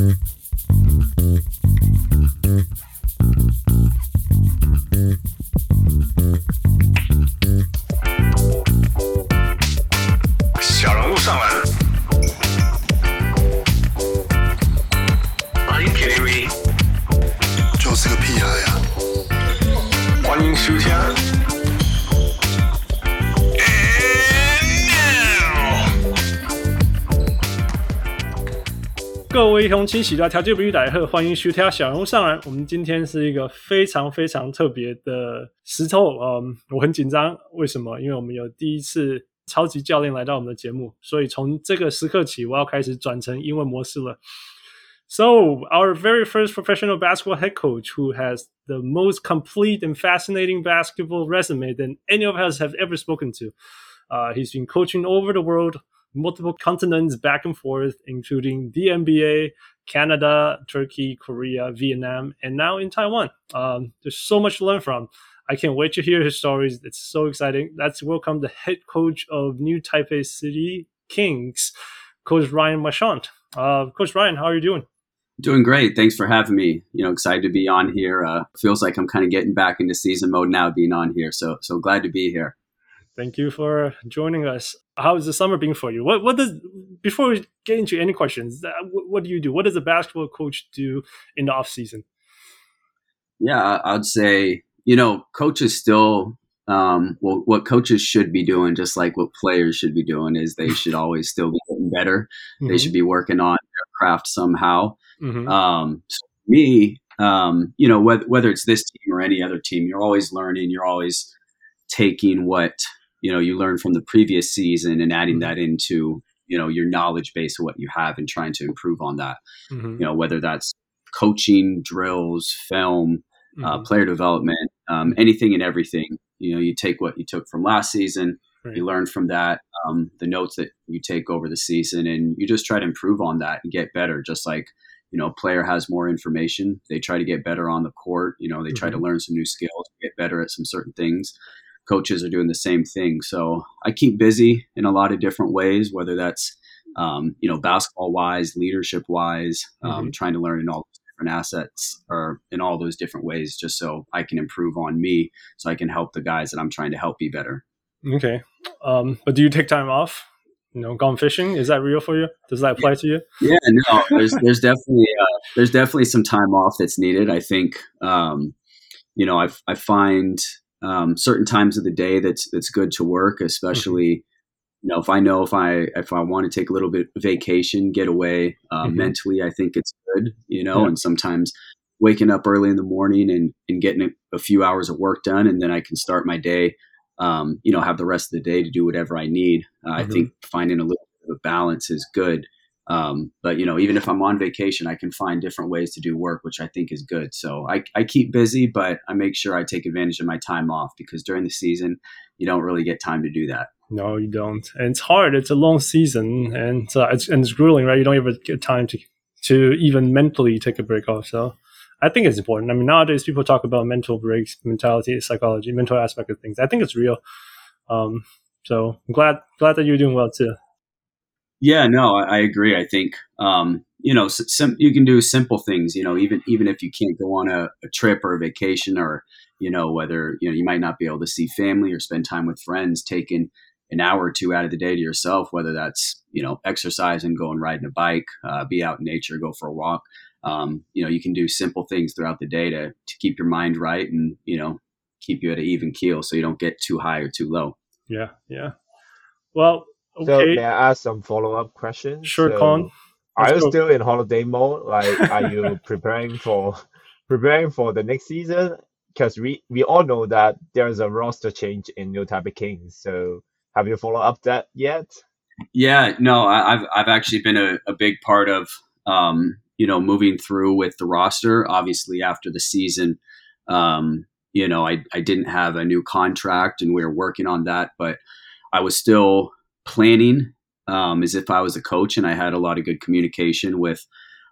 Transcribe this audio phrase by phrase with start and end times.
[0.00, 0.39] Mm-hmm.
[29.69, 32.41] 各位雄起喜来调节不语来贺，欢迎收听小人物上篮。
[32.47, 37.99] 我们今天是一个非常非常特别的时候，嗯，我很紧张，为什么？
[38.01, 44.17] 因为我们有第一次超级教练来到我们的节目，所以从这个时刻起，我要开始转成英文模式了。
[45.07, 45.25] So,
[45.69, 51.29] our very first professional basketball head coach who has the most complete and fascinating basketball
[51.29, 53.51] resume than any of us have ever spoken to.
[54.09, 55.81] Uh, he's been coaching over the world,
[56.14, 59.50] multiple continents back and forth, including the NBA,
[59.86, 63.30] Canada, Turkey, Korea, Vietnam, and now in Taiwan.
[63.54, 65.08] Um, there's so much to learn from.
[65.48, 66.80] I can't wait to hear his stories.
[66.84, 67.74] It's so exciting.
[67.76, 71.72] Let's welcome the head coach of New Taipei City Kings,
[72.24, 73.28] Coach Ryan Marchand.
[73.56, 74.86] Uh, coach Ryan, how are you doing?
[75.40, 75.96] Doing great.
[75.96, 76.82] Thanks for having me.
[76.92, 78.24] You know, excited to be on here.
[78.24, 81.32] Uh, feels like I'm kind of getting back into season mode now, being on here.
[81.32, 82.56] So, so glad to be here.
[83.20, 84.74] Thank you for joining us.
[84.96, 86.02] How has the summer been for you?
[86.02, 86.52] What what does
[87.02, 88.64] before we get into any questions?
[88.64, 89.52] uh, What, what do you do?
[89.52, 91.02] What does a basketball coach do
[91.36, 92.04] in the off season?
[93.38, 96.38] Yeah, I'd say you know, coaches still.
[96.66, 100.54] Um, well, what coaches should be doing, just like what players should be doing, is
[100.54, 102.28] they should always still be getting better.
[102.60, 104.96] They should be working on their craft somehow.
[105.20, 105.46] Mhm.
[105.50, 109.60] Um, so for me, um, you know, whether, whether it's this team or any other
[109.62, 110.70] team, you're always learning.
[110.70, 111.30] You're always
[111.88, 112.74] taking what
[113.20, 116.86] you know you learned from the previous season and adding that into you know your
[116.86, 119.38] knowledge base of what you have and trying to improve on that.
[119.70, 119.98] Mhm.
[120.00, 120.72] You know, whether that's
[121.18, 123.22] coaching, drills, film,
[123.64, 123.84] uh, Mhm.
[123.84, 126.18] player development, um, anything and everything.
[126.38, 128.76] You know, you take what you took from last season, Right.
[128.76, 132.46] you learn from that, um, the notes that you take over the season, and you
[132.46, 134.22] just try to improve on that and get better.
[134.22, 134.66] Just like
[135.12, 138.36] you know, a player has more information, they try to get better on the court.
[138.38, 141.32] You know, they try to learn some new skills, get better at some certain things.
[141.88, 143.20] Coaches are doing the same thing.
[143.22, 146.56] So I keep busy in a lot of different ways, whether that's
[146.96, 150.86] um, you know, basketball wise, leadership wise, um, trying to learn in all
[151.20, 155.30] different assets or in all those different ways, just so I can improve on me,
[155.56, 157.64] so I can help the guys that I'm trying to help be better.
[158.14, 158.42] Okay.
[158.84, 160.26] Um, but do you take time off?
[160.72, 161.56] You know, gone fishing?
[161.56, 162.28] Is that real for you?
[162.48, 163.20] Does that apply to you?
[163.40, 167.28] Yeah, no, there's there's definitely uh, there's definitely some time off that's needed.
[167.28, 168.54] I think um,
[169.16, 170.38] you know I I find
[170.82, 174.24] um, certain times of the day that's that's good to work, especially
[174.82, 177.08] you know if I know if I if I want to take a little bit
[177.16, 178.96] of vacation, get away uh, Mhm.
[178.96, 180.30] mentally, I think it's good.
[180.48, 180.88] You know, Yeah.
[180.88, 181.52] and sometimes
[182.00, 185.22] waking up early in the morning and and getting a, a few hours of work
[185.24, 186.76] done, and then I can start my day.
[187.18, 189.64] Um, you know, have the rest of the day to do whatever I need.
[189.86, 190.12] Uh, I Mhm.
[190.12, 192.46] think finding a little bit of a balance is good.
[192.90, 196.00] Um, but you know, even if I'm on vacation, I can find different ways to
[196.00, 197.32] do work, which I think is good.
[197.32, 200.72] So I, I keep busy, but I make sure I take advantage of my time
[200.72, 202.00] off because during the season,
[202.38, 203.68] you don't really get time to do that.
[203.90, 204.68] No, you don't.
[204.74, 205.36] And it's hard.
[205.36, 207.96] It's a long season, and uh, it's and it's grueling, right?
[207.96, 208.98] You don't ever get time to
[209.42, 211.26] to even mentally take a break off.
[211.26, 211.54] So,
[212.02, 212.72] I think it's important.
[212.72, 216.58] I mean, nowadays people talk about mental breaks, mentality, psychology, mental aspect of things.
[216.58, 217.18] I think it's real.
[217.88, 218.24] Um,
[218.64, 220.54] so I'm glad glad that you're doing well too.
[221.60, 222.74] Yeah, no, I, agree.
[222.74, 225.94] I think um, you know, sim- you can do simple things.
[225.94, 228.98] You know, even even if you can't go on a, a trip or a vacation,
[228.98, 229.24] or
[229.58, 232.24] you know, whether you know you might not be able to see family or spend
[232.24, 233.50] time with friends, taking
[233.90, 237.34] an hour or two out of the day to yourself, whether that's you know exercising,
[237.34, 240.02] going riding a bike, uh, be out in nature, go for a walk.
[240.42, 243.48] Um, you know, you can do simple things throughout the day to to keep your
[243.48, 244.78] mind right and you know
[245.20, 247.76] keep you at an even keel, so you don't get too high or too low.
[248.08, 248.70] Yeah, yeah.
[249.54, 249.84] Well,
[250.20, 252.28] So okay, may I ask some follow up questions?
[252.28, 252.90] sure, So, Con.
[253.36, 253.70] Are Let's you go.
[253.70, 254.86] still in holiday mode?
[254.86, 256.76] Like, are you preparing for
[257.28, 258.76] preparing for the next season?
[259.08, 262.96] Because we we all know that there's a roster change in New Taipei Kings.
[262.96, 263.42] So
[263.76, 265.10] have you followed up that yet?
[265.74, 268.68] Yeah, no, I, I've I've actually been a, a big part of
[269.06, 271.70] um, you know moving through with the roster.
[271.70, 273.18] Obviously, after the season,
[273.68, 277.64] um, you know, I I didn't have a new contract, and we were working on
[277.64, 278.18] that, but
[278.72, 279.52] I was still
[279.90, 280.52] planning
[280.86, 283.80] um, as if I was a coach, and I had a lot of good communication
[283.80, 284.06] with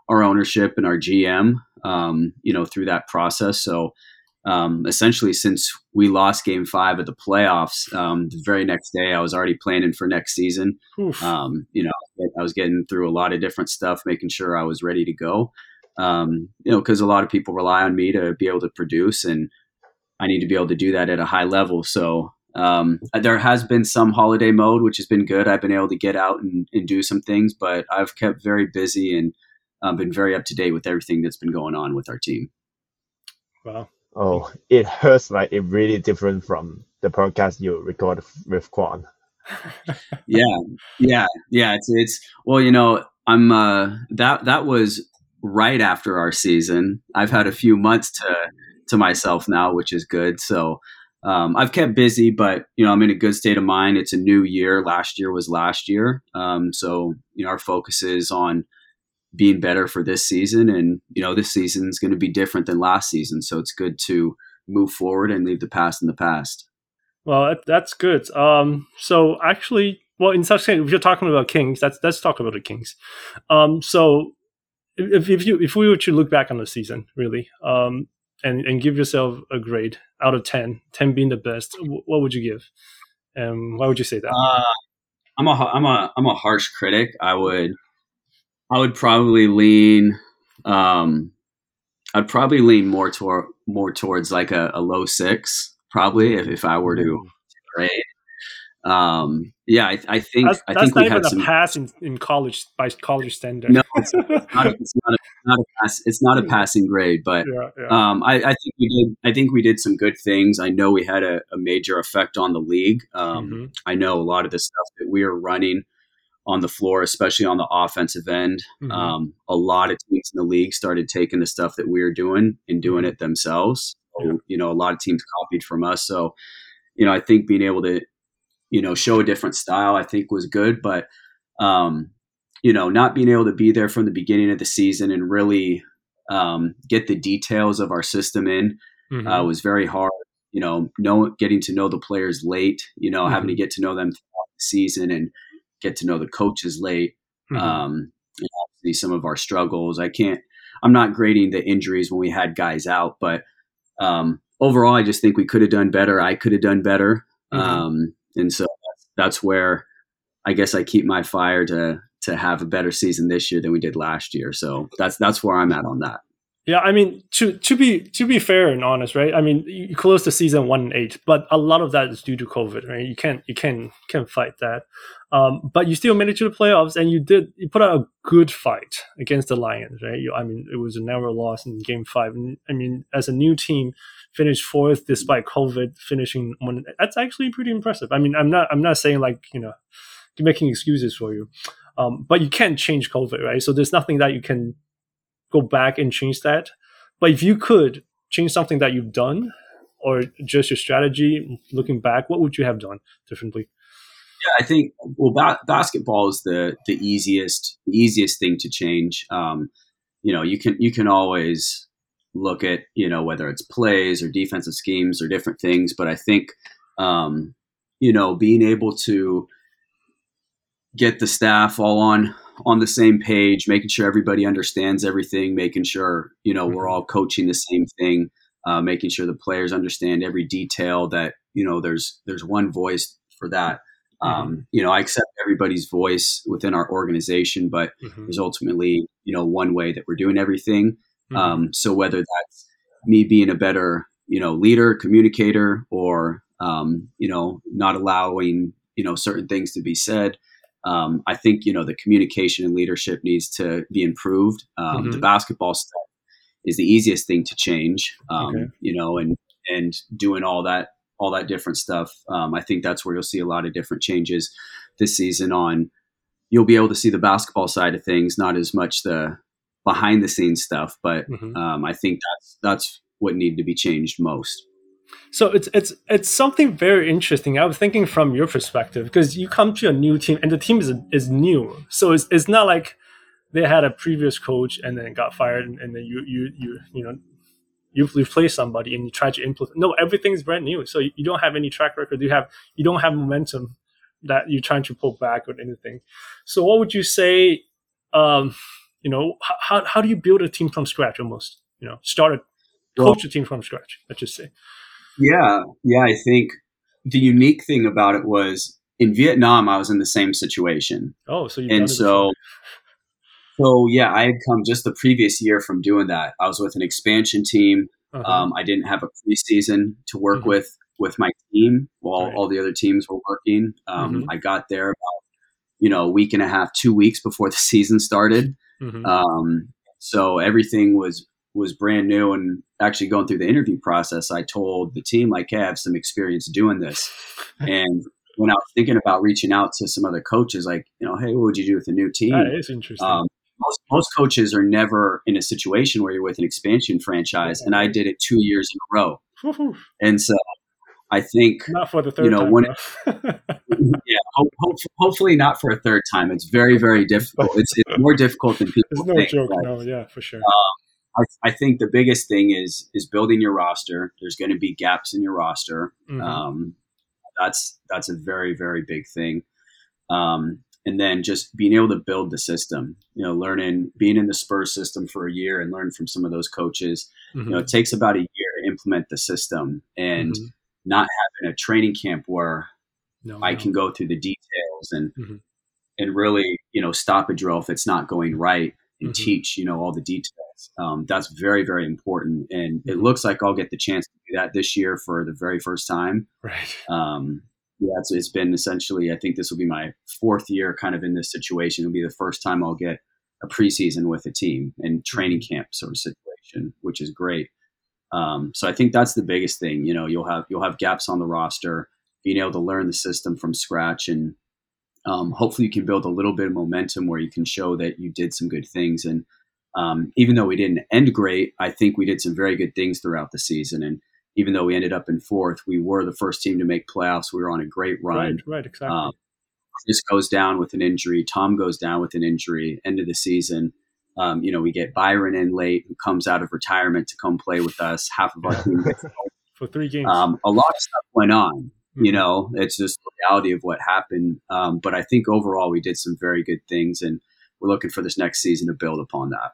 [0.08, 1.54] our ownership and our GM,
[1.84, 3.62] um, you know, through that process.
[3.62, 3.92] So
[4.44, 9.12] um, essentially since we lost game five of the playoffs, um, the very next day
[9.12, 10.78] I was already planning for next season.
[11.22, 11.90] Um, you know,
[12.38, 15.12] I was getting through a lot of different stuff, making sure I was ready to
[15.12, 15.52] go.
[15.98, 18.70] Um, you know, because a lot of people rely on me to be able to
[18.74, 19.50] produce, and
[20.20, 21.82] I need to be able to do that at a high level.
[21.82, 25.46] So um, there has been some holiday mode, which has been good.
[25.46, 28.66] I've been able to get out and, and do some things, but I've kept very
[28.66, 29.32] busy and
[29.80, 32.50] um, been very up to date with everything that's been going on with our team.
[33.64, 33.88] Wow.
[34.16, 39.06] Oh, it hurts like it really different from the podcast you record with Quan.
[40.26, 40.58] yeah,
[40.98, 41.74] yeah, yeah.
[41.74, 45.08] It's it's well, you know, I'm uh that that was
[45.42, 47.02] right after our season.
[47.14, 48.34] I've had a few months to
[48.88, 50.40] to myself now, which is good.
[50.40, 50.80] So
[51.22, 53.96] um, I've kept busy, but you know, I'm in a good state of mind.
[53.96, 54.84] It's a new year.
[54.84, 58.64] Last year was last year, um, so you know, our focus is on
[59.34, 60.68] being better for this season.
[60.68, 63.42] And, you know, this season is going to be different than last season.
[63.42, 64.36] So it's good to
[64.66, 66.68] move forward and leave the past in the past.
[67.24, 68.30] Well, that's good.
[68.34, 72.40] Um, so actually, well, in such case, if you're talking about Kings, let's let's talk
[72.40, 72.96] about the Kings.
[73.50, 74.32] Um, so
[74.96, 78.08] if, if you if we were to look back on the season, really, um,
[78.44, 82.34] and and give yourself a grade out of 10, 10 being the best, what would
[82.34, 82.70] you give?
[83.34, 84.30] And why would you say that?
[84.30, 84.62] Uh,
[85.38, 87.16] I'm a I'm a I'm a harsh critic.
[87.20, 87.72] I would
[88.70, 90.18] I would probably lean.
[90.64, 91.32] Um,
[92.14, 96.64] I'd probably lean more toward more towards like a, a low six, probably if, if
[96.64, 97.26] I were to
[97.74, 97.90] grade.
[98.84, 101.42] Um, yeah, I, I think that's, I that's think not we even had a some.
[101.42, 103.72] pass in, in college by college standard.
[103.72, 104.66] No, it's, it's not.
[104.66, 106.02] A, it's not a, not a pass.
[106.06, 107.86] It's not a passing grade, but yeah, yeah.
[108.10, 109.16] um, I, I think we did.
[109.30, 110.58] I think we did some good things.
[110.58, 113.02] I know we had a, a major effect on the league.
[113.14, 113.72] Um, Mhm.
[113.84, 115.82] I know a lot of the stuff that we are running
[116.46, 118.64] on the floor, especially on the offensive end.
[118.82, 118.90] Mhm.
[118.92, 122.12] Um, a lot of teams in the league started taking the stuff that we were
[122.12, 123.08] doing and doing Mhm.
[123.08, 123.96] it themselves.
[124.18, 124.32] So, Yeah.
[124.46, 126.06] You know, a lot of teams copied from us.
[126.06, 126.34] So,
[126.94, 128.00] you know, I think being able to,
[128.70, 130.80] you know, show a different style, I think was good.
[130.82, 131.06] But,
[131.60, 132.10] um,
[132.62, 135.30] you know, not being able to be there from the beginning of the season and
[135.30, 135.82] really
[136.30, 138.76] um, get the details of our system in
[139.12, 139.26] Mhm.
[139.40, 140.10] uh, was very hard.
[140.52, 142.82] You know, know getting to know the players late.
[142.96, 143.58] You know, having to Mm-hmm.
[143.62, 145.30] get to know them throughout the season and
[145.80, 147.14] get to know the coaches late.
[147.52, 147.58] Mhm.
[147.60, 148.12] Um,
[148.42, 149.98] obviously, some of our struggles.
[149.98, 150.40] I can't.
[150.82, 153.42] I'm not grading the injuries when we had guys out, but
[154.00, 156.20] um, overall, I just think we could have done better.
[156.20, 157.58] I could have done better, Mhm.
[157.58, 158.66] um, and so
[159.16, 159.84] that's, where
[160.46, 163.72] I guess I keep my fire to to have a better season this year than
[163.72, 164.52] we did last year.
[164.52, 166.20] So that's that's where I'm at on that.
[166.66, 169.34] Yeah, I mean to to be to be fair and honest, right?
[169.34, 172.22] I mean, you closed the season one and eight, but a lot of that is
[172.22, 173.06] due to COVID, right?
[173.06, 174.82] You can't you can can't fight that.
[175.32, 178.00] Um, but you still made it to the playoffs, and you did you put out
[178.00, 180.18] a good fight against the Lions, right?
[180.18, 182.34] You, I mean, it was a narrow loss in Game Five,
[182.68, 183.94] I mean, as a new team,
[184.38, 186.84] finished fourth despite COVID, finishing one.
[186.98, 188.12] That's actually pretty impressive.
[188.12, 189.72] I mean, I'm not I'm not saying like you know
[190.38, 191.48] making excuses for you,
[191.98, 193.60] um, but you can't change COVID, right?
[193.60, 194.76] So there's nothing that you can
[195.52, 196.70] go back and change that.
[197.20, 199.52] But if you could change something that you've done
[199.98, 203.68] or just your strategy looking back, what would you have done differently?
[204.46, 209.26] Yeah, I think well, ba- basketball is the the easiest the easiest thing to change.
[209.30, 209.68] Um,
[210.22, 211.87] you know, you can you can always
[212.42, 216.16] look at you know whether it's plays or defensive schemes or different things, but I
[216.16, 216.50] think
[216.98, 217.54] um,
[218.00, 219.48] you know being able to
[220.96, 222.34] get the staff all on
[222.66, 226.90] on the same page, making sure everybody understands everything, making sure you know we're Mhm.
[226.90, 228.30] all coaching the same thing,
[228.66, 231.08] uh, making sure the players understand every detail.
[231.08, 233.80] That you know there's there's one voice for that.
[234.20, 238.26] Um, you know, I accept everybody's voice within our organization, but Mhm.
[238.26, 240.96] there's ultimately you know one way that we're doing everything.
[241.30, 241.38] Mhm.
[241.38, 242.66] Um, so whether that's
[243.06, 249.04] me being a better you know leader, communicator, or um, you know not allowing you
[249.04, 250.36] know certain things to be said,
[250.84, 254.64] um, I think you know the communication and leadership needs to be improved.
[254.78, 255.20] Um, The Mhm.
[255.20, 256.02] basketball stuff
[256.64, 258.16] is the easiest thing to change.
[258.30, 258.68] Um, Okay.
[258.80, 259.36] You know, and
[259.68, 262.12] and doing all that all that different stuff.
[262.30, 264.50] Um, I think that's where you'll see a lot of different changes
[264.98, 265.52] this season.
[265.52, 265.90] On
[266.50, 269.38] you'll be able to see the basketball side of things, not as much the
[269.92, 270.90] behind the scenes stuff.
[271.02, 271.56] But Mhm.
[271.62, 272.86] um, I think that's that's
[273.22, 274.56] what needed to be changed most.
[275.38, 277.52] So it's it's it's something very interesting.
[277.58, 280.58] I was thinking from your perspective because you come to a new team and the
[280.66, 282.86] team is is new, so it's it's not like
[283.54, 286.70] they had a previous coach and then got fired and, and then you you you
[286.96, 287.14] you know
[287.96, 289.76] you replace somebody and you try to implement.
[289.84, 292.20] No, everything's brand new, so you, you don't have any track record.
[292.20, 293.76] You have you don't have momentum
[294.30, 296.00] that you're trying to pull back or anything.
[296.44, 297.62] So what would you say?
[298.12, 298.54] Um,
[299.02, 301.60] you know, how how do you build a team from scratch almost?
[301.80, 302.40] You know, start a
[303.00, 304.00] coach a team from scratch.
[304.08, 304.50] Let's just say.
[305.18, 306.00] Yeah, yeah.
[306.02, 306.50] I think
[307.04, 311.46] the unique thing about it was in Vietnam, I was in the same situation, Oh,
[311.48, 312.32] so you and so,
[313.60, 316.34] so yeah, I had come just the previous year from doing that.
[316.40, 317.86] I was with an expansion team.
[318.14, 320.46] uh Um, I didn't have a preseason to work Mhm.
[320.46, 320.68] with
[321.00, 322.34] with my team while Right.
[322.34, 323.72] all the other teams were working.
[323.86, 324.26] Um, Mhm.
[324.30, 325.18] I got there about
[325.78, 328.56] you know a week and a half, two weeks before the season started.
[328.80, 329.68] Hmm Um,
[329.98, 332.32] so everything was was brand new.
[332.32, 335.78] And actually going through the interview process, I told the team like, "Hey, I have
[335.78, 337.10] some experience doing this."
[337.60, 338.04] and
[338.36, 341.34] when I was thinking about reaching out to some other coaches, like you know, hey,
[341.34, 342.30] what would you do with a new team?
[342.30, 343.06] that is interesting.
[343.06, 343.26] Um,
[343.60, 347.74] most, most coaches are never in a situation where you're with an expansion franchise, and
[347.74, 349.20] I did it two years in a row.
[350.00, 350.34] And so
[351.10, 352.52] I think, Not for the third know, time.
[352.52, 352.66] when-.
[354.06, 356.30] yeah, ho- ho- hopefully not for a third time.
[356.30, 357.50] It's very, very difficult.
[357.56, 359.30] It's, it's more difficult than people There's no think.
[359.30, 359.50] joke.
[359.62, 360.40] No, yeah, for sure.
[361.16, 364.12] I, I think the biggest thing is is building your roster.
[364.20, 365.92] There's going to be gaps in your roster.
[366.10, 366.22] Mhm.
[366.22, 366.74] Um,
[367.40, 369.42] that's that's a very very big thing.
[370.10, 372.96] Um, and then just being able to build the system.
[373.14, 376.24] You know, learning being in the Spurs system for a year and learn from some
[376.24, 377.10] of those coaches.
[377.34, 377.44] Mhm.
[377.44, 380.52] You know, it takes about a year to implement the system and Mhm.
[380.84, 381.08] not
[381.42, 382.68] having a training camp where
[383.28, 383.58] no, I no.
[383.60, 385.40] can go through the details and Mhm.
[385.98, 389.14] and really you know stop a drill if it's not going right and Mhm.
[389.14, 390.70] teach you know all the details.
[390.78, 393.02] Um, that's very very important, and it Mhm.
[393.02, 395.86] looks like I'll get the chance to do that this year for the very first
[395.86, 396.26] time.
[396.42, 396.76] Right.
[396.88, 397.42] Um,
[397.80, 399.12] yeah, it's, it's been essentially.
[399.12, 401.84] I think this will be my fourth year kind of in this situation.
[401.84, 402.98] It'll be the first time I'll get
[403.44, 407.50] a preseason with a team and training camp sort of situation, which is great.
[408.10, 409.86] Um, so I think that's the biggest thing.
[409.86, 411.88] You know, you'll have you'll have gaps on the roster,
[412.28, 414.34] being able to learn the system from scratch, and
[415.06, 417.98] um, hopefully you can build a little bit of momentum where you can show that
[417.98, 419.06] you did some good things.
[419.06, 419.24] And
[419.74, 423.00] um, even though we didn't end great, I think we did some very good things
[423.00, 423.82] throughout the season.
[423.82, 424.02] And
[424.36, 427.32] even though we ended up in fourth, we were the first team to make playoffs.
[427.32, 428.18] We were on a great run.
[428.18, 428.40] Right.
[428.46, 428.66] Right.
[428.66, 428.94] Exactly.
[428.94, 429.12] Um,
[429.86, 431.24] Chris goes down with an injury.
[431.24, 432.78] Tom goes down with an injury.
[432.84, 433.72] End of the season.
[434.18, 437.38] Um, you know, we get Byron in late, who comes out of retirement to come
[437.38, 438.10] play with us.
[438.14, 438.84] Half of our team
[439.58, 440.08] for three games.
[440.08, 441.70] um, a lot of stuff went on.
[441.94, 442.14] You Mhm.
[442.14, 444.40] know, it's just the reality of what happened.
[444.50, 447.20] Um, but I think overall we did some very good things, and
[447.60, 449.52] we're looking for this next season to build upon that.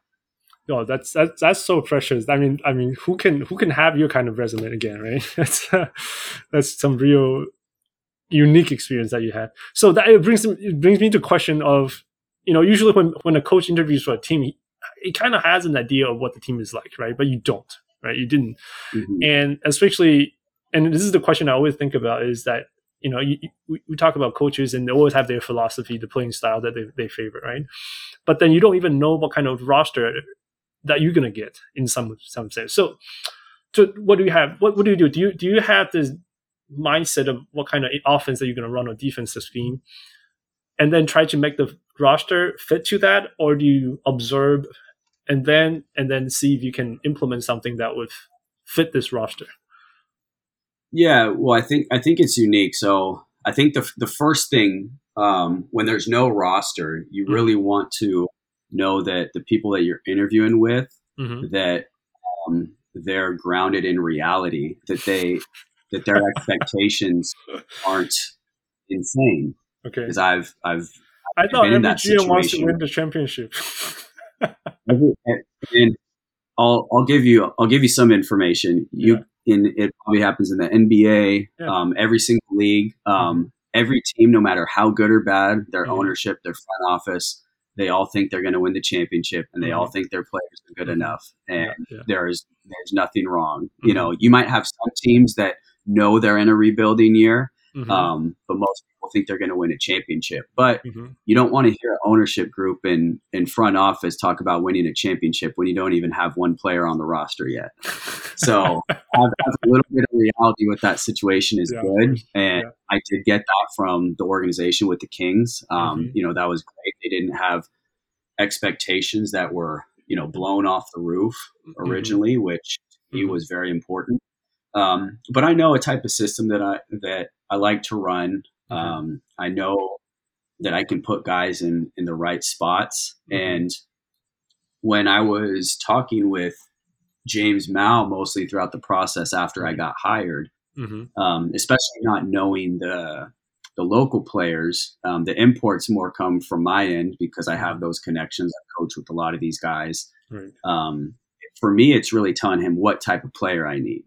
[0.68, 2.28] No, that's that's that's so precious.
[2.28, 5.22] I mean, I mean, who can who can have your kind of resume again, right?
[5.36, 5.86] That's uh,
[6.52, 7.46] that's some real
[8.30, 9.50] unique experience that you had.
[9.74, 12.02] So that it brings it brings me to question of,
[12.44, 14.58] you know, usually when when a coach interviews for a team, he,
[15.02, 17.16] he kind of has an idea of what the team is like, right?
[17.16, 17.72] But you don't,
[18.02, 18.16] right?
[18.16, 18.56] You didn't,
[18.94, 19.22] Mhm.
[19.22, 20.33] and especially,
[20.74, 22.66] and this is the question I always think about is that
[23.00, 23.38] you know you,
[23.68, 26.74] we, we talk about coaches and they always have their philosophy, the playing style that
[26.74, 27.64] they they favor, right?
[28.26, 30.12] But then you don't even know what kind of roster
[30.84, 32.74] that you're gonna get in some some sense.
[32.74, 32.98] So,
[33.74, 34.56] so what do you have?
[34.60, 35.08] What what do you do?
[35.08, 36.12] Do you do you have this
[36.78, 39.82] mindset of what kind of offense that you're gonna run or defensive scheme,
[40.78, 44.66] and then try to make the roster fit to that, or do you observe
[45.28, 48.10] and then and then see if you can implement something that would
[48.64, 49.46] fit this roster?
[50.96, 52.74] Yeah, well, I think I think it's unique.
[52.76, 57.32] So I think the the first thing um, when there's no roster, you Mhm.
[57.34, 58.28] really want to
[58.70, 61.48] know that the people that you're interviewing with Mm-hmm.
[61.52, 61.86] that
[62.46, 65.38] um, they're grounded in reality, that they
[65.92, 67.32] that their expectations
[67.86, 68.14] aren't
[68.88, 69.54] insane.
[69.86, 70.00] Okay.
[70.02, 70.88] Because I've I've
[71.36, 73.52] I thought every that GM wants to win the championship.
[74.40, 75.96] and
[76.58, 78.88] I'll I'll give you I'll give you some information.
[78.92, 81.66] You in it probably happens in the NBA, Yeah.
[81.68, 85.90] um, every single league, um, every team, no matter how good or bad, their Mhm.
[85.98, 87.42] ownership, their front office,
[87.76, 90.60] they all think they're going to win the championship, and they all think their players
[90.70, 90.92] are good Mhm.
[90.94, 92.00] enough, and yeah.
[92.06, 93.68] there's there's nothing wrong.
[93.82, 93.96] You Mhm.
[93.96, 97.90] know, you might have some teams that know they're in a rebuilding year, Mhm.
[97.90, 100.46] um, but most people think they're going to win a championship.
[100.54, 101.16] But Mhm.
[101.26, 104.86] you don't want to hear an ownership group in in front office talk about winning
[104.86, 107.70] a championship when you don't even have one player on the roster yet.
[108.36, 112.62] So have, have a little bit of reality with that situation is Yeah, good, and
[112.64, 112.70] Yeah.
[112.90, 115.62] I did get that from the organization with the Kings.
[115.70, 116.10] Um, Mhm.
[116.14, 116.94] You know that was great.
[117.02, 117.68] They didn't have
[118.40, 121.34] expectations that were you know blown off the roof
[121.66, 121.90] Mm-hmm.
[121.90, 122.78] originally, which
[123.10, 123.30] to me Mhm.
[123.30, 124.20] was very important.
[124.74, 128.42] Um, but I know a type of system that I that I like to run.
[128.70, 128.76] Mhm.
[128.76, 129.98] Um, I know
[130.60, 133.16] that I can put guys in in the right spots.
[133.30, 133.36] Mhm.
[133.38, 133.70] And
[134.80, 136.56] when I was talking with
[137.26, 141.10] James Mao mostly throughout the process after I got hired, Mhm.
[141.16, 143.32] um, especially not knowing the
[143.76, 147.98] the local players, um, the imports more come from my end because I have those
[147.98, 148.52] connections.
[148.54, 150.12] I coach with a lot of these guys.
[150.30, 150.52] Right.
[150.64, 151.14] Um,
[151.60, 154.04] for me, it's really telling him what type of player I need.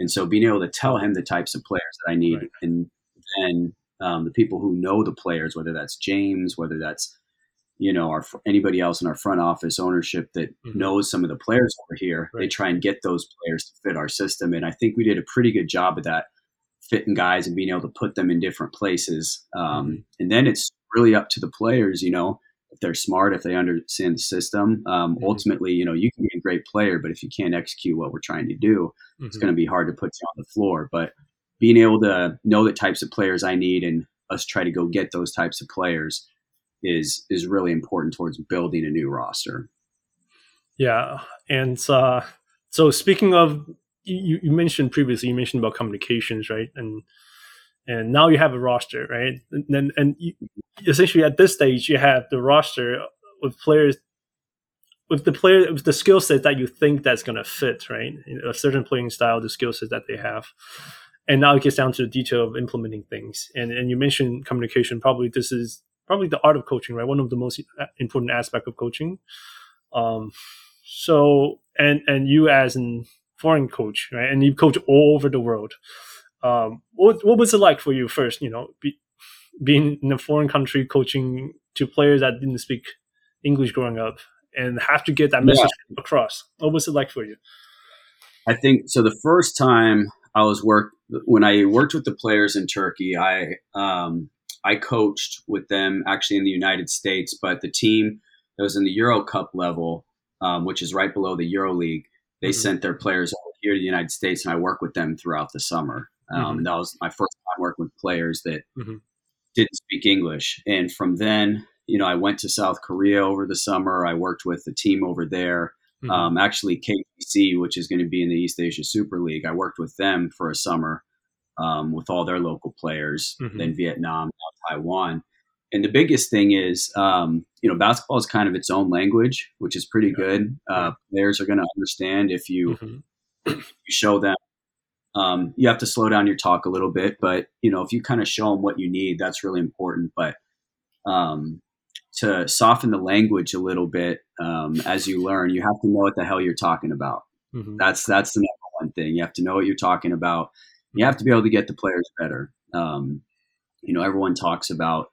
[0.00, 2.50] And so being able to tell him the types of players that I need, Right.
[2.62, 2.90] and
[3.38, 7.16] then um, the people who know the players, whether that's James, whether that's
[7.78, 10.74] you know our anybody else in our front office ownership that Mhm.
[10.74, 13.96] knows some of the players over here, they try and get those players to fit
[13.96, 14.52] our system.
[14.54, 16.26] And I think we did a pretty good job of that,
[16.82, 19.46] fitting guys and being able to put them in different places.
[19.56, 20.04] Um, Mhm.
[20.18, 22.40] And then it's really up to the players, you know,
[22.72, 24.82] if they're smart, if they understand the system.
[24.86, 25.24] Um, Mhm.
[25.24, 28.12] Ultimately, you know, you can be a great player, but if you can't execute what
[28.12, 29.40] we're trying to do, it's Mhm.
[29.40, 30.88] going to be hard to put you on the floor.
[30.92, 31.12] But
[31.58, 34.86] being able to know the types of players I need and us try to go
[34.86, 36.26] get those types of players
[36.82, 39.68] is is really important towards building a new roster.
[40.78, 42.22] Yeah, and uh,
[42.70, 43.68] so speaking of,
[44.04, 46.70] you, you mentioned previously, you mentioned about communications, right?
[46.76, 47.02] And
[47.90, 49.34] and now you have a roster, right?
[49.52, 50.34] And then and you,
[50.86, 53.02] essentially at this stage, you have the roster
[53.42, 53.96] with players
[55.08, 58.14] with the player with the skill set that you think that's going to fit, right?
[58.48, 60.46] A certain playing style, the skill set that they have.
[61.28, 63.50] And now it gets down to the detail of implementing things.
[63.54, 65.00] And and you mentioned communication.
[65.00, 67.06] Probably this is probably the art of coaching, right?
[67.06, 67.60] One of the most
[67.98, 69.18] important aspect of coaching.
[69.92, 70.32] Um,
[70.84, 73.06] so and and you as an
[73.36, 74.30] foreign coach, right?
[74.30, 75.74] And you coach all over the world.
[76.42, 78.40] Um, what what was it like for you first?
[78.40, 78.98] You know, be,
[79.62, 82.84] being in a foreign country, coaching to players that didn't speak
[83.44, 84.18] English growing up,
[84.54, 86.44] and have to get that message across.
[86.58, 87.36] What was it like for you?
[88.48, 89.02] I think so.
[89.02, 90.92] The first time I was work
[91.24, 94.30] when I worked with the players in Turkey, I um,
[94.64, 98.20] I coached with them actually in the United States, but the team
[98.56, 100.04] that was in the Euro Cup level,
[100.40, 102.04] um, which is right below the Euro League,
[102.42, 102.54] they Mhm.
[102.54, 105.52] sent their players over here to the United States, and I worked with them throughout
[105.52, 106.10] the summer.
[106.32, 106.56] Um, Mhm.
[106.58, 109.00] And that was my first time working with players that Mhm.
[109.54, 110.62] didn't speak English.
[110.66, 114.06] And from then, you know, I went to South Korea over the summer.
[114.06, 115.74] I worked with the team over there.
[116.04, 116.10] Mhm.
[116.10, 119.52] Um, actually, KGC, which is going to be in the East Asia Super League, I
[119.52, 121.02] worked with them for a summer
[121.58, 123.36] um, with all their local players.
[123.58, 125.22] Then Vietnam, now Taiwan.
[125.72, 129.52] And the biggest thing is, um, you know, basketball is kind of its own language,
[129.58, 130.14] which is pretty Yeah.
[130.16, 130.58] good.
[130.70, 133.02] Uh, Players are going to understand if you Mhm.
[133.46, 134.36] you show them.
[135.14, 137.92] Um, you have to slow down your talk a little bit, but you know, if
[137.92, 140.12] you kind of show them what you need, that's really important.
[140.16, 140.36] But
[141.06, 141.60] um,
[142.18, 146.00] to soften the language a little bit um, as you learn, you have to know
[146.00, 147.22] what the hell you're talking about.
[147.54, 147.76] Mhm.
[147.78, 149.16] That's that's the number one thing.
[149.16, 150.50] You have to know what you're talking about.
[150.94, 152.52] You have to be able to get the players better.
[152.74, 153.22] Um,
[153.82, 155.08] you know, everyone talks about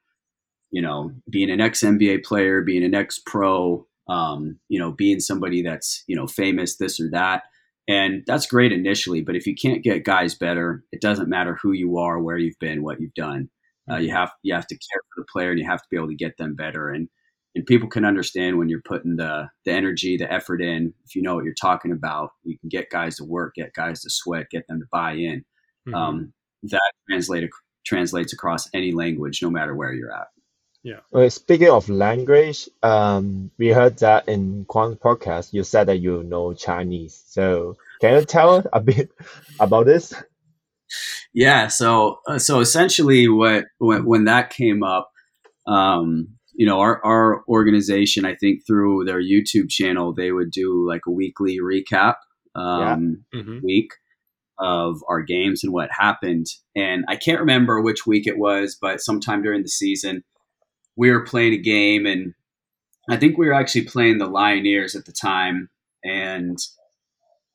[0.72, 5.20] you know being an ex NBA player, being an ex pro, um, you know, being
[5.20, 7.44] somebody that's you know famous, this or that.
[7.88, 11.72] And that's great initially, but if you can't get guys better, it doesn't matter who
[11.72, 13.50] you are, where you've been, what you've done.
[13.90, 15.96] Uh, you have you have to care for the player, and you have to be
[15.98, 16.90] able to get them better.
[16.90, 17.08] And
[17.56, 20.94] and people can understand when you're putting the the energy, the effort in.
[21.06, 24.02] If you know what you're talking about, you can get guys to work, get guys
[24.02, 25.46] to sweat, get them to buy in.
[25.88, 25.96] Mhm.
[25.96, 27.50] Um, that translate
[27.86, 30.28] translates across any language, no matter where you're at.
[31.14, 36.24] Okay, speaking of language, um, we heard that in Quan's podcast, you said that you
[36.24, 37.24] know Chinese.
[37.28, 39.12] So can you tell us a bit
[39.60, 40.14] about this?
[41.34, 41.68] Yeah.
[41.68, 45.12] So uh, so essentially, what when when that came up,
[45.68, 50.88] um, you know, our our organization, I think through their YouTube channel, they would do
[50.88, 52.16] like a weekly recap
[52.56, 53.62] um, Mhm.
[53.64, 53.92] week
[54.60, 56.48] of our games and what happened.
[56.76, 60.24] And I can't remember which week it was, but sometime during the season,
[60.98, 62.34] we were playing a game, and
[63.10, 65.70] I think we were actually playing the Lioneers at the time,
[66.04, 66.58] and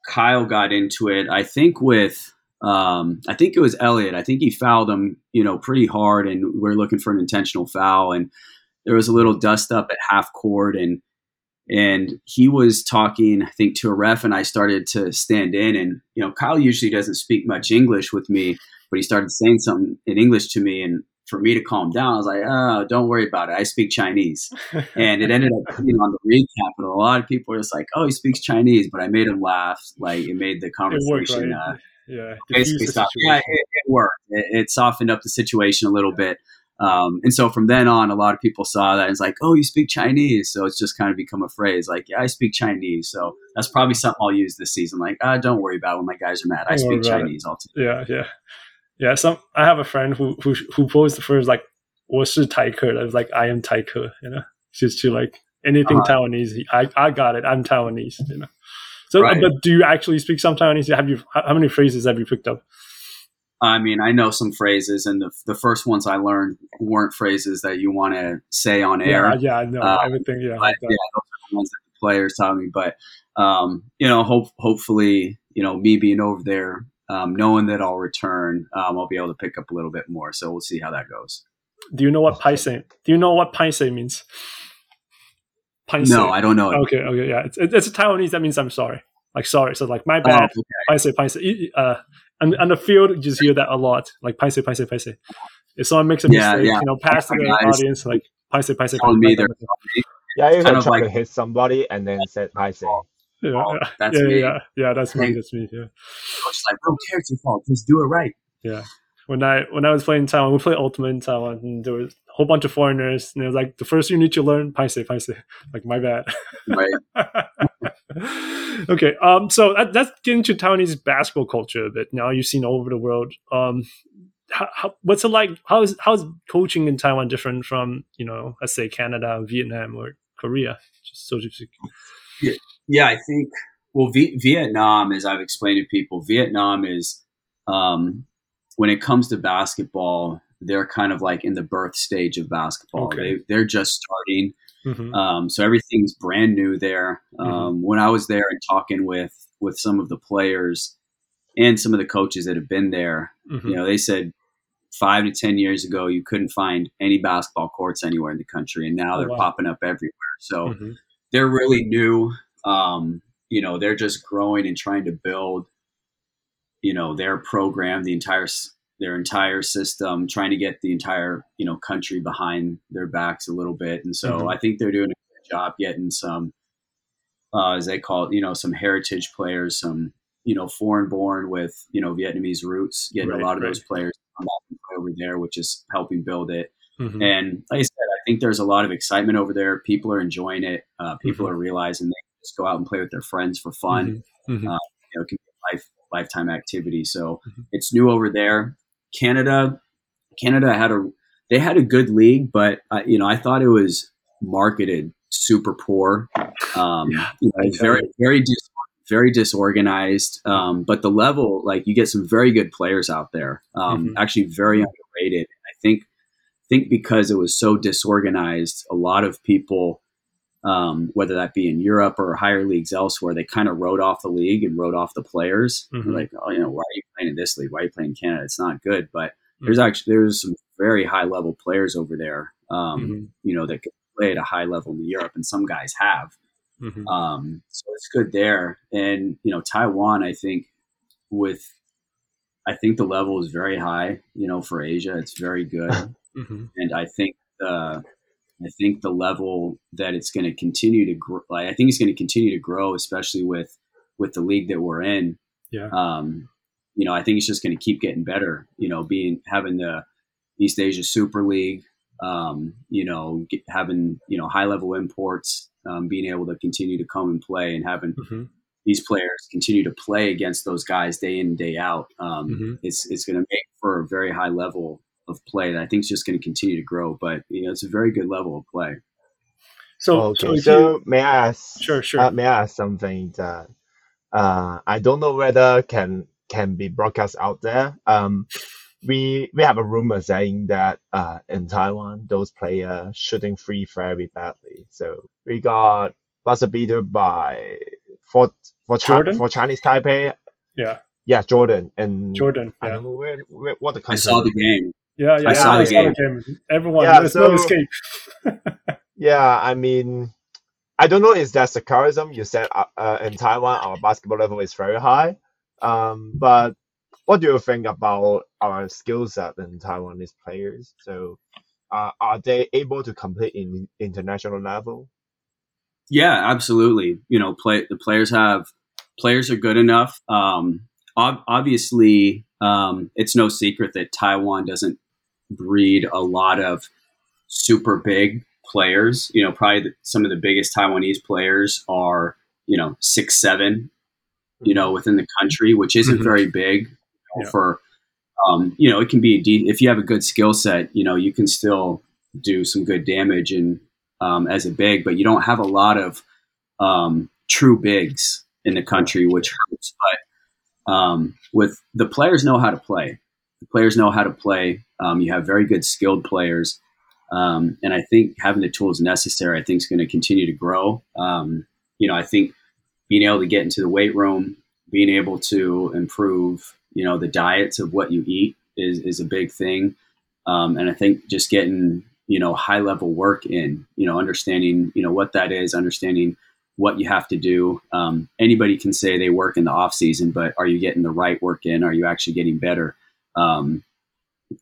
[0.09, 1.29] Kyle got into it.
[1.29, 4.15] I think with um, I think it was Elliot.
[4.15, 7.19] I think he fouled him, you know, pretty hard, and we are looking for an
[7.19, 8.13] intentional foul.
[8.13, 8.31] And
[8.87, 11.03] there was a little dust up at half court, and
[11.69, 15.75] and he was talking, I think, to a ref, and I started to stand in.
[15.75, 18.57] And you know, Kyle usually doesn't speak much English with me,
[18.91, 21.03] but he started saying something in English to me, and
[21.33, 23.55] for me to calm down, I was like, "Oh, don't worry about it.
[23.59, 24.53] I speak Chinese."
[24.95, 27.75] and it ended up being on the recap, and a lot of people were just
[27.75, 29.81] like, "Oh, he speaks Chinese," but I made him laugh.
[29.99, 31.73] Like it made the It worked, conversation right?
[31.73, 32.35] uh, yeah.
[32.51, 33.09] basically stop.
[33.17, 34.21] Yeah, it, it worked.
[34.29, 36.37] It, it softened up the situation a little bit.
[36.81, 39.37] Um, and so from then on, a lot of people saw that and it's like,
[39.41, 41.87] "Oh, you speak Chinese," so it's just kind of become a phrase.
[41.89, 44.99] Like, "Yeah, I speak Chinese," so that's probably something I'll use this season.
[44.99, 46.67] Like, ah, don't worry about it when my guys are mad.
[46.69, 47.09] I Don't speak it.
[47.09, 47.45] Chinese.
[47.47, 48.27] I'll t- Yeah, yeah,
[49.03, 51.65] yeah, some I have a friend who who who posed the first like
[52.09, 56.21] "was Taiko," that was like "I am Taiko," you know, just to like anything uh-huh.
[56.21, 56.65] Taiwanese.
[56.71, 57.45] I I got it.
[57.45, 58.47] I'm Taiwanese, you know.
[59.11, 59.41] So, right.
[59.41, 60.95] but do you actually speak some Taiwanese?
[60.95, 62.63] Have you how many phrases have you picked up?
[63.61, 67.63] I mean, I know some phrases, and the, the first ones I learned weren't phrases
[67.63, 69.27] that you want to say on air.
[69.31, 70.43] Yeah, yeah I know um, everything.
[70.43, 72.69] Yeah, I, yeah, those are the ones that the players taught me.
[72.73, 72.95] But
[73.35, 77.97] um, you know, hope hopefully, you know, me being over there um, knowing that I'll
[77.97, 80.33] return, um, I'll be able to pick up a little bit more.
[80.33, 81.45] So we'll see how that goes.
[81.95, 82.65] Do you know what paise?
[82.65, 84.25] Do you know what paise means?
[85.89, 86.11] Paise.
[86.11, 86.71] No, I don't know.
[86.71, 86.77] it.
[86.83, 87.43] Okay, okay, yeah.
[87.45, 88.31] It's, it's a Taiwanese.
[88.31, 89.03] That means I'm sorry.
[89.35, 89.75] Like sorry.
[89.77, 90.51] So like my Oh, bad.
[90.57, 90.63] okay.
[90.89, 91.71] Paise, paise.
[91.75, 91.97] Uh,
[92.41, 94.11] on, on the field, you just hear that a lot.
[94.23, 95.09] Like paise, paise, paise.
[95.77, 96.81] If someone makes a Yeah, mistake, yeah.
[96.81, 98.23] you know, pass to the audience, like
[98.53, 98.95] paise, paise, paise.
[99.01, 100.05] telling paise, paise.
[100.37, 102.87] Yeah, you Kind can of try like- to hit somebody and then said hi say.
[103.43, 104.41] Yeah, Oh, that's yeah, me.
[104.41, 104.93] yeah, yeah.
[104.95, 105.33] That's me.
[105.33, 105.69] That's me.
[105.73, 105.87] Yeah.
[106.45, 107.65] Coach like, bro, care it's your fault.
[107.69, 108.33] Just do it right.
[108.63, 108.85] Yeah.
[109.27, 111.95] When I when I was playing in Taiwan, we played Ultimate in Taiwan, and there
[111.95, 114.43] was a whole bunch of foreigners, and it was like the first you need to
[114.43, 115.31] learn paise, paise.
[115.73, 116.25] Like my bad.
[116.69, 117.47] Right.
[118.89, 122.09] okay, um, so that, that's getting to Taiwanese basketball culture a bit.
[122.13, 123.33] Now you've seen all over the world.
[123.51, 123.85] Um,
[124.51, 125.51] how, how, what's it like?
[125.67, 129.97] How is how is coaching in Taiwan different from you know, let's say Canada, Vietnam,
[129.97, 130.79] or Korea?
[131.05, 131.71] Just so to speak.
[132.89, 133.49] Yeah, I think.
[133.95, 137.23] Well, v- Vietnam, as I've explained to people, Vietnam is
[137.69, 138.25] um,
[138.77, 143.05] when it comes to basketball, they're kind of like in the birth stage of basketball.
[143.07, 143.37] Okay.
[143.37, 144.55] They they're just starting,
[144.87, 145.15] Mhm.
[145.15, 147.21] um, so everything's brand new there.
[147.39, 147.81] Um, Mhm.
[147.83, 150.97] When I was there and talking with with some of the players
[151.57, 153.65] and some of the coaches that have been there, Mhm.
[153.65, 154.33] you know, they said
[154.99, 158.87] five to ten years ago you couldn't find any basketball courts anywhere in the country,
[158.89, 159.37] and now Oh, they're wow.
[159.37, 160.35] popping up everywhere.
[160.41, 160.97] So Mhm.
[161.33, 162.33] they're really new.
[162.65, 165.67] Um, you know, they're just growing and trying to build,
[166.83, 168.47] you know, their program, the entire
[169.01, 173.53] their entire system, trying to get the entire you know country behind their backs a
[173.53, 174.05] little bit.
[174.05, 174.49] And so Mhm.
[174.49, 176.53] I think they're doing a good job getting some,
[177.55, 180.13] uh, as they call it, you know, some heritage players, some
[180.45, 183.69] you know foreign born with you know Vietnamese roots, getting Right, a lot of right.
[183.69, 186.73] those players to come back and play over there, which is helping build it.
[187.01, 187.23] Mhm.
[187.23, 189.81] And like I said, I think there's a lot of excitement over there.
[189.81, 190.85] People are enjoying it.
[190.99, 191.51] Uh, people Mhm.
[191.51, 194.23] are realizing they just go out and play with their friends for fun.
[194.49, 194.61] Mhm.
[194.63, 194.69] Mhm.
[194.75, 194.79] Uh,
[195.15, 197.05] You know, it can be a life lifetime activity.
[197.05, 197.67] So Mhm.
[197.73, 198.77] it's new over there.
[199.19, 199.81] Canada,
[200.41, 201.11] Canada had a
[201.51, 205.75] they had a good league, but uh, you know I thought it was marketed super
[205.75, 206.29] poor.
[206.77, 208.71] Um, Yeah, you know, very very dis-
[209.09, 210.41] very disorganized.
[210.47, 213.63] Um, but the level, like you get some very good players out there.
[213.75, 214.15] Um, Mhm.
[214.17, 215.47] Actually, very underrated.
[215.67, 216.05] I think
[216.69, 220.01] think because it was so disorganized, a lot of people,
[220.65, 224.23] um, whether that be in Europe or higher leagues elsewhere, they kind of wrote off
[224.23, 225.89] the league and wrote off the players.
[225.93, 226.15] Mhm.
[226.15, 227.71] Like, oh, you know, why are you playing in this league?
[227.73, 228.45] Why are you playing in Canada?
[228.45, 229.09] It's not good.
[229.13, 232.53] But there's actually there's some very high level players over there.
[232.71, 233.29] Um, Mhm.
[233.45, 236.31] You know, that can play at a high level in Europe, and some guys have.
[236.81, 237.07] Mhm.
[237.09, 238.79] Um, so it's good there.
[238.93, 240.67] And you know, Taiwan, I think
[241.31, 241.65] with
[242.67, 244.21] I think the level is very high.
[244.35, 245.91] You know, for Asia, it's very good
[246.37, 246.71] Mhm.
[246.77, 248.03] and I think the
[248.65, 251.99] I think the level that it's going to continue to grow, like, I think it's
[251.99, 253.77] going to continue to grow, especially with
[254.19, 255.39] with the league that we're in.
[255.73, 255.89] Yeah.
[255.93, 256.49] Um,
[256.95, 258.67] you know, I think it's just going to keep getting better.
[258.79, 260.05] You know, being having the
[260.61, 261.83] East Asia Super League,
[262.23, 266.99] um, you know, get, having you know high level imports, um, being able to continue
[266.99, 268.49] to come and play, and having Mhm.
[268.85, 272.07] these players continue to play against those guys day in and day out.
[272.19, 272.79] Um, Mhm.
[272.83, 276.01] It's it's going to make for a very high level of play that I think
[276.03, 277.17] is just going to continue to grow.
[277.21, 278.97] But you know, it's a very good level of play.
[279.99, 281.81] So, okay, so, so, you, may I ask?
[281.83, 282.21] Sure, sure.
[282.21, 283.69] Uh, may I ask something that
[284.33, 287.99] uh, I don't know whether can can be broadcast out there.
[288.07, 288.47] Um,
[289.07, 294.27] we we have a rumor saying that uh, in Taiwan those players shooting free very
[294.35, 294.87] badly.
[294.91, 297.79] So we got buzzer beater by
[298.25, 298.53] for
[298.87, 299.37] for Chi- Jordan?
[299.37, 300.35] for Chinese Taipei.
[300.77, 302.73] yeah, Yeah, Jordan and Jordan.
[302.81, 304.93] I Yeah, don't know where, where what the I saw the game.
[305.17, 305.49] Yeah, yeah.
[305.49, 306.13] I saw I the game.
[306.13, 306.59] game.
[306.71, 307.89] Everyone, Yeah, there's no escape.
[309.23, 310.35] Yeah, I mean,
[310.99, 312.33] I don't know if that's sarcasm.
[312.33, 315.37] You said uh, uh, in Taiwan our basketball level is very high.
[315.81, 316.75] Um, but
[317.27, 320.95] what do you think about our skill set in Taiwanese players?
[320.99, 321.39] So,
[321.93, 325.09] uh, are they able to compete in international level?
[326.11, 327.21] Yeah, absolutely.
[327.29, 328.67] You know, play the players have
[329.21, 330.21] players are good enough.
[330.29, 334.99] Um, ob- obviously, um, it's no secret that Taiwan doesn't
[335.57, 336.89] breed a lot of
[337.49, 339.31] super big players.
[339.35, 342.37] You know, probably the, some of the biggest Taiwanese players are
[342.67, 343.91] you know six seven.
[344.65, 346.25] You know, within the country, which isn't Mhm.
[346.25, 346.89] very big you
[347.37, 347.51] know, Yeah.
[347.51, 347.81] for.
[348.49, 350.91] Um, you know, it can be a de- if you have a good skill set.
[350.97, 352.03] You know, you can still
[352.41, 353.79] do some good damage and
[354.21, 356.23] um, as a big, but you don't have a lot of
[356.81, 359.95] um, true bigs in the country, which hurts.
[360.87, 363.19] But um, with the players know how to play.
[363.63, 364.85] The players know how to play.
[364.99, 366.81] Um, you have very good skilled players,
[367.31, 370.53] um, and I think having the tools necessary, I think, is going to continue to
[370.53, 371.01] grow.
[371.17, 371.65] Um,
[371.99, 372.55] you know, I think
[373.09, 374.57] being able to get into the weight room,
[374.91, 379.25] being able to improve, you know, the diets of what you eat is is a
[379.25, 379.95] big thing.
[380.45, 384.91] Um, and I think just getting you know high level work in, you know, understanding
[384.97, 386.37] you know what that is, understanding
[386.77, 387.81] what you have to do.
[387.93, 391.11] Um, anybody can say they work in the off season, but are you getting the
[391.11, 391.85] right work in?
[391.85, 392.97] Are you actually getting better?
[393.37, 393.83] Um,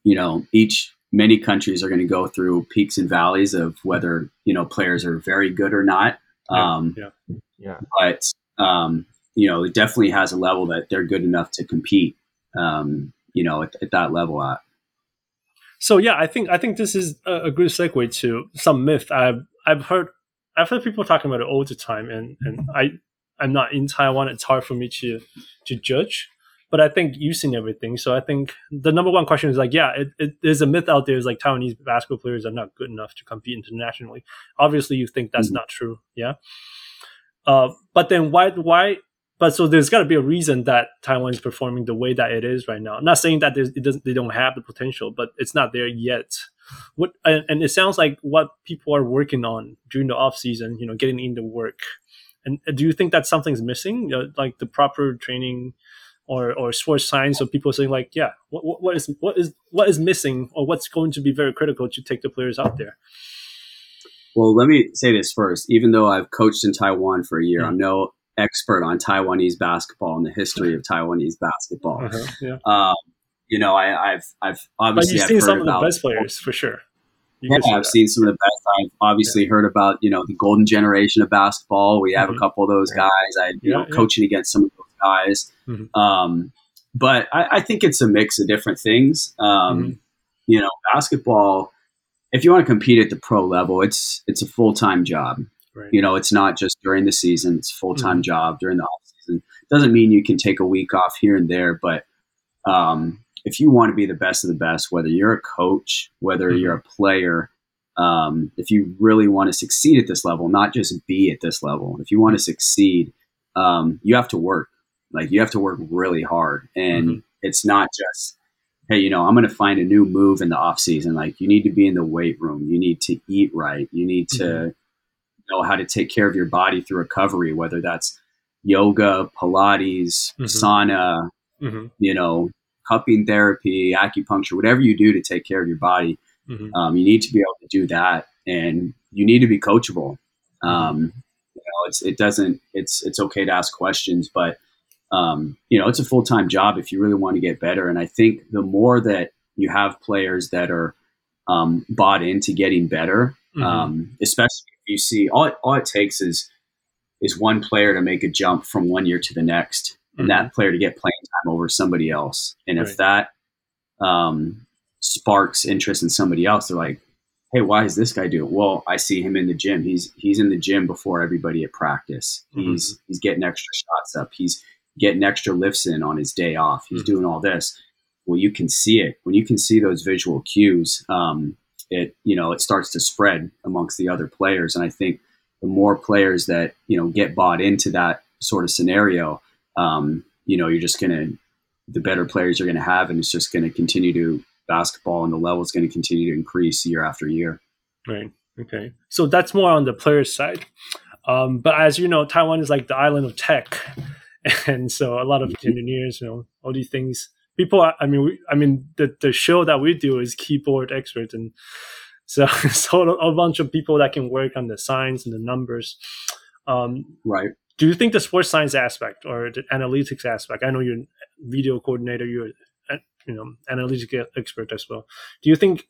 [0.04, 4.30] you know, each many countries are going to go through peaks and valleys of whether
[4.44, 6.18] you know players are very good or not.
[6.48, 7.37] Um, yeah.
[7.59, 7.80] Yeah.
[7.98, 8.22] But
[8.62, 12.16] um, you know, it definitely has a level that they're good enough to compete.
[12.56, 14.59] Um, you know, at, at, that level at.
[15.78, 19.11] So yeah, I think I think this is a, a good segue to some myth
[19.12, 20.09] I've I've heard
[20.56, 22.90] I've heard people talking about it all the time, and and I
[23.38, 24.28] I'm not in Taiwan.
[24.28, 25.20] It's hard for me to
[25.66, 26.28] to judge
[26.70, 27.96] but I think you've seen everything.
[27.96, 30.88] So I think the number one question is like, yeah, it, it, there's a myth
[30.88, 34.24] out there is like Taiwanese basketball players are not good enough to compete internationally.
[34.59, 35.56] Obviously, you think that's mm-hmm.
[35.56, 36.35] not true, yeah.
[37.46, 38.96] Uh, but then why why?
[39.38, 42.30] But so there's got to be a reason that Taiwan is performing the way that
[42.30, 42.96] it is right now.
[42.96, 45.88] I'm not saying that it doesn't they don't have the potential, but it's not there
[45.88, 46.37] yet.
[46.94, 50.76] What and, and it sounds like what people are working on during the off season,
[50.78, 51.80] you know, getting into work.
[52.44, 55.72] And do you think that something's missing, you know, like the proper training?
[56.30, 59.88] Or or sports science of people saying like yeah what, what is what is what
[59.88, 62.96] is missing or what's going to be very critical to take the players out there
[64.36, 67.60] well let me say this first even though i've coached in taiwan for a year
[67.60, 67.70] mm-hmm.
[67.70, 72.58] i'm no expert on taiwanese basketball and the history of taiwanese basketball uh-huh, yeah.
[72.64, 72.94] um,
[73.48, 76.52] you know I, have I've obviously but you've seen some of the best players for
[76.52, 76.78] sure
[77.40, 77.87] you yeah, I've that.
[77.87, 78.62] seen some of the best.
[78.79, 79.48] I've obviously yeah.
[79.48, 82.00] heard about you know the golden generation of basketball.
[82.00, 82.37] We have mm-hmm.
[82.37, 83.09] a couple of those guys.
[83.42, 85.53] I you yeah, know coaching against some of those guys.
[85.66, 85.98] Mm-hmm.
[85.98, 86.53] Um,
[86.94, 89.33] but I, I, think it's a mix of different things.
[89.38, 89.92] Um, mm-hmm.
[90.46, 91.72] You know, basketball.
[92.33, 95.38] If you want to compete at the pro level, it's it's a full time job.
[95.74, 95.88] Right.
[95.92, 98.22] You know, it's not just during the season; it's full time mm-hmm.
[98.22, 99.42] job during the off season.
[99.70, 102.05] Doesn't mean you can take a week off here and there, but
[102.66, 106.11] um, if you want to be the best of the best, whether you're a coach,
[106.20, 106.59] whether mm-hmm.
[106.59, 107.50] you're a player,
[107.96, 111.62] um, if you really want to succeed at this level, not just be at this
[111.62, 113.12] level, if you want to succeed,
[113.57, 114.68] um, you have to work.
[115.12, 117.18] Like you have to work really hard, and mm-hmm.
[117.42, 118.37] it's not just
[118.90, 121.14] hey, you know, I'm going to find a new move in the off season.
[121.14, 122.68] Like you need to be in the weight room.
[122.68, 123.88] You need to eat right.
[123.92, 124.70] You need to mm-hmm.
[125.48, 128.20] know how to take care of your body through recovery, whether that's
[128.64, 130.44] yoga, Pilates, mm-hmm.
[130.44, 131.31] sauna,
[131.62, 131.87] mm-hmm.
[132.00, 132.50] you know,
[132.90, 136.18] cupping therapy, acupuncture, whatever you do to take care of your body.
[136.48, 136.74] Mm-hmm.
[136.74, 140.18] Um, you need to be able to do that, and you need to be coachable.
[140.64, 140.68] Mm-hmm.
[140.68, 141.12] Um,
[141.55, 144.59] you know, it's it doesn't it's it's okay to ask questions, but
[145.12, 147.88] um, you know, it's a full time job if you really want to get better.
[147.88, 150.94] And I think the more that you have players that are
[151.48, 153.62] um, bought into getting better, mm-hmm.
[153.62, 156.50] um, especially if you see all it, all it takes is
[157.20, 160.44] is one player to make a jump from one year to the next, and mm-hmm.
[160.44, 162.54] that player to get playing time over somebody else.
[162.66, 162.87] And right.
[162.87, 163.30] if that
[164.00, 164.66] um,
[165.00, 167.00] sparks interest in somebody else, they're like,
[167.52, 169.83] "Hey, why is this guy doing?" Well, I see him in the gym.
[169.83, 172.44] He's he's in the gym before everybody at practice.
[172.54, 172.72] Mm-hmm.
[172.72, 174.33] He's he's getting extra shots up.
[174.35, 174.62] He's
[174.98, 176.87] getting extra lifts in on his day off.
[176.88, 177.12] He's mm-hmm.
[177.12, 177.80] doing all this.
[178.26, 181.04] Well, you can see it when you can see those visual cues.
[181.09, 181.56] Um,
[181.90, 185.20] it you know it starts to spread amongst the other players, and I think
[185.61, 189.42] the more players that you know get bought into that sort of scenario,
[189.80, 191.28] um, you know, you're just gonna
[191.88, 195.36] the better players you're gonna have, and it's just gonna continue to basketball, and the
[195.36, 197.60] level is going to continue to increase year after year.
[198.08, 198.30] Right.
[198.58, 198.92] Okay.
[199.08, 200.64] So that's more on the players' side.
[201.26, 203.76] Um, but as you know, Taiwan is like the island of tech.
[204.66, 207.28] and so a lot of engineers, you know, all these things.
[207.58, 210.92] People, are, I mean, we, I mean, the the show that we do is keyboard
[210.92, 211.52] expert, and
[212.24, 215.98] so so a bunch of people that can work on the science and the numbers.
[216.66, 217.50] Um, right.
[217.80, 220.62] Do you think the sports science aspect or the analytics aspect?
[220.62, 221.06] I know you're a
[221.40, 222.50] video coordinator, you're
[223.26, 225.06] you know analytics expert as well.
[225.42, 225.88] Do you think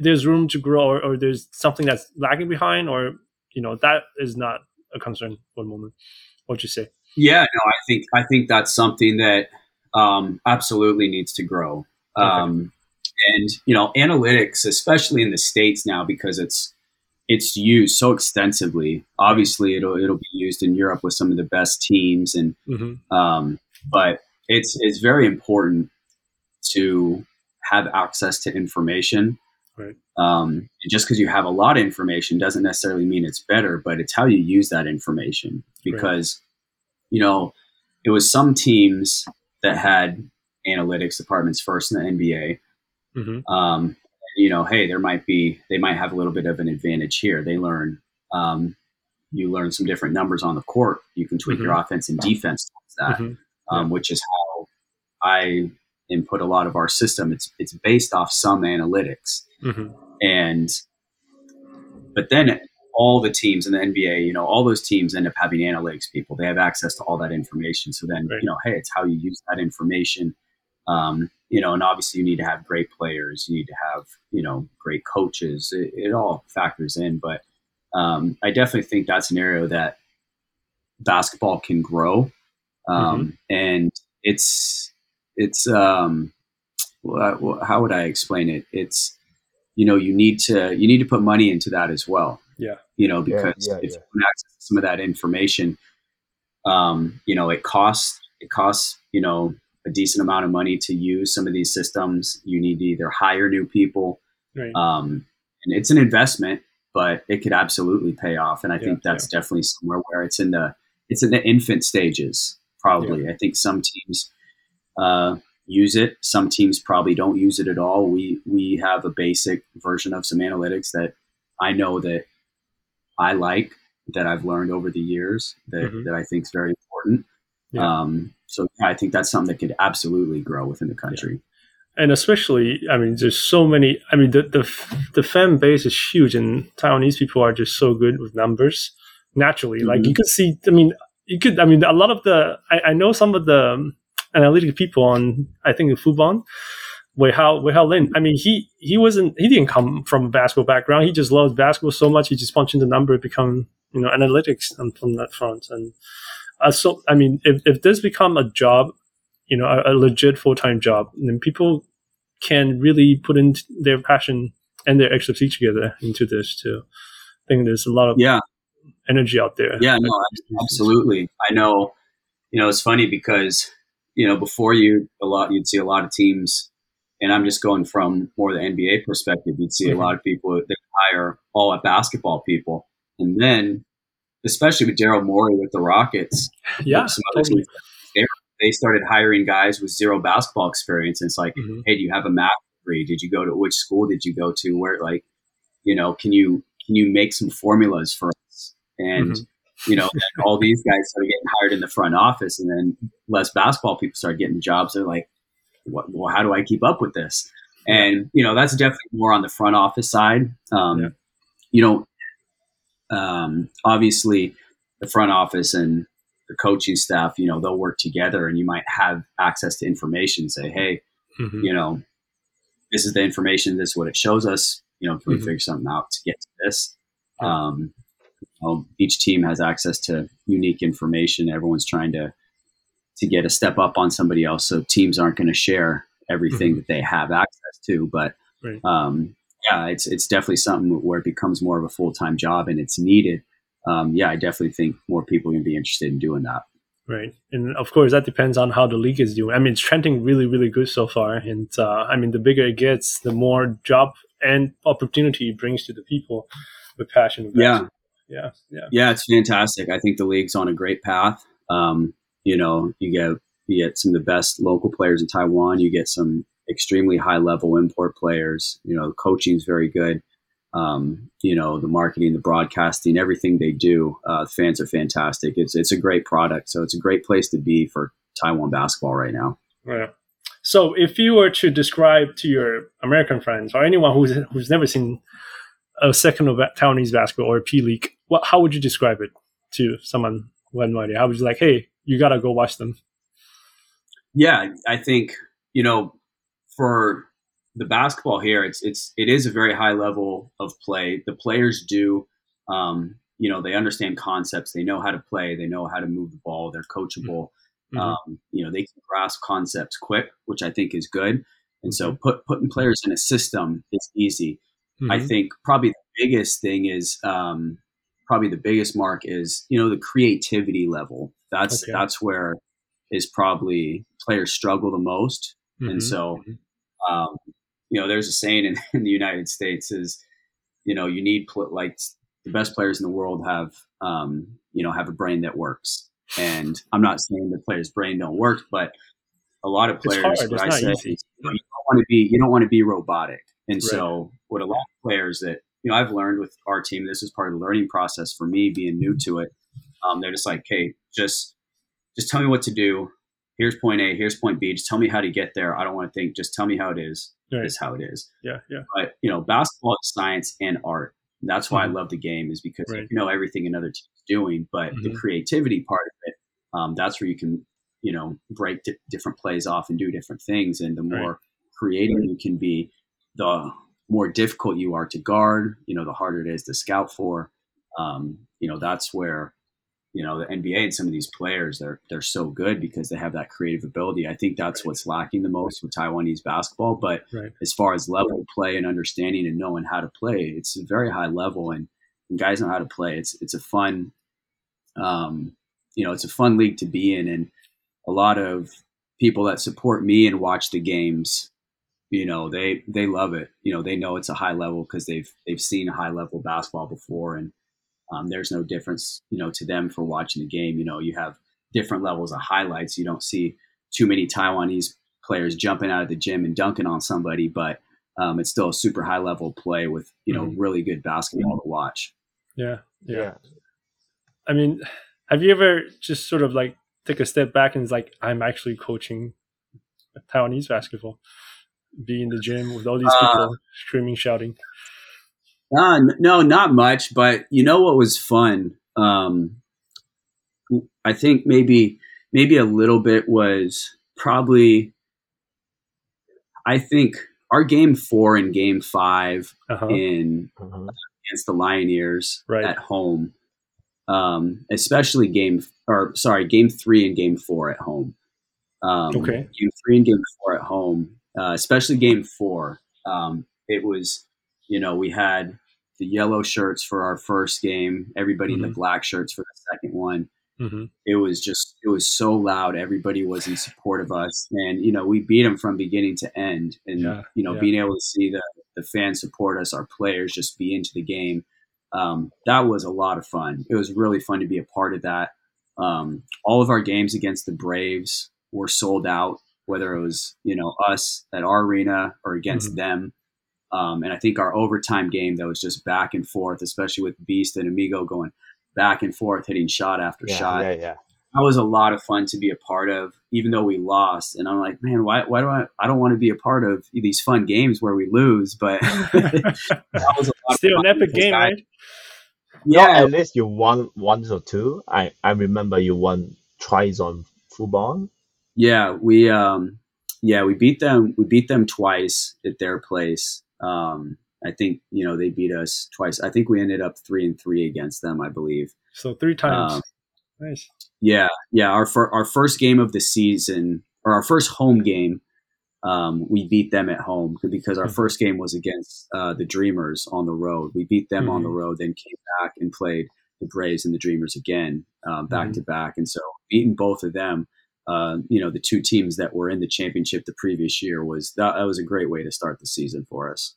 [0.00, 3.14] there's room to grow, or, or there's something that's lagging behind, or
[3.54, 4.60] you know that is not
[4.94, 5.94] a concern for the moment?
[6.44, 6.90] What'd you say?
[7.16, 9.48] Yeah, no, I think I think that's something that
[9.94, 11.86] um, absolutely needs to grow.
[12.18, 12.26] Okay.
[12.26, 12.72] Um,
[13.26, 16.74] and you know, analytics, especially in the states now, because it's
[17.28, 19.04] it's used so extensively.
[19.18, 23.14] Obviously, it'll it'll be used in Europe with some of the best teams, and mm-hmm.
[23.14, 23.58] um,
[23.90, 25.90] but it's it's very important
[26.72, 27.24] to
[27.70, 29.38] have access to information.
[29.76, 29.96] Right.
[30.18, 34.00] Um, just because you have a lot of information doesn't necessarily mean it's better, but
[34.00, 35.62] it's how you use that information.
[35.84, 36.40] Because
[37.10, 37.54] you know,
[38.04, 39.24] it was some teams
[39.62, 40.28] that had
[40.66, 42.58] analytics departments first in the NBA.
[43.16, 43.52] Mm-hmm.
[43.52, 43.96] Um,
[44.36, 47.18] you know, hey, there might be they might have a little bit of an advantage
[47.18, 47.42] here.
[47.42, 48.00] They learn,
[48.32, 48.76] um,
[49.30, 51.00] you learn some different numbers on the court.
[51.14, 53.38] You can tweak your offense and defense towards that, Mhm.
[53.70, 54.66] um, which is how
[55.22, 55.70] I
[56.10, 57.32] input a lot of our system.
[57.32, 59.94] It's it's based off some analytics, Mhm.
[60.20, 60.68] and
[62.14, 62.60] but then
[62.94, 66.10] all the teams in the NBA, you know, all those teams end up having analytics
[66.12, 66.36] people.
[66.36, 67.92] They have access to all that information.
[67.92, 68.42] So then, Right.
[68.42, 70.34] you know, hey, it's how you use that information.
[70.86, 73.46] Um, you know, and obviously you need to have great players.
[73.48, 75.72] You need to have, you know, great coaches.
[75.72, 77.18] It, it all factors in.
[77.18, 77.42] But
[77.94, 79.98] um, I definitely think that's an area that
[80.98, 82.32] basketball can grow.
[82.88, 83.92] Um, And
[84.24, 84.92] it's,
[85.36, 86.32] it's, um,
[87.02, 88.64] wha- wha- how would I explain it?
[88.72, 89.16] It's,
[89.76, 92.76] you know, you need to, you need to put money into that as well Yeah.
[92.96, 93.96] you know, because yeah, if yeah.
[93.96, 95.76] you want access to some of that information,
[96.64, 99.54] um, you know, it costs it costs you know
[99.86, 102.40] a decent amount of money to use some of these systems.
[102.44, 104.20] You need to either hire new people,
[104.54, 104.72] Right.
[104.74, 105.26] um,
[105.64, 106.62] and it's an investment,
[106.94, 108.64] but it could absolutely pay off.
[108.64, 110.74] And I Yeah, think that's definitely somewhere where it's in the
[111.08, 112.58] it's in the infant stages.
[112.80, 114.30] Probably, I think some teams
[114.98, 116.16] uh, use it.
[116.20, 118.08] Some teams probably don't use it at all.
[118.10, 121.14] We we have a basic version of some analytics that
[121.60, 122.24] I know that
[123.18, 123.72] I like
[124.08, 126.04] that I've learned over the years that, Mhm.
[126.04, 127.26] that I think is very important.
[127.70, 128.00] Yeah.
[128.00, 131.40] Um, so yeah, I think that's something that could absolutely grow within the country.
[132.02, 134.62] and especially i mean there's so many i mean the, the
[135.16, 138.78] the fan base is huge and taiwanese people are just so good with numbers
[139.44, 140.92] naturally like you could see i mean
[141.26, 143.96] you could i mean a lot of the i, I know some of the um,
[144.34, 146.42] analytic people on i think in fubon
[147.14, 148.10] Wei Hao, Wei Hao Lin.
[148.16, 151.04] I mean, he he wasn't he didn't come from a basketball background.
[151.04, 152.28] He just loves basketball so much.
[152.28, 155.66] He just punched in the number, become you know analytics on, from that front.
[155.70, 155.92] And
[156.70, 158.92] so, I mean, if if this become a job,
[159.46, 161.84] you know, a, a legit full time job, then people
[162.42, 164.52] can really put in their passion
[164.86, 166.82] and their expertise together into this too.
[166.84, 168.40] I think there's a lot of Yeah,
[169.08, 169.78] energy out there.
[169.80, 170.10] Yeah, no,
[170.62, 171.28] absolutely.
[171.48, 171.92] I know.
[172.50, 173.70] You know, it's funny because
[174.14, 176.70] you know before you a lot you'd see a lot of teams,
[177.20, 179.54] and I'm just going from more the NBA perspective.
[179.58, 179.96] You'd see Mhm.
[179.96, 180.76] a lot of people that
[181.12, 183.84] hire all at basketball people, and then
[184.44, 186.48] especially with Daryl Morey with the Rockets,
[186.84, 187.64] Yeah, some other totally.
[188.14, 188.28] teams,
[188.60, 191.20] they, started hiring guys with zero basketball experience.
[191.20, 191.82] And it's like, Mhm.
[191.84, 192.50] hey, do you have a math
[192.80, 193.04] degree?
[193.04, 194.78] Did you go to which school did you go to?
[194.78, 195.24] Where like,
[195.84, 198.74] you know, can you can you make some formulas for us?
[198.98, 199.36] And
[199.88, 202.96] you know, then all these guys started getting hired in the front office, and then
[203.28, 204.94] less basketball people started getting jobs.
[204.94, 205.28] They're like,
[205.84, 207.50] what, well, how do I keep up with this?
[207.88, 210.54] And you know, that's definitely more on the front office side.
[210.70, 211.08] Um, Yeah.
[211.72, 212.04] You know,
[213.10, 214.54] um, obviously,
[215.00, 216.06] the front office and
[216.48, 220.48] the coaching staff, you know, they'll work together, and you might have access to information.
[220.48, 221.00] Say, hey,
[221.38, 221.62] Mhm.
[221.64, 222.02] you know,
[222.90, 223.76] this is the information.
[223.78, 224.82] This is what it shows us.
[225.00, 225.44] You know, can we Mhm.
[225.44, 226.96] figure something out to get to this?
[227.40, 227.94] Um,
[228.40, 231.48] you know, each team has access to unique information.
[231.48, 232.32] Everyone's trying to
[233.18, 234.64] to get a step up on somebody else.
[234.64, 238.06] So teams aren't going to share everything that they have access to.
[238.06, 238.80] But Right.
[238.84, 239.36] um,
[239.70, 242.78] yeah, it's it's definitely something where it becomes more of a full time job and
[242.78, 243.42] it's needed.
[243.86, 246.62] Um, yeah, I definitely think more people are going to be interested in doing that.
[247.08, 249.54] Right, and of course that depends on how the league is doing.
[249.54, 252.66] I mean, it's trending really, really good so far, and uh, I mean, the bigger
[252.66, 256.48] it gets, the more job and opportunity it brings to the people
[256.98, 257.52] with passion.
[257.54, 257.86] Yeah.
[258.28, 258.88] yeah, yeah.
[258.90, 259.88] Yeah, it's fantastic.
[259.88, 261.44] I think the league's on a great path.
[261.70, 265.80] Um, you know, you get you get some of the best local players in Taiwan.
[265.80, 268.80] You get some extremely high level import players.
[268.84, 270.22] You know, the is very good.
[270.74, 274.16] Um, you know, the marketing, the broadcasting, everything they do.
[274.26, 275.54] Uh, the fans are fantastic.
[275.56, 276.70] It's it's a great product.
[276.70, 279.58] So it's a great place to be for Taiwan basketball right now.
[279.86, 280.06] Yeah.
[280.62, 284.86] So, if you were to describe to your American friends or anyone who's who's never
[284.86, 285.20] seen
[286.00, 289.30] a second of Taiwanese basketball or P League, what how would you describe it
[289.72, 291.18] to someone who had no idea?
[291.18, 292.96] How would you like, hey, you gotta go watch them?
[294.34, 295.34] Yeah, I think
[295.72, 296.14] you know
[296.76, 297.24] for
[297.74, 301.22] the basketball here, it's it's it is a very high level of play.
[301.26, 302.26] The players do,
[302.68, 304.72] um, you know, they understand concepts.
[304.72, 305.56] They know how to play.
[305.56, 306.70] They know how to move the ball.
[306.70, 307.48] They're coachable.
[307.94, 308.00] Mhm.
[308.00, 311.44] Um, you know, they can grasp concepts quick, which I think is good.
[311.82, 314.60] And so, put putting players in a system is easy.
[315.10, 315.28] I Mhm.
[315.28, 317.78] think probably the biggest thing is um,
[318.26, 321.32] probably the biggest mark is you know the creativity level.
[321.50, 321.92] That's Okay.
[321.92, 322.54] that's where
[323.10, 325.54] is probably players struggle the most.
[325.88, 326.02] And Mhm.
[326.02, 326.42] so,
[327.10, 327.36] um,
[327.90, 330.24] you know, there's a saying in, in the United States is,
[330.84, 331.98] you know, you need pl- like
[332.44, 336.08] the best players in the world have, um, you know, have a brain that works.
[336.38, 338.92] And I'm not saying the player's brain don't work, but
[339.64, 341.18] a lot of players, what I say, easy.
[341.38, 341.58] you, don't
[341.88, 343.42] want to be, you don't want to be robotic.
[343.68, 347.06] And so, what a lot of players that you know, I've learned with our team.
[347.06, 349.50] This is part of the learning process for me, being new to it.
[350.04, 351.54] Um, they're just like, hey, just
[352.16, 353.10] just tell me what to do.
[353.62, 354.16] Here's point A.
[354.16, 354.72] Here's point B.
[354.72, 355.78] Just tell me how to get there.
[355.78, 356.34] I don't want to think.
[356.34, 357.32] Just tell me how it is.
[357.52, 357.64] Right.
[357.64, 358.28] Is how it is.
[358.42, 358.80] Yeah, yeah.
[358.96, 361.14] But you know, basketball is science and art.
[361.40, 361.90] And that's why Mhm.
[361.90, 363.06] I love the game is because Right.
[363.08, 365.14] you know everything another team's doing, but the Mhm.
[365.16, 366.34] creativity part of it,
[366.72, 367.64] um, that's where you can,
[368.02, 370.80] you know, break di- different plays off and do different things.
[370.80, 371.20] And the Right.
[371.20, 371.38] more
[371.78, 372.90] creative you can be,
[373.36, 373.70] the
[374.08, 375.76] more difficult you are to guard.
[375.86, 377.52] You know, the harder it is to scout for.
[377.96, 379.54] Um, you know, that's where
[380.14, 383.16] you know the NBA and some of these players they're they're so good because they
[383.16, 384.26] have that creative ability.
[384.28, 384.86] I think that's Right.
[384.88, 386.96] what's lacking the most with Taiwanese basketball.
[386.96, 387.52] But Right.
[387.62, 390.84] as far as level of play and understanding and knowing how to play, it's a
[390.84, 391.88] very high level and,
[392.30, 393.16] and guys know how to play.
[393.18, 394.12] It's it's a fun
[394.96, 395.56] um,
[395.94, 397.50] you know, it's a fun league to be in and
[398.06, 398.70] a lot of
[399.20, 401.50] people that support me and watch the games,
[402.10, 403.50] you know, they they love it.
[403.62, 406.86] You know, they know it's a high level because they've they've seen high level basketball
[406.86, 407.52] before and
[408.12, 410.78] um, there's no difference, you know, to them for watching the game.
[410.78, 411.36] You know, you have
[411.72, 412.98] different levels of highlights.
[412.98, 413.56] You don't see
[413.90, 414.94] too many Taiwanese
[415.24, 417.80] players jumping out of the gym and dunking on somebody, but
[418.18, 420.54] um, it's still a super high level play with you know Mhm.
[420.58, 422.14] really good basketball to watch.
[422.56, 423.16] Yeah, yeah.
[423.16, 423.34] Yeah.
[424.46, 424.80] I mean,
[425.30, 428.42] have you ever just sort of like take a step back and it's like, I'm
[428.42, 429.32] actually coaching
[430.32, 431.18] Taiwanese basketball,
[432.04, 433.56] be in the gym with all these Uh, people
[433.86, 434.56] screaming, shouting.
[435.76, 437.14] Uh, no, not much.
[437.14, 438.76] But you know what was fun?
[438.96, 439.56] Um,
[441.04, 441.98] I think maybe
[442.32, 444.92] maybe a little bit was probably.
[446.64, 447.16] I think
[447.50, 449.88] our game four and game five Uh-huh.
[449.88, 450.88] in Mhm.
[451.26, 452.64] against the Lioneers Right.
[452.64, 453.34] at home,
[454.08, 458.14] um, especially game or sorry, game three and game four at home.
[458.82, 459.48] Um, Okay.
[459.58, 462.80] Game three and game four at home, uh, especially game four.
[463.06, 464.24] Um, it was,
[464.72, 465.58] you know, we had
[466.00, 468.74] the yellow shirts for our first game, everybody in the Mhm.
[468.74, 470.28] black shirts for the second one.
[470.58, 472.76] hmm It was just, it was so loud.
[472.76, 476.38] Everybody was in support of us, and you know, we beat them from beginning to
[476.38, 476.78] end.
[476.86, 477.60] And Yeah, you know, yeah.
[477.60, 478.42] being able to see the
[478.76, 481.44] the fans support us, our players just be into the game.
[481.92, 483.66] Um, that was a lot of fun.
[483.68, 485.32] It was really fun to be a part of that.
[485.76, 490.56] Um, all of our games against the Braves were sold out, whether it was you
[490.56, 492.76] know us at our arena or against Mhm.
[492.76, 493.12] them.
[493.72, 497.24] Um, and I think our overtime game that was just back and forth, especially with
[497.26, 498.32] Beast and Amigo going
[498.76, 500.94] back and forth, hitting shot after Yeah, shot yeah, yeah.
[501.34, 504.36] that was a lot of fun to be a part of, even though we lost.
[504.36, 506.64] And I'm like, man, why, why do I, I don't want to be a part
[506.64, 510.86] of these fun games where we lose, but that was a lot Still of an
[510.86, 511.66] epic game, I- right?
[512.64, 514.82] Yeah, Yeah, at least you won once or two.
[514.86, 517.24] I, I remember you won twice on
[517.58, 518.08] Fubon.
[518.54, 519.78] yeah, we, um,
[520.22, 521.14] yeah, we beat them.
[521.18, 523.41] We beat them twice at their place.
[523.62, 526.20] Um, I think you know they beat us twice.
[526.20, 528.20] I think we ended up three and three against them.
[528.20, 528.72] I believe.
[528.92, 529.74] So three times.
[529.74, 529.80] Um,
[530.40, 530.68] nice.
[531.00, 531.68] Yeah, yeah.
[531.70, 535.20] Our fir- our first game of the season, or our first home game,
[535.84, 537.94] um, we beat them at home because our Mhm.
[537.94, 540.72] first game was against uh, the Dreamers on the road.
[540.74, 541.54] We beat them on the Mhm.
[541.54, 543.06] road, then came back and played
[543.40, 545.54] the Braves and the Dreamers again, um, back Mhm.
[545.54, 545.94] to back.
[545.96, 547.46] And so beating both of them,
[547.86, 551.32] uh, you know, the two teams that were in the championship the previous year was
[551.36, 553.56] that, that was a great way to start the season for us.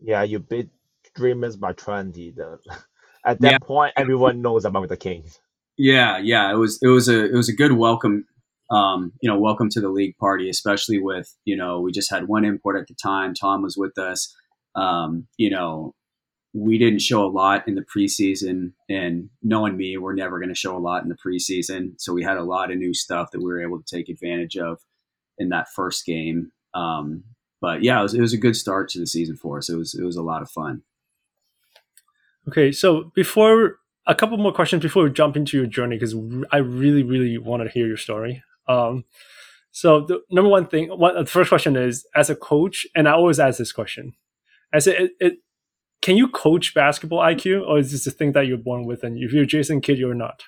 [0.00, 0.70] Yeah, you beat
[1.14, 2.32] Dreamers by 20.
[2.32, 2.58] The,
[3.24, 3.58] at that Yeah.
[3.60, 5.40] point, everyone knows about the Kings.
[5.76, 8.26] Yeah, yeah, it was it was a it was a good welcome,
[8.70, 12.28] um, you know, welcome to the league party, especially with you know we just had
[12.28, 13.34] one import at the time.
[13.34, 14.34] Tom was with us.
[14.74, 15.94] Um, you know,
[16.52, 20.54] we didn't show a lot in the preseason, and knowing me, we're never going to
[20.54, 21.92] show a lot in the preseason.
[21.98, 24.56] So we had a lot of new stuff that we were able to take advantage
[24.56, 24.80] of
[25.38, 26.50] in that first game.
[26.74, 27.24] Um,
[27.60, 29.68] but yeah, it was, it was a good start to the season for us.
[29.68, 30.82] It was it was a lot of fun.
[32.48, 36.16] Okay, so before a couple more questions before we jump into your journey, because
[36.50, 38.42] I really, really want to hear your story.
[38.66, 39.04] Um,
[39.70, 43.12] so the number one thing, what the first question is, as a coach, and I
[43.12, 44.14] always ask this question:
[44.78, 45.34] say, it, it,
[46.02, 49.18] can you coach basketball IQ, or is this a thing that you're born with, and
[49.18, 50.42] if you're Jason Kidd, you're not?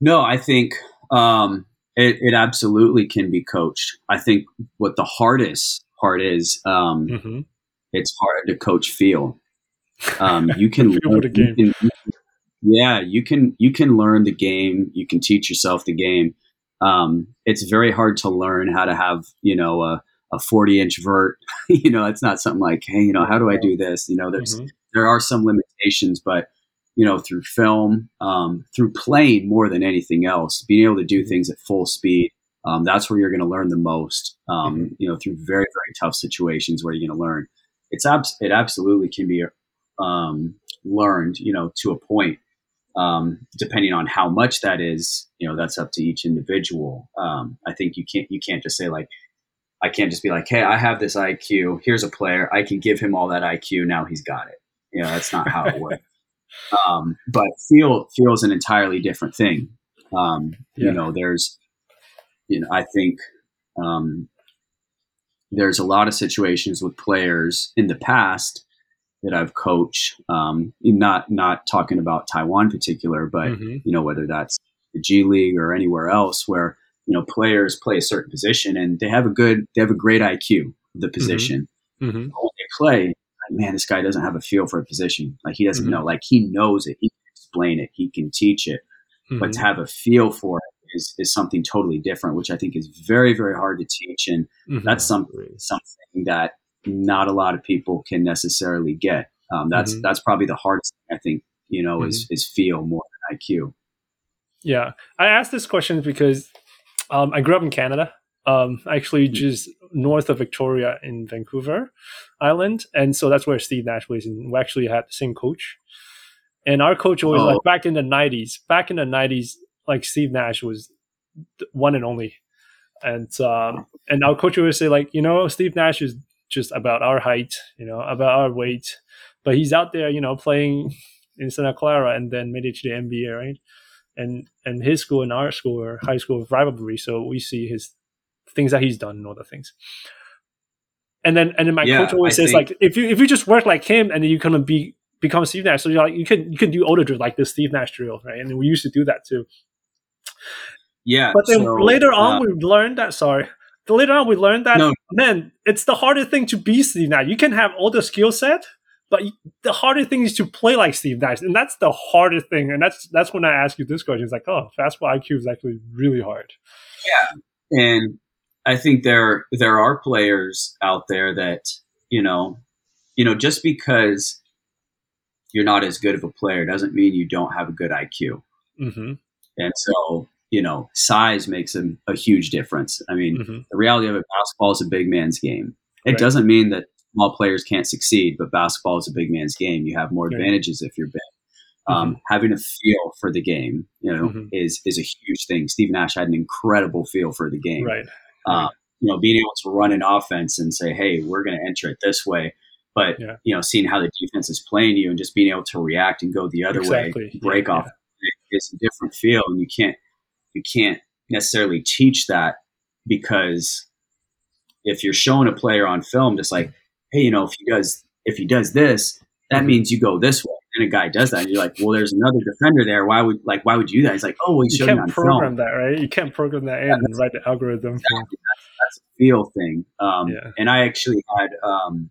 [0.00, 0.74] No, I think
[1.10, 3.96] um, it, it absolutely can be coached.
[4.08, 4.44] I think
[4.78, 7.40] what the hardest part is, um, hmm
[7.96, 9.38] it's hard to coach feel.
[10.18, 11.54] Um, you can, learn- the game.
[11.56, 11.90] you can-
[12.66, 14.90] yeah, you can you can learn the game.
[14.94, 16.34] You can teach yourself the game.
[16.80, 20.02] Um, it's very hard to learn how to have you know a,
[20.32, 21.38] a forty inch vert.
[21.68, 24.08] you know, it's not something like hey, you know, how do I do this?
[24.08, 24.68] You know, there's Mhm.
[24.94, 26.48] there are some limitations, but
[26.96, 31.24] you know, through film, um, through playing more than anything else, being able to do
[31.24, 32.30] things at full speed,
[32.64, 34.36] um, that's where you're going to learn the most.
[34.48, 37.46] Um, You know, through very very tough situations where you're going to learn.
[37.90, 39.44] it's abs- it absolutely can be
[40.00, 40.54] um,
[40.84, 42.38] learned, you know, to a point.
[42.96, 47.08] Um, depending on how much that is, you know, that's up to each individual.
[47.18, 49.08] Um, I think you can't you can't just say like,
[49.82, 51.80] I can't just be like, hey, I have this IQ.
[51.84, 52.52] Here's a player.
[52.54, 53.86] I can give him all that IQ.
[53.86, 54.54] Now he's got it.
[54.92, 56.02] You know, that's not how it works.
[56.86, 59.70] Um, but feel feels an entirely different thing.
[60.16, 60.86] Um, Yeah.
[60.86, 61.58] You know, there's,
[62.46, 63.18] you know, I think
[63.76, 64.28] um,
[65.50, 68.64] there's a lot of situations with players in the past
[69.24, 70.20] that I've coached.
[70.28, 73.82] Um, not not talking about Taiwan in particular, but Mhm.
[73.84, 74.56] you know whether that's
[74.92, 79.00] the G League or anywhere else where you know players play a certain position and
[79.00, 81.68] they have a good they have a great IQ of the position.
[82.00, 82.12] Mhm.
[82.30, 83.14] But when they play, like,
[83.50, 85.38] man, this guy doesn't have a feel for a position.
[85.44, 85.90] Like he doesn't Mhm.
[85.90, 86.04] know.
[86.04, 86.96] Like he knows it.
[87.00, 87.90] He can explain it.
[87.92, 88.80] He can teach it.
[89.40, 92.76] But to have a feel for it is, is something totally different, which I think
[92.76, 94.28] is very, very hard to teach.
[94.28, 94.82] And Mhm.
[94.84, 95.26] that's some,
[95.56, 96.52] something that
[96.86, 99.30] not a lot of people can necessarily get.
[99.52, 103.02] Um, that's that's probably the hardest thing I think, you know, is is feel more
[103.30, 103.72] than IQ.
[104.62, 106.50] Yeah, I asked this question because
[107.10, 108.12] um, I grew up in Canada,
[108.46, 111.92] um, actually just north of Victoria in Vancouver
[112.40, 114.26] Island, and so that's where Steve Nash was.
[114.26, 115.78] And we actually had the same coach,
[116.66, 117.46] and our coach always Oh.
[117.46, 118.58] like back in the '90s.
[118.68, 120.90] Back in the '90s, like Steve Nash was
[121.72, 122.34] one and only,
[123.02, 126.16] and um, and our coach always say like, you know, Steve Nash is
[126.50, 128.98] just about our height, you know, about our weight,
[129.44, 130.92] but he's out there, you know, playing
[131.38, 133.56] in Santa Clara and then made it to the NBA, right?
[134.16, 137.90] And and his school and our school are high school rivalry, so we see his
[138.54, 139.72] things that he's done and all the things.
[141.24, 143.18] And then and then my Yeah, coach always I says think- like if you if
[143.18, 145.88] you just work like him and then you kind of be become Steve Nash, so
[145.88, 148.38] you're like you can you can do older drill like the Steve Nash drill, right?
[148.38, 149.46] And we used to do that too.
[151.04, 151.32] Yeah.
[151.34, 153.48] But then so, later on uh, we learned that sorry.
[153.88, 154.92] Later on we learned that No.
[155.12, 157.26] man, it's the harder thing to be Steve Nash.
[157.28, 158.64] You can have all the skill set,
[159.16, 159.22] but
[159.62, 162.70] the harder thing is to play like Steve Nash, and that's the harder thing.
[162.70, 164.24] And that's that's when I ask you this question.
[164.24, 166.52] It's like, oh, fastball IQ is actually really hard.
[167.06, 168.18] Yeah, and
[168.66, 171.60] I think there there are players out there that
[172.10, 172.58] you know,
[173.16, 174.40] you know, just because
[175.52, 178.42] you're not as good of a player doesn't mean you don't have a good IQ.
[178.78, 179.12] hmm
[179.56, 183.00] And so, you know, size makes a, a huge difference.
[183.08, 185.76] I mean, hmm the reality of it, basketball is a big man's game.
[186.04, 186.18] It Right.
[186.18, 189.86] doesn't mean that small players can't succeed, but basketball is a big man's game.
[189.86, 191.20] You have more advantages if you're big.
[191.86, 194.48] Um, Having a feel for the game, you know, Mhm.
[194.52, 195.68] is is a huge thing.
[195.68, 197.84] Steve Nash had an incredible feel for the game.
[197.84, 198.06] Right.
[198.46, 201.62] Um, you know, being able to run an offense and say, "Hey, we're going to
[201.66, 202.54] enter it this way,"
[202.94, 203.36] but Yeah.
[203.44, 206.22] you know, seeing how the defense is playing you and just being able to react
[206.22, 207.24] and go the other Exactly.
[207.26, 207.88] way, break Yeah, off,
[208.50, 209.96] it's a different feel, and you can't
[210.54, 211.00] you can't
[211.30, 212.56] necessarily teach that
[213.06, 213.86] because
[214.84, 216.72] if you're showing a player on film, just like,
[217.14, 219.66] hey, you know, if he does if he does this, that Mhm.
[219.66, 220.52] means you go this way.
[220.76, 223.06] And a guy does that, and you're like, well, there's another defender there.
[223.06, 224.14] Why would like why would you do that?
[224.14, 225.56] He's like, oh, well, he You can't program film.
[225.56, 225.96] that, right?
[225.98, 227.94] You can't program that in and write the algorithm.
[227.94, 228.38] Exactly.
[228.48, 229.84] That's, that's a feel thing.
[230.00, 230.50] Um, Yeah.
[230.58, 232.10] And I actually had um,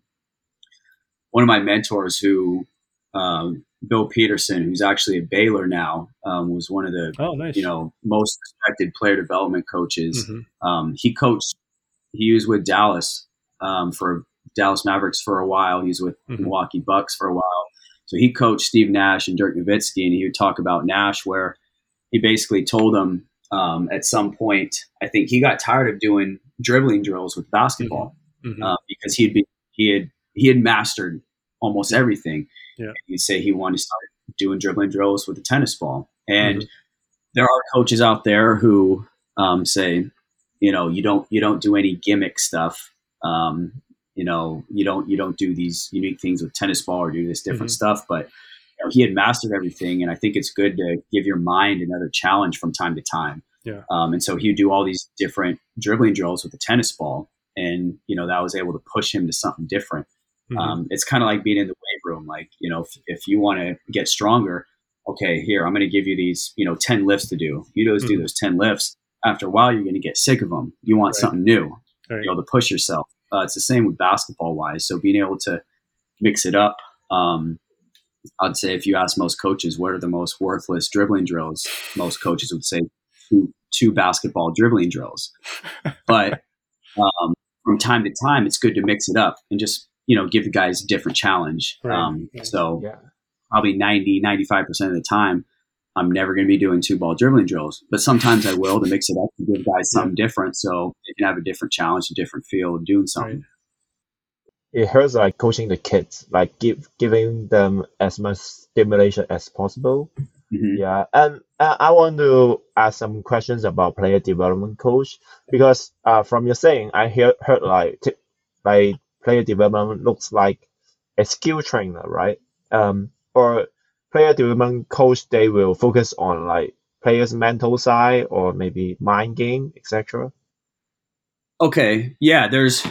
[1.32, 2.64] one of my mentors who,
[3.12, 7.56] um, Bill Peterson, who's actually at Baylor now, um, was one of the Oh, nice.
[7.56, 10.26] you know most respected player development coaches.
[10.26, 10.46] Mhm.
[10.66, 11.54] Um, he coached.
[12.12, 13.26] He was with Dallas
[13.60, 14.24] um, for
[14.56, 15.80] Dallas Mavericks for a while.
[15.82, 16.40] He was with Mhm.
[16.40, 17.66] Milwaukee Bucks for a while.
[18.06, 21.56] So he coached Steve Nash and Dirk Nowitzki, and he would talk about Nash, where
[22.10, 26.40] he basically told him um, at some point, I think he got tired of doing
[26.60, 28.60] dribbling drills with basketball Mhm.
[28.64, 31.20] uh, because he'd be he had he had mastered
[31.60, 32.48] almost everything.
[32.78, 32.92] Yeah.
[33.06, 34.00] He'd say he wanted to start
[34.38, 36.66] doing dribbling drills with a tennis ball, and Mm-hmm.
[37.34, 40.10] there are coaches out there who um, say,
[40.60, 42.92] you know, you don't you don't do any gimmick stuff.
[43.22, 43.82] Um,
[44.14, 47.26] you know, you don't you don't do these unique things with tennis ball or do
[47.26, 47.74] this different Mhm.
[47.74, 48.06] stuff.
[48.08, 48.28] But
[48.78, 51.80] you know, he had mastered everything, and I think it's good to give your mind
[51.82, 53.42] another challenge from time to time.
[53.64, 53.82] Yeah.
[53.90, 57.30] Um, and so he would do all these different dribbling drills with the tennis ball,
[57.56, 60.06] and you know that was able to push him to something different.
[60.50, 60.58] Mhm.
[60.58, 62.26] Um, it's kind of like being in the weight room.
[62.26, 64.66] Like, you know, if, if you want to get stronger,
[65.08, 67.64] okay, here, I'm going to give you these, you know, 10 lifts to do.
[67.72, 68.20] You just do Mhm.
[68.20, 68.94] those 10 lifts.
[69.24, 70.74] After a while, you're going to get sick of them.
[70.82, 71.20] You want Right.
[71.22, 71.78] something new,
[72.10, 72.20] Right.
[72.22, 73.08] you know, to push yourself.
[73.34, 74.86] Uh, it's the same with basketball wise.
[74.86, 75.60] So being able to
[76.20, 76.76] mix it up.
[77.10, 77.58] Um,
[78.40, 81.66] I'd say if you ask most coaches, what are the most worthless dribbling drills?
[81.96, 82.80] Most coaches would say
[83.28, 85.30] two, two basketball dribbling drills.
[86.06, 86.42] But
[86.98, 90.28] um, from time to time, it's good to mix it up and just, you know,
[90.28, 91.78] give the guys a different challenge.
[91.82, 91.98] Right.
[91.98, 92.96] Um, so Yeah.
[93.50, 95.44] probably 90, 95% of the time,
[95.96, 97.84] I'm never going to be doing two ball dribbling drills.
[97.90, 101.14] But sometimes I will to mix it up to give guys something different so they
[101.14, 103.44] can have a different challenge, a different feel of doing something.
[104.72, 110.10] it hurts like coaching the kids, like give giving them as much stimulation as possible.
[110.52, 110.78] Mhm.
[110.78, 115.18] Yeah, and uh, I want to ask some questions about player development coach
[115.50, 118.14] because uh, from your saying, I hear heard like t-
[118.64, 120.68] like player development looks like
[121.16, 122.40] a skill trainer, right?
[122.72, 123.68] Um, or
[124.14, 129.72] player development coach they will focus on like players' mental side or maybe mind game,
[129.76, 130.30] etc.
[131.60, 132.86] Okay, yeah, there's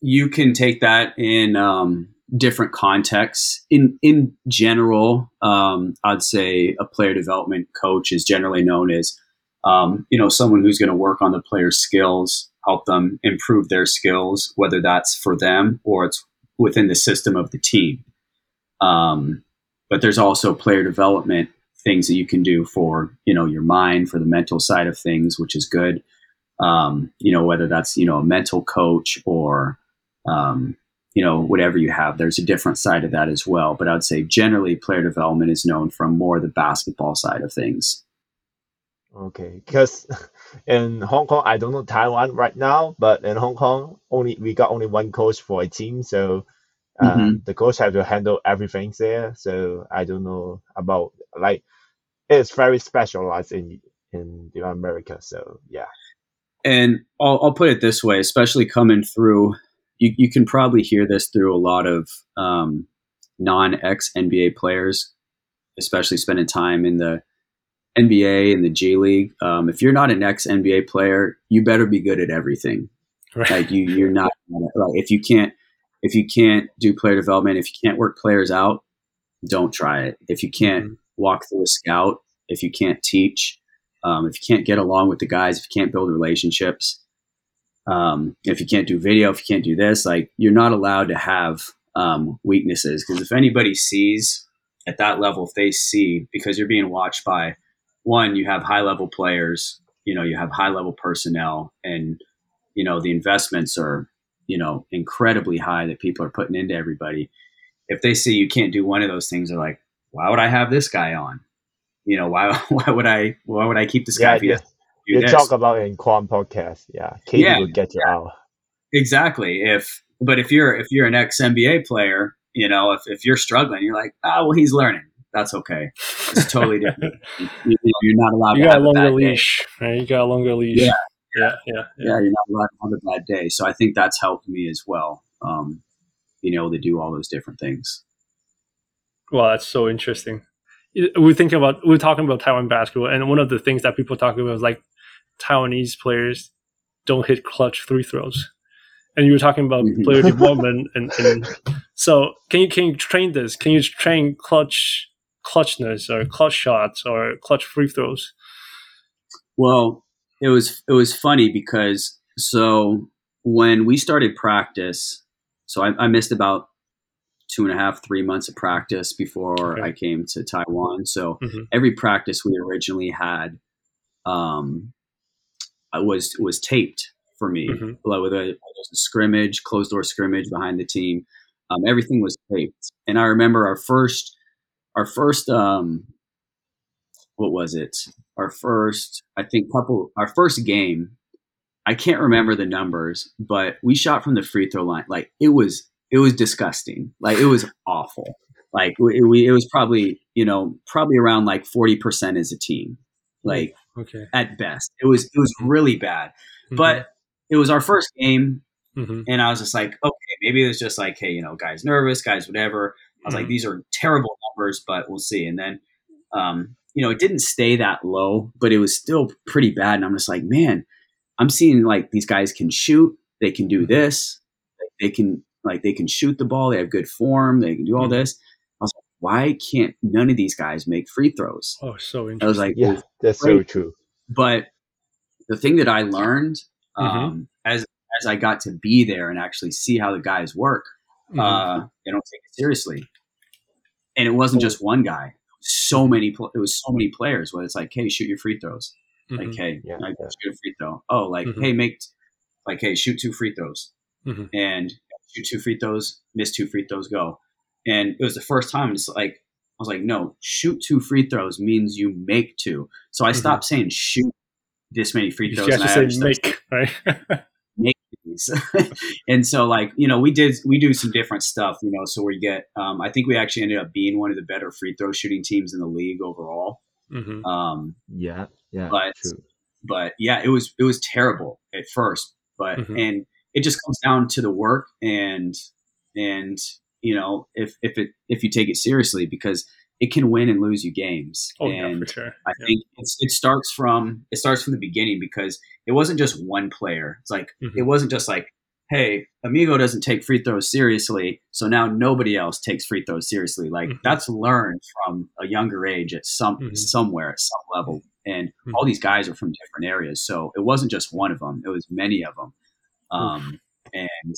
[0.00, 3.66] you can take that in um, different contexts.
[3.70, 9.18] In in general, um, I'd say a player development coach is generally known as
[9.64, 13.68] um, you know someone who's going to work on the player's skills, help them improve
[13.68, 16.24] their skills, whether that's for them or it's
[16.56, 18.04] within the system of the team.
[18.80, 19.42] Um,
[19.92, 21.50] but there's also player development
[21.84, 24.98] things that you can do for you know your mind, for the mental side of
[24.98, 26.02] things, which is good
[26.62, 29.78] um, you know, whether that's, you know, a mental coach or,
[30.26, 30.76] um,
[31.14, 33.74] you know, whatever you have, there's a different side of that as well.
[33.74, 38.04] But I'd say generally player development is known from more the basketball side of things.
[39.14, 40.06] Okay, because
[40.66, 44.54] in Hong Kong, I don't know Taiwan right now, but in Hong Kong, only we
[44.54, 46.46] got only one coach for a team, so
[47.00, 47.44] uh, Mhm.
[47.44, 49.34] the coach have to handle everything there.
[49.36, 51.64] So I don't know about like
[52.28, 53.80] it's very specialized in
[54.12, 55.18] in the America.
[55.20, 55.86] So yeah.
[56.64, 59.54] And I'll, I'll put it this way, especially coming through,
[59.98, 62.86] you, you can probably hear this through a lot of um,
[63.38, 65.12] non ex NBA players,
[65.78, 67.22] especially spending time in the
[67.98, 69.32] NBA and the G League.
[69.42, 72.88] Um, if you're not an ex NBA player, you better be good at everything.
[73.34, 73.50] Right.
[73.50, 75.52] Like you, you're not like if you can't
[76.02, 78.84] if you can't do player development, if you can't work players out,
[79.48, 80.18] don't try it.
[80.28, 80.96] If you can't Mhm.
[81.16, 83.58] walk through a scout, if you can't teach,
[84.04, 87.00] um, if you can't get along with the guys, if you can't build relationships,
[87.86, 91.08] um, if you can't do video, if you can't do this, like you're not allowed
[91.08, 91.62] to have
[91.94, 93.04] um, weaknesses.
[93.06, 94.48] Because if anybody sees
[94.86, 97.56] at that level, if they see because you're being watched by
[98.04, 102.20] one, you have high level players, you know, you have high level personnel, and
[102.74, 104.08] you know the investments are
[104.46, 107.30] you know incredibly high that people are putting into everybody.
[107.88, 109.80] If they see you can't do one of those things, they're like,
[110.10, 111.40] why would I have this guy on?
[112.04, 114.48] You know, why why would I why would I keep this guy Yeah, if he
[114.48, 114.54] yeah.
[114.54, 114.68] doesn't
[115.06, 116.86] You talk about it in Quan podcast.
[116.92, 118.30] Yeah, Katie Yeah, will get you out.
[118.92, 119.62] Exactly.
[119.62, 123.36] If but if you're if you're an ex NBA player, you know, if, if you're
[123.36, 125.04] struggling, you're like, oh well, he's learning.
[125.32, 125.90] That's okay.
[126.32, 127.14] It's totally different.
[127.38, 129.32] you, you know, you're not allowed you to got a have a longer bad day.
[129.32, 130.00] leash, right?
[130.00, 130.80] You got a longer leash.
[130.80, 130.92] Yeah.
[131.36, 132.20] Yeah, yeah, yeah.
[132.20, 133.48] You're not allowed have a bad day.
[133.48, 135.24] So I think that's helped me as well.
[135.42, 135.82] Um,
[136.42, 138.04] being able to do all those different things.
[139.30, 140.42] Well, that's so interesting.
[141.16, 144.16] We're thinking about we're talking about Taiwan basketball, and one of the things that people
[144.16, 144.82] talk about is like
[145.40, 146.50] Taiwanese players
[147.06, 148.50] don't hit clutch free throws,
[149.16, 150.04] and you were talking about Mhm.
[150.04, 151.48] player development, and, and
[151.94, 153.56] so can you can you train this?
[153.56, 155.08] Can you train clutch
[155.46, 158.34] clutchness or clutch shots or clutch free throws?
[159.56, 160.04] Well,
[160.42, 163.08] it was it was funny because so
[163.44, 165.22] when we started practice,
[165.66, 166.68] so I, I missed about
[167.48, 169.88] two and a half, three months of practice before Okay.
[169.88, 171.06] I came to Taiwan.
[171.06, 171.66] So Mhm.
[171.72, 173.58] every practice we originally had
[174.26, 174.92] um,
[175.92, 177.68] uh, was was taped for me.
[177.68, 177.98] Mhm.
[178.04, 181.26] Like with a, there was a scrimmage, closed door scrimmage behind the team.
[181.70, 184.36] Um, everything was taped, and I remember our first
[184.96, 186.04] our first um,
[187.42, 187.96] what was it?
[188.38, 191.10] Our first, I think, couple, our first game.
[191.84, 195.04] I can't remember the numbers, but we shot from the free throw line.
[195.08, 197.12] Like it was, it was disgusting.
[197.20, 198.36] Like it was awful.
[198.72, 202.58] Like we, we it was probably, you know, probably around like forty percent as a
[202.58, 202.98] team,
[203.42, 204.92] like Okay, at best.
[205.02, 206.30] It was, it was really bad.
[206.70, 207.08] But
[207.50, 208.62] it was our first game,
[208.96, 209.24] Mhm.
[209.28, 212.22] and I was just like, okay, maybe it's just like, hey, you know, guys nervous,
[212.22, 212.94] guys whatever.
[213.24, 213.48] I was like, Mhm.
[213.48, 215.46] these are terrible numbers, but we'll see.
[215.46, 215.80] And then,
[216.32, 219.94] um, you know, it didn't stay that low, but it was still pretty bad.
[219.96, 220.84] And I'm just like, man,
[221.38, 224.40] I'm seeing like these guys can shoot, they can do this,
[225.00, 227.96] they can like they can shoot the ball, they have good form, they can do
[227.96, 228.10] all Mhm.
[228.10, 228.38] this.
[228.80, 231.78] I was like, why can't none of these guys make free throws?
[231.82, 232.42] oh, so interesting.
[232.44, 233.94] I was like, Yeah, that's so true.
[234.28, 234.66] but
[235.48, 236.56] the thing that I learned
[236.98, 237.02] Mhm.
[237.04, 237.86] um, as
[238.20, 240.84] as I got to be there and actually see how the guys work,
[241.32, 241.40] Mhm.
[241.40, 243.08] uh, they don't take it seriously.
[244.16, 246.30] And it wasn't just one guy; so many.
[246.32, 247.52] Pl- it was so many players.
[247.52, 248.94] Where it's like, hey, shoot your free throws.
[249.30, 249.56] Like, Mhm.
[249.56, 250.26] hey, Yeah, like, yeah.
[250.42, 251.02] shoot a free throw.
[251.08, 251.62] Oh, like, Mhm.
[251.62, 252.00] hey, make
[252.66, 253.92] like, hey, shoot two free throws,
[254.26, 254.48] Mhm.
[254.52, 254.92] and
[255.28, 257.40] shoot two free throws, miss two free throws, go.
[257.86, 258.92] And it was the first time.
[258.92, 259.38] It's like
[259.80, 262.88] I was like, no, shoot two free throws means you make two.
[263.10, 263.36] So I Mhm.
[263.36, 264.30] stopped saying shoot
[264.92, 265.68] this many free you throws.
[265.74, 267.44] and I actually just say make, right?
[268.32, 269.20] Make these.
[269.28, 272.22] and so like, you know, we did we do some different stuff, you know, so
[272.22, 274.94] we get um, I think we actually ended up being one of the better free
[274.98, 276.80] throw shooting teams in the league overall.
[277.10, 279.42] hmm Um, Yeah, yeah, But- true.
[279.84, 283.00] but yeah, it was it was terrible at first, but Mhm.
[283.00, 285.54] and it just comes down to the work and
[286.16, 286.56] and
[287.02, 289.66] you know if if it if you take it seriously because
[290.02, 291.52] it can win and lose you games.
[291.60, 292.34] Oh yeah, and for sure.
[292.46, 292.66] I Yeah.
[292.66, 296.70] think it's, it starts from it starts from the beginning because it wasn't just one
[296.70, 297.18] player.
[297.20, 297.76] It's like Mhm.
[297.76, 298.48] it wasn't just like,
[298.90, 303.70] hey, Amigo doesn't take free throws seriously, so now nobody else takes free throws seriously.
[303.70, 304.00] Like Mhm.
[304.02, 306.76] that's learned from a younger age at some Mhm.
[306.76, 308.72] somewhere at some level, and Mhm.
[308.74, 311.68] all these guys are from different areas, so it wasn't just one of them; it
[311.70, 312.52] was many of them.
[313.12, 313.60] Um,
[313.94, 314.34] and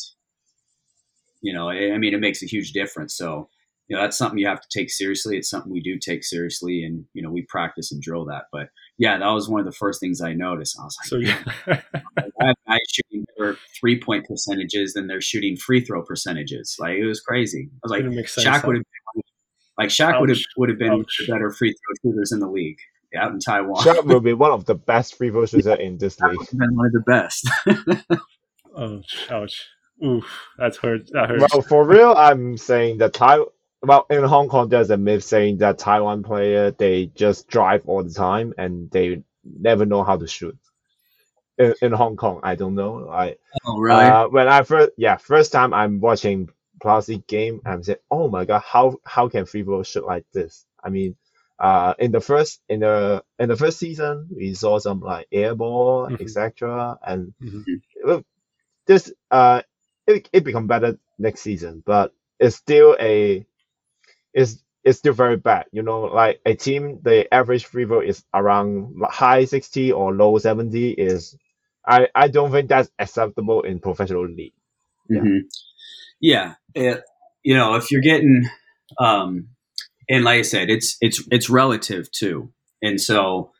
[1.40, 3.14] you know, I, I mean, it makes a huge difference.
[3.16, 3.48] So
[3.88, 6.84] you know that's something you have to take seriously it's something we do take seriously
[6.84, 8.68] and you know we practice and drill that but
[8.98, 11.80] yeah that was one of the first things i noticed i was like So yeah.
[12.40, 17.06] I have shooting better three point percentages than they're shooting free throw percentages like it
[17.06, 18.84] was crazy i was like Didn't make sense, Shaq would have
[19.78, 21.16] like Shaq would have would have been Ouch.
[21.26, 22.78] the better free throw shooters in the league
[23.16, 23.82] out in Taiwan.
[23.84, 26.48] Shaq will be one of the best free throw shooter in this Shaq league.
[26.50, 27.48] been one of the best.
[28.76, 29.68] Ouch, ouch.
[30.04, 30.24] Oof,
[30.58, 31.08] that hurt.
[31.12, 31.44] That hurts.
[31.52, 33.44] Well, for real, I'm saying that Tai.
[33.84, 38.02] Well, in Hong Kong, there's a myth saying that Taiwan player they just drive all
[38.02, 40.58] the time and they never know how to shoot.
[41.58, 43.08] In, in Hong Kong, I don't know.
[43.08, 44.12] I oh really?
[44.12, 46.50] uh, when I first yeah first time I'm watching
[46.82, 50.66] Plastic game, I'm saying, oh my god, how how can free throw shoot like this?
[50.82, 51.16] I mean,
[51.58, 55.54] uh, in the first in the in the first season, we saw some like air
[55.54, 56.20] ball, Mhm.
[56.20, 56.98] etc.
[57.06, 58.24] And Mhm.
[58.86, 59.62] this uh,
[60.06, 63.46] it it become better next season, but it's still a
[64.34, 65.66] it's it's still very bad.
[65.72, 70.38] You know, like a team, the average free throw is around high sixty or low
[70.38, 70.90] seventy.
[70.92, 71.36] Is
[71.86, 74.54] I I don't think that's acceptable in professional league.
[75.08, 75.20] yeah.
[75.20, 75.38] hmm
[76.20, 77.02] Yeah, it,
[77.42, 78.48] you know, if you're getting,
[78.98, 79.48] um,
[80.08, 83.52] and like I said, it's it's it's relative too, and so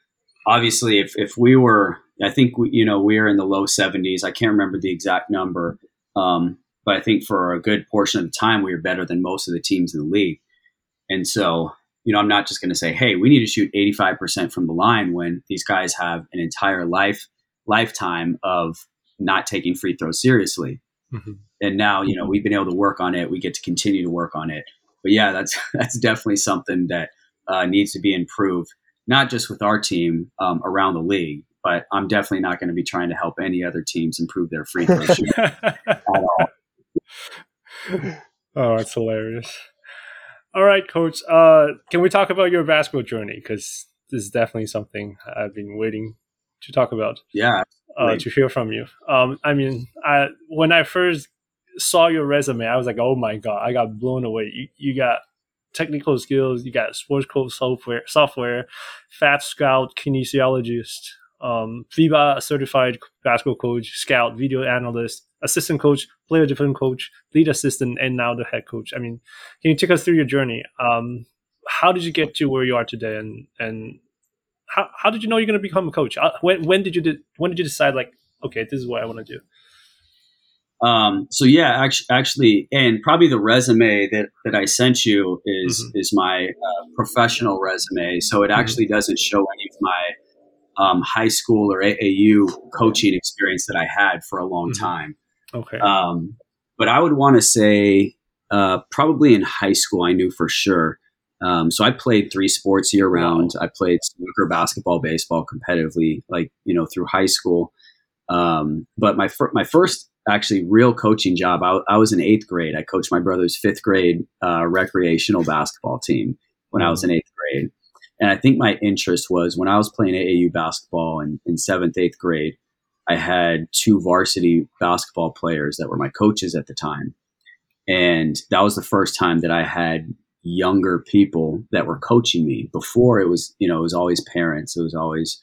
[0.47, 4.25] obviously, if if we were, I think we, you know, we're in the low 70s.
[4.25, 5.79] I can't remember the exact number,
[6.17, 9.23] um, but I think for a good portion of the time, we were better than
[9.23, 10.41] most of the teams in the league,
[11.09, 11.73] and so.
[12.07, 14.67] You know, I'm not just going to say, "Hey, we need to shoot 85% from
[14.67, 17.27] the line," when these guys have an entire life
[17.67, 18.77] lifetime of
[19.19, 20.83] not taking free throws seriously
[21.13, 21.39] Mhm.
[21.63, 24.03] and now you know we've been able to work on it we get to continue
[24.03, 24.65] to work on it
[25.03, 27.09] but yeah that's that's definitely something that
[27.49, 28.71] uh, needs to be improved
[29.07, 32.75] not just with our team um, around the league but i'm definitely not going to
[32.75, 36.37] be trying to help any other teams improve their free throw shooting at all
[38.57, 39.57] oh, that's hilarious.
[40.55, 41.21] All right, coach.
[41.29, 43.35] Uh, can we talk about your basketball journey?
[43.37, 46.15] Because this is definitely something I've been waiting
[46.63, 47.21] to talk about.
[47.33, 47.65] yeah
[47.97, 48.87] uh, to hear from you.
[49.09, 51.29] Um, I mean, I, when I first
[51.77, 54.51] saw your resume, I was like, oh my god, I got blown away.
[54.53, 55.21] You, you got
[55.73, 58.67] technical skills, you got sports code software, software,
[59.21, 61.09] FastScout, kinesiologist,
[61.45, 67.99] um, FIBA certified basketball coach, scout, video analyst, assistant coach, player development coach, lead assistant,
[68.01, 68.93] and now the head coach.
[68.97, 69.21] I mean,
[69.61, 70.63] can you take us through your journey?
[70.81, 71.27] Um,
[71.69, 73.99] how did you get to where you are today, and and
[74.75, 76.17] how, how did you know you're going to become a coach?
[76.17, 79.03] Uh, When when did you de- when did you decide like okay this is what
[79.03, 79.41] I want to do?
[80.87, 85.83] Um, so yeah, actually, actually, and probably the resume that, that I sent you is
[85.83, 85.91] Mhm.
[86.01, 88.21] is my uh, professional resume.
[88.21, 90.03] So it actually doesn't show any of my
[90.77, 94.79] um, high school or AAU coaching experience that I had for a long Mhm.
[94.81, 95.17] time.
[95.55, 96.37] Okay, Um,
[96.79, 98.17] but I would want to say
[98.51, 100.99] uh, probably in high school, I knew for sure.
[101.43, 103.53] Um, so I played three sports year round.
[103.61, 107.73] I played soccer, basketball, baseball competitively, like you know, through high school.
[108.29, 112.47] Um, but my fir- my first actually real coaching job, I, I was in eighth
[112.47, 112.75] grade.
[112.77, 116.39] I coached my brother's fifth grade uh, recreational basketball team
[116.71, 117.34] when I was in eighth grade.
[118.21, 121.99] And I think my interest was when I was playing AAU basketball in, in seventh,
[121.99, 122.57] eighth grade,
[123.09, 127.15] I had two varsity basketball players that were my coaches at the time.
[127.87, 132.69] And that was the first time that I had younger people that were coaching me.
[132.73, 134.77] Before it was, you know, it was always parents.
[134.77, 135.41] It was always,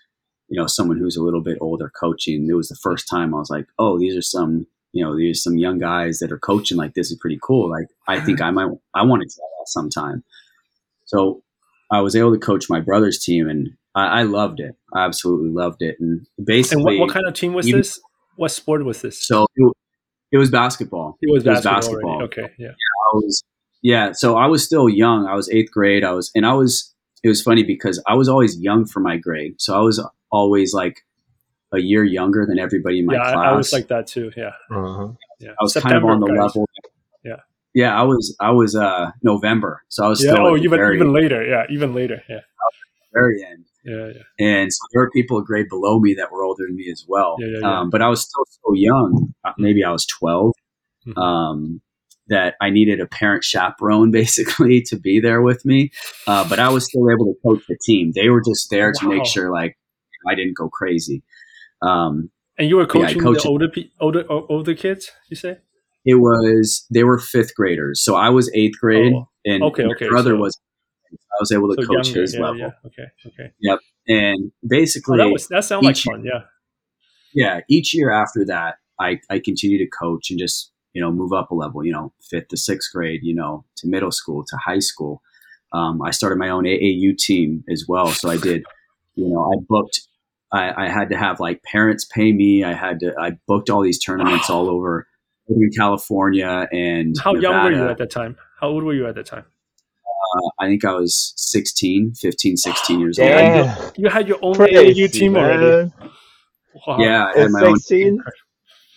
[0.48, 2.48] you know, someone who's a little bit older coaching.
[2.50, 5.38] It was the first time I was like, oh, these are some, you know, these
[5.38, 6.78] are some young guys that are coaching.
[6.78, 7.70] Like this is pretty cool.
[7.70, 10.24] Like I think I might, I want to try that sometime.
[11.06, 11.44] So
[11.92, 14.76] I was able to coach my brother's team, and I, I loved it.
[14.94, 15.98] I absolutely loved it.
[16.00, 18.00] And basically, and what, what kind of team was even- this?
[18.38, 19.22] What sport was this?
[19.28, 19.74] so it,
[20.32, 21.18] it was basketball.
[21.22, 22.10] it was it was basketball.
[22.10, 22.26] already.
[22.26, 22.46] basketball.
[22.46, 22.70] Okay, yeah.
[22.70, 23.44] I was
[23.84, 25.28] yeah, so I was still young.
[25.28, 26.04] I was eighth grade.
[26.04, 29.18] I was and I was it was funny because I was always young for my
[29.18, 29.56] grade.
[29.60, 31.02] So I was always like
[31.74, 33.36] a year younger than everybody in my yeah, class.
[33.36, 34.32] I, I was like that too.
[34.36, 35.10] Yeah, Uh-huh.
[35.40, 35.52] yeah.
[35.52, 36.38] I was September, kind of on the guys.
[36.56, 36.70] level.
[37.74, 37.84] Yeah.
[37.88, 39.82] Yeah, I was I was uh November.
[39.90, 40.32] So I was Yeah.
[40.34, 41.46] still Oh, even even later.
[41.46, 42.22] Yeah, even later.
[42.30, 42.40] Yeah,
[43.14, 43.66] very end.
[43.86, 44.46] yeah, yeah.
[44.46, 47.06] And so there were people a grade below me that were older than me as
[47.08, 47.38] well.
[47.40, 47.80] Yeah, yeah, yeah.
[47.80, 49.34] Um, but I was still so young.
[49.46, 50.54] Uh, Maybe I was 12.
[51.08, 51.18] Mhm.
[51.18, 51.82] Um,
[52.28, 55.92] that I needed a parent chaperone basically to be there with me.
[56.28, 58.12] Uh, but I was still able to coach the team.
[58.16, 59.78] They were just there to make sure like
[60.30, 61.24] I didn't go crazy.
[61.82, 63.70] Um, And you were coaching coached- the older
[64.00, 65.12] older older kids.
[65.30, 65.58] You say?
[66.06, 69.92] It was they were fifth graders, so I was eighth grade, Oh, and okay, my
[69.94, 70.60] okay, brother so- was.
[71.14, 72.22] I was able to So coach younger.
[72.22, 72.70] his yeah, level, yeah.
[72.86, 73.52] Okay, okay.
[73.60, 76.24] Yep, and Oh, basically, that was that sounded like fun.
[76.26, 76.42] Yeah.
[77.34, 81.34] yeah, each year after that, I, I continue to coach and just, you know, move
[81.34, 84.58] up a level, you know, fifth to sixth grade, you know, to middle school, to
[84.58, 85.22] high school.
[85.74, 88.08] Um, I started my own AAU team as well.
[88.08, 88.64] So I did,
[89.16, 90.02] you know, I booked,
[90.54, 92.64] I, I had to have like parents pay me.
[92.64, 95.08] I had to, I booked all these tournaments all over
[95.58, 98.38] in California and How young were you at that time?
[98.60, 99.46] How old were you at that time?
[100.06, 103.28] Uh, I think I was 16, 15, 16 years old.
[103.28, 103.92] Damn.
[103.98, 105.92] You had your own Crazy, AAU team already.
[106.88, 106.98] Wow.
[107.00, 107.78] Yeah, I had At my own.
[107.78, 108.24] 16?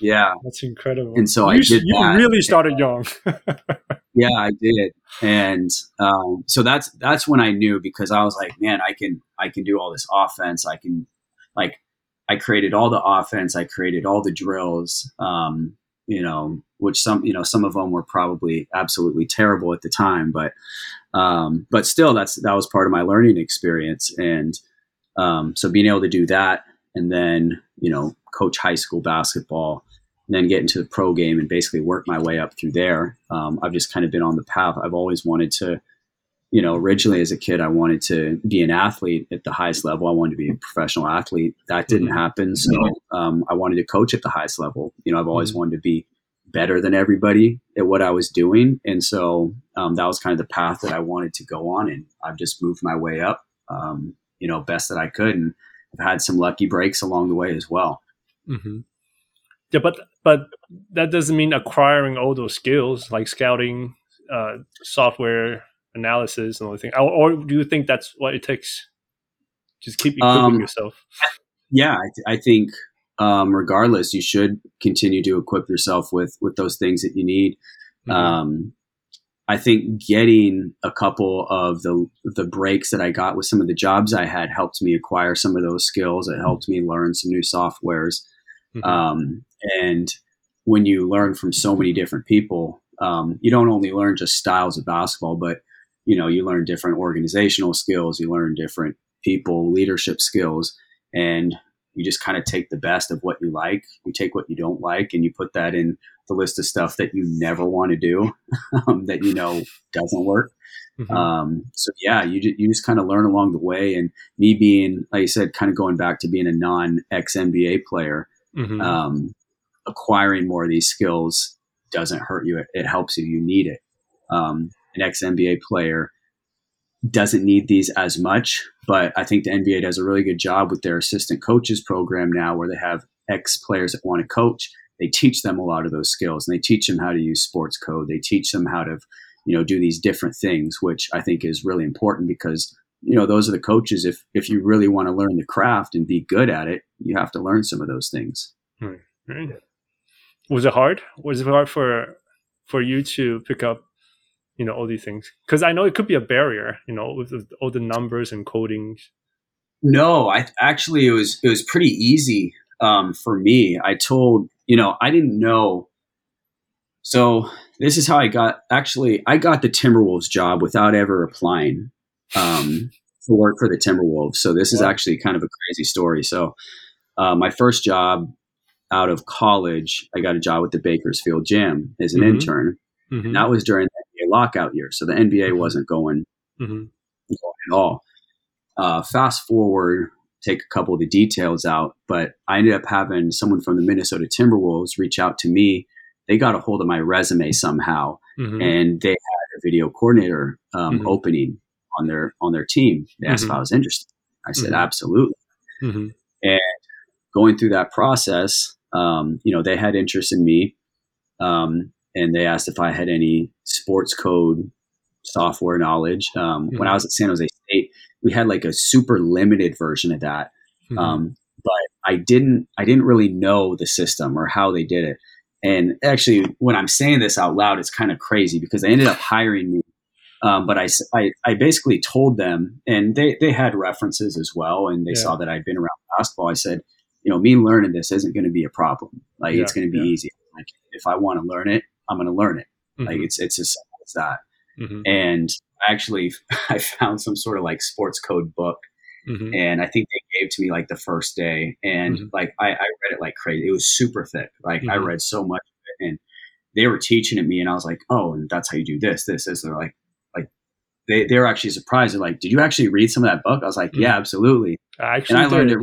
[0.00, 1.14] Yeah, That's incredible.
[1.16, 2.16] And so you, I s- did You that.
[2.16, 3.06] really started young.
[4.16, 4.92] Yeah, I did,
[5.22, 9.20] and um, so that's that's when I knew because I was like, man, I can
[9.40, 10.64] I can do all this offense.
[10.64, 11.08] I can
[11.56, 11.74] like
[12.28, 13.56] I created all the offense.
[13.56, 15.12] I created all the drills.
[15.18, 15.76] Um,
[16.06, 19.88] you know, which some you know some of them were probably absolutely terrible at the
[19.88, 20.52] time, but
[21.14, 24.58] um, but still, that's that was part of my learning experience, and
[25.16, 29.84] um, so being able to do that, and then you know, coach high school basketball
[30.26, 33.18] and then get into the pro game and basically work my way up through there.
[33.30, 34.76] Um, I've just kind of been on the path.
[34.82, 35.80] I've always wanted to,
[36.54, 39.84] you know, originally as a kid, I wanted to be an athlete at the highest
[39.84, 40.06] level.
[40.06, 41.56] I wanted to be a professional athlete.
[41.66, 42.14] That didn't Mhm.
[42.16, 42.54] happen.
[42.54, 42.78] So
[43.10, 44.94] um, I wanted to coach at the highest level.
[45.04, 45.56] You know, I've always Mhm.
[45.56, 46.06] wanted to be
[46.46, 48.80] better than everybody at what I was doing.
[48.84, 51.90] And so um, that was kind of the path that I wanted to go on.
[51.90, 55.34] And I've just moved my way up, um, you know, best that I could.
[55.34, 55.54] And
[55.98, 58.00] I've had some lucky breaks along the way as well.
[58.46, 58.82] hmm
[59.72, 60.46] Yeah, but but
[60.92, 63.96] that doesn't mean acquiring all those skills like scouting,
[64.30, 65.64] uh, software
[65.94, 66.92] analysis, and everything.
[66.94, 68.88] Or, or do you think that's what it takes?
[69.82, 70.94] Just keep equipping Um, yourself.
[71.70, 72.70] yeah, I, th- I think
[73.18, 77.56] um, regardless, you should continue to equip yourself with with those things that you need.
[78.08, 78.12] Mhm.
[78.12, 78.72] Um,
[79.46, 83.66] I think getting a couple of the the breaks that I got with some of
[83.66, 86.28] the jobs I had helped me acquire some of those skills.
[86.28, 88.22] It helped me learn some new softwares.
[88.74, 88.84] Mhm.
[88.84, 89.44] Um,
[89.80, 90.08] and
[90.64, 94.78] when you learn from so many different people, um, you don't only learn just styles
[94.78, 95.58] of basketball, but
[96.04, 98.20] you know you learn different organizational skills.
[98.20, 100.74] You learn different people leadership skills,
[101.14, 101.54] and
[101.94, 103.84] you just kind of take the best of what you like.
[104.04, 105.96] You take what you don't like, and you put that in
[106.28, 108.32] the list of stuff that you never want to do,
[108.86, 110.52] um, that you know doesn't work.
[110.98, 111.10] Mhm.
[111.10, 113.94] Um, so yeah, you you just kind of learn along the way.
[113.94, 117.36] And me being, like I said, kind of going back to being a non ex
[117.36, 118.82] NBA player, Mhm.
[118.82, 119.34] um,
[119.86, 121.56] acquiring more of these skills
[121.90, 122.58] doesn't hurt you.
[122.58, 123.24] It, it helps you.
[123.26, 123.80] You need it.
[124.30, 126.10] Um, an ex NBA player
[127.10, 130.70] doesn't need these as much, but I think the NBA does a really good job
[130.70, 134.70] with their assistant coaches program now, where they have ex players that want to coach.
[135.00, 137.42] They teach them a lot of those skills, and they teach them how to use
[137.42, 138.08] sports code.
[138.08, 138.98] They teach them how to,
[139.44, 143.26] you know, do these different things, which I think is really important because you know
[143.26, 144.04] those are the coaches.
[144.04, 147.16] If if you really want to learn the craft and be good at it, you
[147.16, 148.54] have to learn some of those things.
[148.80, 148.94] Hmm.
[149.28, 149.50] Right.
[150.50, 151.02] Was it hard?
[151.22, 152.16] Was it hard for
[152.66, 153.84] for you to pick up,
[154.56, 155.32] you know, all these things?
[155.46, 158.32] Because I know it could be a barrier, you know, with the, all the numbers
[158.32, 158.96] and coding.
[159.82, 163.78] No, I actually it was it was pretty easy um, for me.
[163.82, 165.88] I told you know I didn't know.
[167.02, 167.50] So
[167.80, 168.60] this is how I got.
[168.70, 171.90] Actually, I got the Timberwolves job without ever applying
[172.34, 172.90] um,
[173.26, 174.36] to work for the Timberwolves.
[174.36, 176.22] So this is actually kind of a crazy story.
[176.22, 176.54] So
[177.18, 178.32] uh, my first job
[178.90, 182.28] out of college, I got a job with the Bakersfield Jam as an Mhm.
[182.28, 182.78] intern.
[183.12, 183.24] Mhm.
[183.26, 184.03] And that was during the
[184.34, 184.88] lockout year.
[184.90, 185.58] So the NBA Mhm.
[185.58, 186.24] wasn't going
[186.60, 186.88] Mhm.
[187.30, 188.02] at all.
[188.76, 190.10] Uh, fast forward,
[190.42, 193.82] take a couple of the details out, but I ended up having someone from the
[193.82, 195.86] Minnesota Timberwolves reach out to me.
[196.28, 198.62] They got a hold of my resume somehow, Mhm.
[198.62, 201.06] and they had a video coordinator um, Mhm.
[201.06, 201.60] opening
[201.98, 203.06] on their on their team.
[203.20, 203.56] They asked if Mhm.
[203.56, 204.08] I was interested.
[204.46, 204.82] I said Mhm.
[204.84, 205.34] absolutely.
[205.82, 206.10] Mhm.
[207.34, 210.76] Going through that process, um, you know, they had interest in me,
[211.40, 214.70] um, and they asked if I had any sports code
[215.22, 216.30] software knowledge.
[216.36, 216.90] Um, When Mhm.
[216.90, 217.90] I was at San Jose State,
[218.22, 220.50] we had like a super limited version of that.
[220.90, 220.98] Mhm.
[220.98, 221.72] Um, but
[222.04, 225.16] I didn't I didn't really know the system or how they did it.
[225.62, 229.06] And actually, when I'm saying this out loud, it's kind of crazy because they ended
[229.06, 229.80] up hiring me.
[230.42, 234.88] Um, but I, I, I, basically told them, and they, they had references as well,
[234.88, 235.22] and they yeah.
[235.22, 235.88] saw that I'd been around
[236.18, 236.50] basketball.
[236.50, 236.82] I said,
[237.22, 239.22] you know, me learning this isn't going to be a problem.
[239.38, 240.04] Like, yeah, it's going to be yeah.
[240.04, 240.28] easy.
[240.54, 242.66] Like, if I want to learn it, I'm going to learn it.
[242.98, 243.08] Mm-hmm.
[243.08, 244.38] Like, it's it's as simple as that.
[244.80, 245.02] Mm-hmm.
[245.06, 245.48] And
[245.88, 246.32] actually,
[246.68, 248.78] I found some sort of like sports code book
[249.28, 249.54] Mm-hmm.
[249.54, 251.76] And I think they gave to me like the first day.
[251.82, 252.26] And mm-hmm.
[252.32, 253.68] like I, I, read it like crazy.
[253.68, 254.50] It was super thick.
[254.62, 254.90] Like mm-hmm.
[254.90, 256.08] I read so much of it.
[256.08, 256.18] And
[256.76, 258.98] they were teaching it me and I was like, oh, and that's how you do
[258.98, 259.62] this, this, this.
[259.62, 259.96] They're like,
[260.36, 260.48] like
[261.08, 262.14] they, they were actually surprised.
[262.14, 263.62] They're like, did you actually read some of that book?
[263.62, 264.02] I was like, mm-hmm.
[264.02, 264.78] yeah, absolutely.
[265.00, 265.78] I actually and I learned did.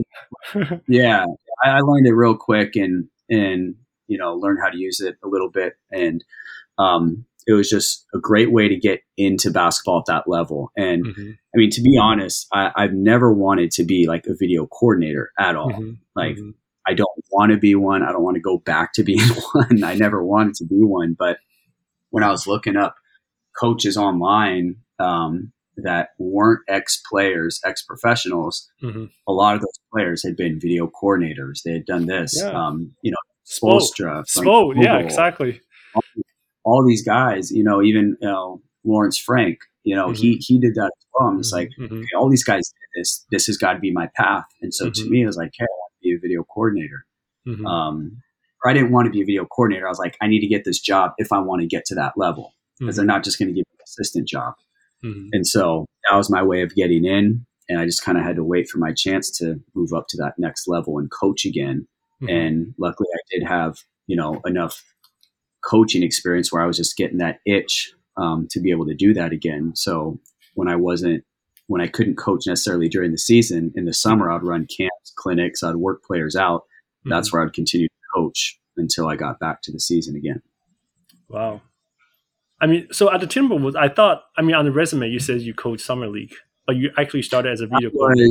[0.70, 0.82] it.
[0.88, 1.26] yeah.
[1.64, 3.76] I, I learned it real quick and, and,
[4.12, 5.78] you know, learn how to use it a little bit.
[5.92, 6.24] And,
[6.78, 10.72] um, it was just a great way to get into basketball at that level.
[10.78, 11.32] And mm-hmm.
[11.54, 15.32] I mean, to be honest, I, have never wanted to be like a video coordinator
[15.40, 15.72] at all.
[15.72, 15.92] Mm-hmm.
[16.16, 16.52] Like, mm-hmm.
[16.88, 18.04] I don't want to be one.
[18.04, 19.84] I don't want to go back to being one.
[19.84, 21.16] I never wanted to be one.
[21.18, 21.38] But
[22.10, 22.96] when I was looking up
[23.60, 29.06] coaches online um, that weren't ex players, ex professionals, mm-hmm.
[29.28, 31.64] a lot of those players had been video coordinators.
[31.64, 32.36] They had done this.
[32.38, 32.50] Yeah.
[32.50, 33.18] Um, you know,
[33.52, 34.24] Spoelstra.
[34.26, 35.62] Spo, yeah, exactly
[36.64, 40.22] all these guys, you know, even you know, Lawrence Frank, you know, mm-hmm.
[40.22, 41.30] he he did that as well.
[41.30, 41.98] I'm just like, mm-hmm.
[41.98, 43.26] okay, all these guys did this.
[43.32, 44.46] This has got to be my path.
[44.62, 45.12] And so to mm-hmm.
[45.12, 47.06] me, it was like, hey, I want to be a video coordinator.
[47.48, 47.66] Mm-hmm.
[47.66, 48.22] Um,
[48.64, 49.88] or I didn't want to be a video coordinator.
[49.88, 51.96] I was like, I need to get this job if I want to get to
[51.96, 54.54] that level because they're not just going to give me an assistant job.
[55.34, 57.46] And so that was my way of getting in.
[57.70, 60.18] And I just kind of had to wait for my chance to move up to
[60.18, 61.88] that next level and coach again.
[62.30, 64.84] And luckily, I did have you know enough
[65.64, 69.14] coaching experience where I was just getting that itch um, to be able to do
[69.14, 69.74] that again.
[69.76, 70.20] So
[70.56, 71.24] when I wasn't,
[71.68, 75.64] when I couldn't coach necessarily during the season, in the summer I'd run camps, clinics,
[75.64, 76.62] I'd work players out.
[76.62, 77.12] Mm-hmm.
[77.12, 80.42] That's where I'd continue to coach until I got back to the season again.
[81.30, 81.62] Wow.
[82.60, 85.42] I mean, so at the Timberwolves, I thought, I mean, on the resume, you said
[85.42, 86.34] you coached summer league,
[86.68, 88.30] but you actually started as a video coordinator.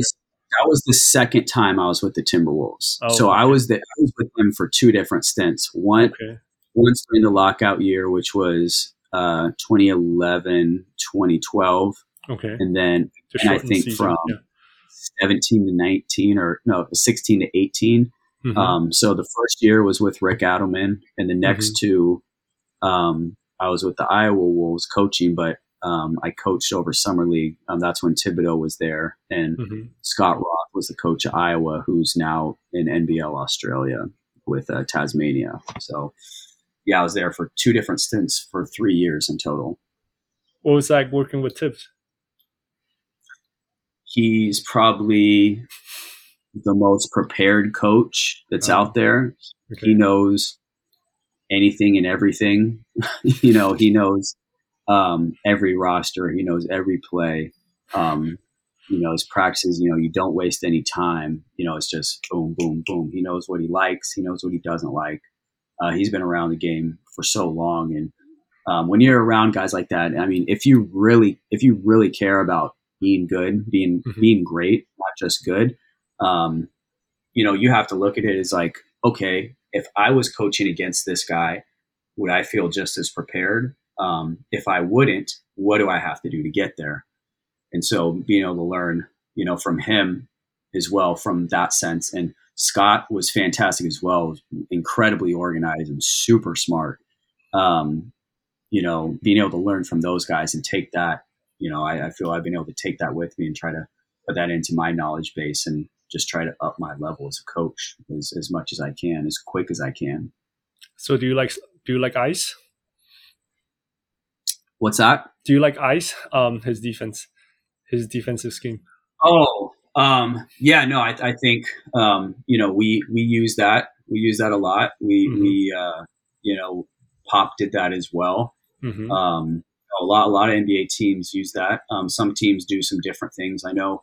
[0.51, 2.97] That was the second time I was with the Timberwolves.
[3.01, 3.39] Oh, so okay.
[3.39, 5.69] I was the, I was with them for two different stints.
[5.73, 6.39] One, okay
[6.73, 11.95] once during the lockout year, which was uh, 2011, 2012.
[12.29, 12.55] Okay.
[12.59, 14.35] And then and I think season, from yeah.
[15.21, 18.11] 17 to 19 or no, 16 to 18.
[18.45, 18.57] Mm-hmm.
[18.57, 21.85] Um, so the first year was with Rick Adelman, and the next mm-hmm.
[21.85, 22.23] two,
[22.81, 27.55] um, I was with the Iowa Wolves coaching, but um, I coached over summer league.
[27.67, 29.81] Um, that's when Thibodeau was there, and mm-hmm.
[30.01, 34.05] Scott Roth was the coach of Iowa, who's now in NBL Australia
[34.45, 35.59] with uh, Tasmania.
[35.79, 36.13] So
[36.85, 39.79] yeah, I was there for two different stints for three years in total.
[40.61, 41.87] What was like working with Thibs?
[44.03, 45.63] He's probably
[46.53, 48.75] the most prepared coach that's oh.
[48.75, 49.35] out there.
[49.71, 49.87] Okay.
[49.87, 50.57] He knows
[51.49, 52.83] anything and everything.
[53.23, 54.35] you know, he knows
[54.91, 56.29] um, every roster.
[56.29, 57.53] He knows every play.
[57.93, 58.37] Um,
[58.89, 61.45] you know, his practices, you know, you don't waste any time.
[61.55, 63.09] You know, it's just boom, boom, boom.
[63.13, 64.11] He knows what he likes.
[64.11, 65.21] He knows what he doesn't like.
[65.81, 68.11] Uh, he's been around the game for so long, and
[68.67, 72.09] um, when you're around guys like that, I mean, if you really, if you really
[72.09, 74.21] care about being good, being mm-hmm.
[74.21, 75.75] being great, not just good,
[76.19, 76.67] um,
[77.33, 80.67] you know, you have to look at it as like, okay, if I was coaching
[80.67, 81.63] against this guy,
[82.17, 83.75] would I feel just as prepared?
[84.01, 87.05] Um, if I wouldn't, what do I have to do to get there?
[87.71, 90.27] And so being able to learn, you know, from him
[90.75, 92.13] as well from that sense.
[92.13, 94.35] And Scott was fantastic as well,
[94.69, 96.99] incredibly organized and super smart.
[97.53, 98.11] Um,
[98.69, 101.25] you know, being able to learn from those guys and take that,
[101.59, 103.71] you know, I, I, feel I've been able to take that with me and try
[103.71, 103.85] to
[104.25, 107.51] put that into my knowledge base and just try to up my level as a
[107.51, 110.31] coach as, as much as I can, as quick as I can.
[110.95, 111.53] So do you like
[111.85, 112.55] do you like ice?
[114.81, 115.25] What's that?
[115.45, 116.15] Do you like ice?
[116.33, 117.27] Um, his defense,
[117.91, 118.79] his defensive scheme.
[119.23, 124.17] Oh, um, yeah, no, I, I think um, you know we we use that we
[124.17, 124.93] use that a lot.
[124.99, 125.39] We mm-hmm.
[125.39, 126.05] we uh,
[126.41, 126.87] you know
[127.29, 128.55] Pop did that as well.
[128.83, 129.11] Mm-hmm.
[129.11, 129.63] Um,
[130.01, 131.81] a lot a lot of NBA teams use that.
[131.91, 133.63] Um, some teams do some different things.
[133.63, 134.01] I know.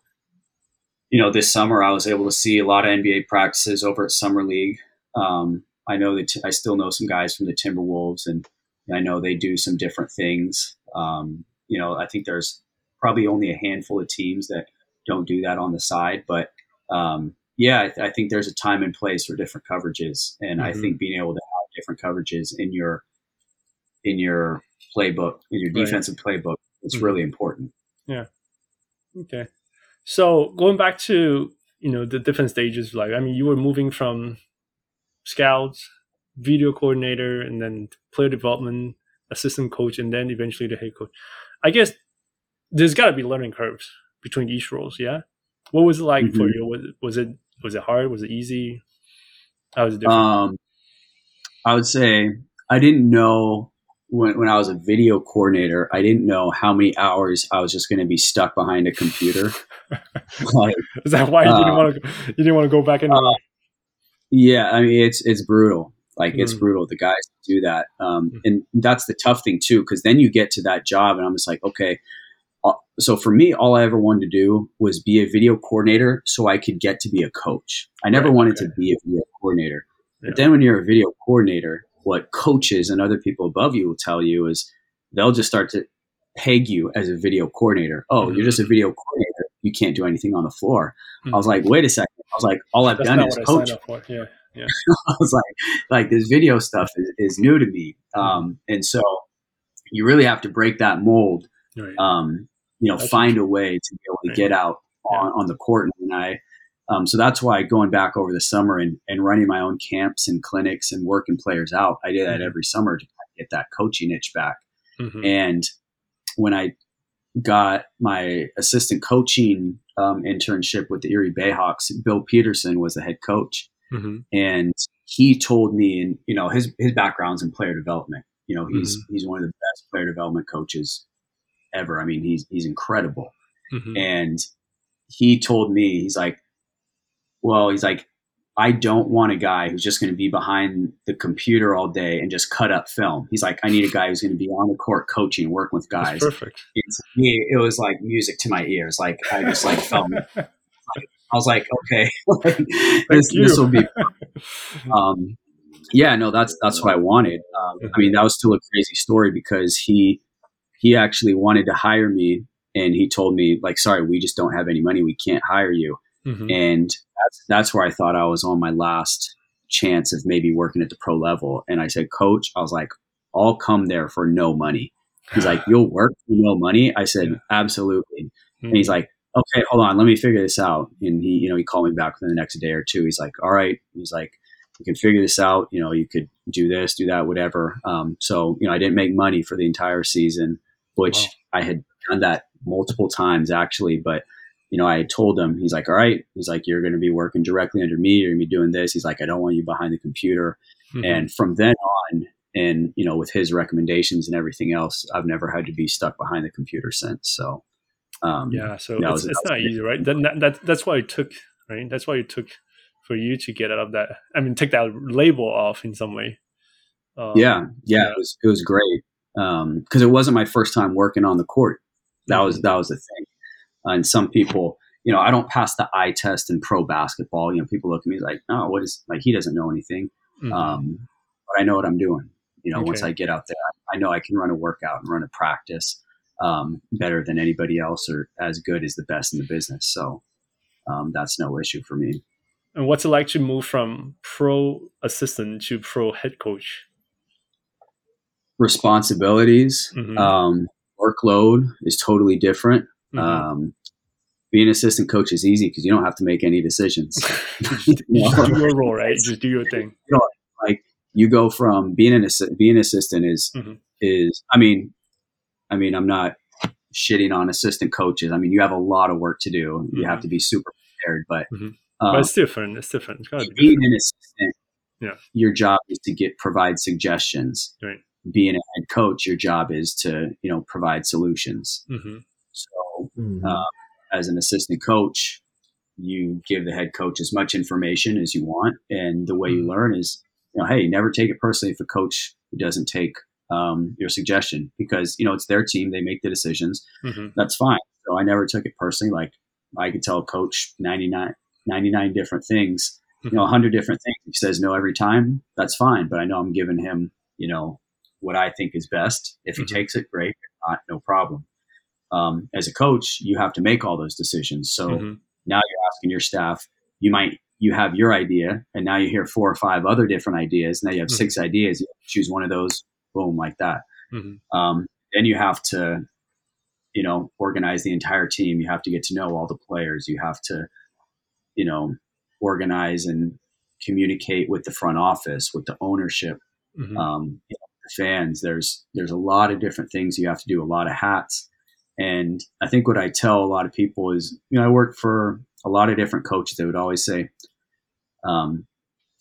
[1.11, 4.05] You know, this summer I was able to see a lot of NBA practices over
[4.05, 4.79] at Summer League.
[5.16, 8.47] Um, I know that t- I still know some guys from the Timberwolves, and
[8.95, 10.76] I know they do some different things.
[10.95, 12.62] Um, you know, I think there's
[13.01, 14.66] probably only a handful of teams that
[15.07, 16.24] don't do that on the side.
[16.26, 16.51] But
[16.91, 20.61] um, yeah, I, th- I, think there's a time and place for different coverages, and
[20.61, 20.68] mm-hmm.
[20.68, 23.05] I think being able to have different coverages in your
[24.05, 24.62] in your
[24.97, 26.43] playbook, in your defensive right.
[26.43, 27.05] playbook, is mm-hmm.
[27.05, 27.72] really important.
[28.07, 28.26] Yeah.
[29.20, 29.49] Okay.
[30.05, 32.95] So going back to you know the different stages.
[32.95, 34.39] Like I mean, you were moving from
[35.24, 35.89] scouts,
[36.39, 38.97] video coordinator, and then player development,
[39.30, 41.11] assistant coach, and then eventually the head coach.
[41.62, 41.93] I guess
[42.70, 43.91] there's got to be learning curves
[44.22, 44.99] between each roles.
[44.99, 45.20] Yeah,
[45.70, 46.36] what was it like mm-hmm.
[46.36, 46.66] for you?
[46.66, 47.28] Was it was it
[47.62, 48.11] was it hard?
[48.11, 48.82] Was it easy?
[49.74, 50.20] How was it different?
[50.20, 50.57] Um,
[51.64, 52.30] I would say
[52.70, 53.72] I didn't know
[54.09, 57.72] when, when I was a video coordinator, I didn't know how many hours I was
[57.72, 59.51] just going to be stuck behind a computer.
[60.55, 60.74] like,
[61.05, 62.09] Is that why you didn't uh, want to?
[62.28, 63.12] You didn't want to go back in?
[63.12, 63.34] Uh,
[64.30, 65.93] yeah, I mean it's it's brutal.
[66.19, 66.41] Like mm.
[66.41, 66.87] it's brutal.
[66.87, 67.14] The guys
[67.47, 68.41] do that, um, mm.
[68.45, 69.81] and that's the tough thing too.
[69.81, 71.99] Because then you get to that job, and I'm just like, okay.
[72.64, 76.23] Uh, so for me, all I ever wanted to do was be a video coordinator,
[76.27, 77.89] so I could get to be a coach.
[78.05, 78.66] I never right, wanted okay.
[78.66, 79.87] to be a video coordinator.
[80.23, 80.31] Yeah.
[80.31, 83.97] But then when you're a video coordinator, what coaches and other people above you will
[83.97, 84.71] tell you is
[85.12, 85.85] they'll just start to
[86.37, 88.05] peg you as a video coordinator.
[88.11, 88.37] Oh, mm-hmm.
[88.37, 89.45] you're just a video coordinator.
[89.62, 90.95] You can't do anything on the floor.
[91.25, 91.35] Mm-hmm.
[91.35, 92.09] I was like, wait a second.
[92.33, 93.71] I was like, all I've That's done is coach.
[94.09, 94.25] Yeah.
[94.55, 94.66] Yeah.
[95.09, 97.96] I was like, like this video stuff is, is new to me.
[98.16, 98.20] Mm-hmm.
[98.20, 99.01] Um, and so
[99.90, 101.46] you really have to break that mold.
[101.76, 101.94] Right.
[101.99, 102.49] Um,
[102.80, 103.44] you know, That's find true.
[103.44, 104.36] a way to be able to right.
[104.36, 105.32] get out on, yeah.
[105.32, 105.90] on the court.
[106.01, 106.40] And I,
[106.88, 110.28] um, so that's why going back over the summer and, and running my own camps
[110.28, 112.46] and clinics and working players out, I did that mm-hmm.
[112.46, 114.57] every summer to get that coaching itch back.
[115.01, 115.24] Mm-hmm.
[115.24, 115.64] And
[116.36, 116.72] when I
[117.42, 123.18] got my assistant coaching um, internship with the Erie Bayhawks, Bill Peterson was the head
[123.24, 123.70] coach.
[123.93, 124.18] Mm-hmm.
[124.32, 124.74] And
[125.05, 128.24] he told me, and you know, his his background's in player development.
[128.47, 129.12] You know, he's mm-hmm.
[129.12, 131.07] he's one of the best player development coaches
[131.74, 132.01] ever.
[132.01, 133.32] I mean, he's he's incredible.
[133.72, 133.97] Mm-hmm.
[133.97, 134.39] And
[135.09, 136.39] he told me, he's like,
[137.43, 138.09] well, he's like,
[138.57, 142.18] I don't want a guy who's just going to be behind the computer all day
[142.18, 143.28] and just cut up film.
[143.30, 145.76] He's like, I need a guy who's going to be on the court coaching, working
[145.76, 146.20] with guys.
[146.20, 146.64] That's perfect.
[147.16, 148.99] Me, it was like music to my ears.
[148.99, 150.11] Like I just like felt.
[151.33, 152.11] I was like, okay,
[153.11, 153.81] this, this will be.
[154.95, 155.37] Um,
[155.93, 157.41] yeah, no, that's that's what I wanted.
[157.59, 160.20] Um, I mean, that was still a crazy story because he
[160.79, 164.55] he actually wanted to hire me, and he told me like, sorry, we just don't
[164.55, 165.03] have any money.
[165.03, 165.97] We can't hire you.
[166.26, 166.51] Mm-hmm.
[166.51, 169.35] And that's that's where I thought I was on my last
[169.68, 171.64] chance of maybe working at the pro level.
[171.68, 172.91] And I said, Coach, I was like,
[173.35, 174.93] I'll come there for no money.
[175.35, 176.95] He's like, You'll work for no money?
[176.97, 177.41] I said.
[177.51, 178.24] Absolutely.
[178.24, 178.66] Mm-hmm.
[178.66, 178.93] And he's mm-hmm.
[178.93, 180.91] like, Okay, hold on, let me figure this out.
[181.01, 183.05] And he, you know, he called me back within the next day or two.
[183.05, 183.79] He's like, All right.
[183.95, 184.33] He's like,
[184.79, 185.68] You can figure this out.
[185.70, 187.79] You know, you could do this, do that, whatever.
[187.85, 190.59] Um, so, you know, I didn't make money for the entire season,
[190.95, 191.61] which wow.
[191.61, 194.24] I had done that multiple times actually, but
[194.70, 196.24] you know, I had told him, he's like, all right.
[196.35, 198.11] He's like, you're going to be working directly under me.
[198.11, 198.93] You're going to be doing this.
[198.93, 200.59] He's like, I don't want you behind the computer.
[200.95, 201.05] Mm-hmm.
[201.05, 201.74] And from then
[202.12, 205.87] on, and, you know, with his recommendations and everything else, I've never had to be
[205.87, 207.31] stuck behind the computer since.
[207.31, 207.62] So,
[208.23, 210.03] um, yeah, so it's, was, it's not easy, right?
[210.03, 211.33] That, that, that's why it took,
[211.69, 211.89] right?
[211.89, 212.49] That's why it took
[213.07, 214.09] for you to get out of that.
[214.35, 216.39] I mean, take that label off in some way.
[217.16, 219.03] Um, yeah, yeah, yeah, it was, it was great.
[219.37, 221.81] Um, cause it wasn't my first time working on the court.
[222.27, 222.62] That was, mm-hmm.
[222.66, 223.27] that was the thing
[223.85, 227.55] and some people, you know, I don't pass the eye test in pro basketball.
[227.55, 230.11] You know, people look at me like, oh, what is like he doesn't know anything.
[230.43, 230.53] Mm-hmm.
[230.53, 231.09] Um,
[231.47, 232.29] but I know what I'm doing.
[232.62, 232.87] You know, okay.
[232.87, 233.57] once I get out there,
[233.93, 236.03] I know I can run a workout and run a practice
[236.41, 239.86] um, better than anybody else or as good as the best in the business.
[239.93, 240.22] So
[240.91, 242.22] um, that's no issue for me.
[242.74, 246.84] And what's it like to move from pro assistant to pro head coach?
[248.59, 250.18] Responsibilities, mm-hmm.
[250.18, 250.68] um,
[251.01, 252.86] workload is totally different.
[253.14, 253.18] Mm-hmm.
[253.18, 253.74] Um,
[254.51, 257.18] being assistant coach is easy because you don't have to make any decisions.
[257.86, 258.47] you know?
[258.47, 259.17] do your role, right?
[259.22, 259.95] Just do your thing.
[260.08, 260.29] You know,
[260.67, 260.83] like
[261.13, 262.26] you go from being an
[262.57, 263.75] being an assistant is mm-hmm.
[264.00, 264.92] is I mean,
[265.70, 266.34] I mean I'm not
[266.95, 268.32] shitting on assistant coaches.
[268.32, 269.72] I mean you have a lot of work to do.
[269.72, 269.96] Mm-hmm.
[269.96, 270.22] You have mm-hmm.
[270.22, 272.07] to be super prepared, but, mm-hmm.
[272.07, 272.78] um, but it's different.
[272.78, 273.20] It's different.
[273.20, 273.84] It's being different.
[273.84, 274.54] an assistant,
[275.00, 277.76] yeah, your job is to get provide suggestions.
[277.82, 277.99] Right.
[278.30, 281.84] Being a head coach, your job is to you know provide solutions.
[281.90, 282.18] Mm-hmm.
[282.53, 283.46] So, mm-hmm.
[283.46, 283.64] uh,
[284.12, 285.40] as an assistant coach,
[285.96, 289.62] you give the head coach as much information as you want, and the way mm-hmm.
[289.62, 290.22] you learn is,
[290.54, 293.14] you know, hey, never take it personally if a coach doesn't take
[293.50, 296.84] um, your suggestion because you know it's their team; they make the decisions.
[297.04, 297.29] Mm-hmm.
[297.37, 297.79] That's fine.
[298.07, 299.12] So I never took it personally.
[299.12, 299.33] Like
[299.79, 301.34] I could tell a coach 99,
[301.66, 303.79] 99 different things, you know, 100 mm-hmm.
[303.79, 304.16] different things.
[304.25, 305.42] He says no every time.
[305.57, 307.80] That's fine, but I know I'm giving him, you know,
[308.20, 309.38] what I think is best.
[309.45, 309.75] If he mm-hmm.
[309.75, 310.30] takes it, great.
[310.30, 311.45] If not, no problem
[312.11, 314.72] um, as a coach, you have to make all those decisions.
[314.72, 315.12] So mm-hmm.
[315.46, 316.66] now you're asking your staff,
[317.00, 320.38] you might, you have your idea and now you hear four or five other different
[320.38, 320.83] ideas.
[320.83, 321.16] Now you have mm-hmm.
[321.16, 321.80] six ideas.
[321.80, 322.84] You choose one of those,
[323.18, 323.80] boom, like that.
[324.12, 324.58] Mm-hmm.
[324.58, 326.00] Um, then you have to,
[326.95, 328.61] you know, organize the entire team.
[328.61, 330.07] You have to get to know all the players.
[330.08, 330.66] You have to,
[331.54, 331.95] you know,
[332.40, 333.38] organize and
[333.84, 336.38] communicate with the front office, with the ownership,
[336.78, 336.96] Mhm.
[336.96, 338.40] um, you know, the fans.
[338.40, 341.49] There's there's a lot of different things you have to do, a lot of hats.
[341.99, 344.96] And I think what I tell a lot of people is, you know, I work
[344.96, 346.57] for a lot of different coaches.
[346.57, 347.30] They would always say,
[348.24, 348.67] um,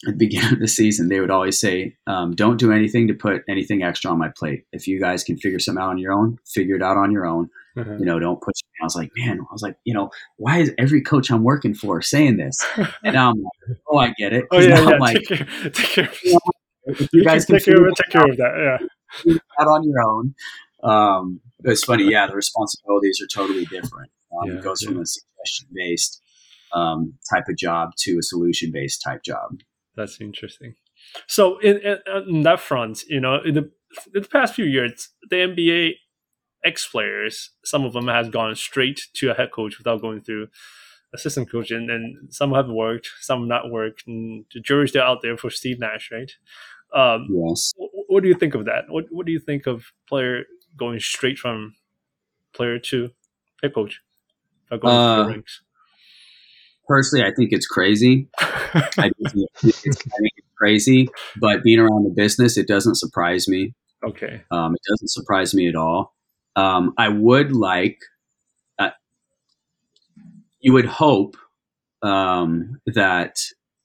[0.05, 3.13] at the beginning of the season, they would always say, um, "Don't do anything to
[3.13, 4.65] put anything extra on my plate.
[4.71, 7.25] If you guys can figure something out on your own, figure it out on your
[7.25, 7.49] own.
[7.77, 7.99] Mhm.
[7.99, 8.69] You know, don't push." Me.
[8.81, 11.73] I was like, man, I was like, you know, why is every coach I'm working
[11.73, 12.63] for saying this?
[13.03, 14.45] And now I'm like, oh, I get it.
[14.51, 14.89] Oh yeah, yeah.
[14.89, 16.09] I'm like, take care, take care.
[16.85, 17.95] if you You guys can can take care figure of.
[17.95, 18.87] Take care of that.
[19.25, 19.37] Yeah.
[19.59, 20.35] out on your own.
[20.83, 24.11] Um, it's funny, yeah, the responsibilities are totally different.
[24.31, 24.89] Um, Yeah, it goes yeah.
[24.89, 26.21] from a suggestion based
[26.73, 29.59] um, type of job to a solution based type job.
[29.97, 30.75] That's interesting.
[31.27, 31.97] So in, in,
[32.29, 33.71] in that front, you know, in the
[34.13, 35.93] in the past few years, the NBA
[36.63, 40.47] ex players, some of them has gone straight to a head coach without going through
[41.13, 44.03] assistant coach, and, and some have worked, some have not worked.
[44.07, 46.31] And the jury's still out there for Steve Nash, right?
[46.93, 47.73] Um, Yes.
[47.77, 48.85] wh- what do you think of that?
[48.89, 50.43] What What do you think of player
[50.77, 51.75] going straight from
[52.53, 53.09] player to
[53.63, 54.01] head coach?
[54.69, 55.61] Without going through Uh, the ranks.
[56.88, 58.30] Personally, I think it's crazy.
[58.39, 60.03] I think it's,
[60.57, 61.07] crazy,
[61.39, 63.73] but being around the business, it doesn't surprise me.
[64.03, 64.41] okay.
[64.49, 66.15] Um, it doesn't surprise me at all.
[66.55, 67.99] Um, I would like,
[68.80, 68.89] uh,
[70.59, 71.38] you would hope
[72.01, 73.38] um, that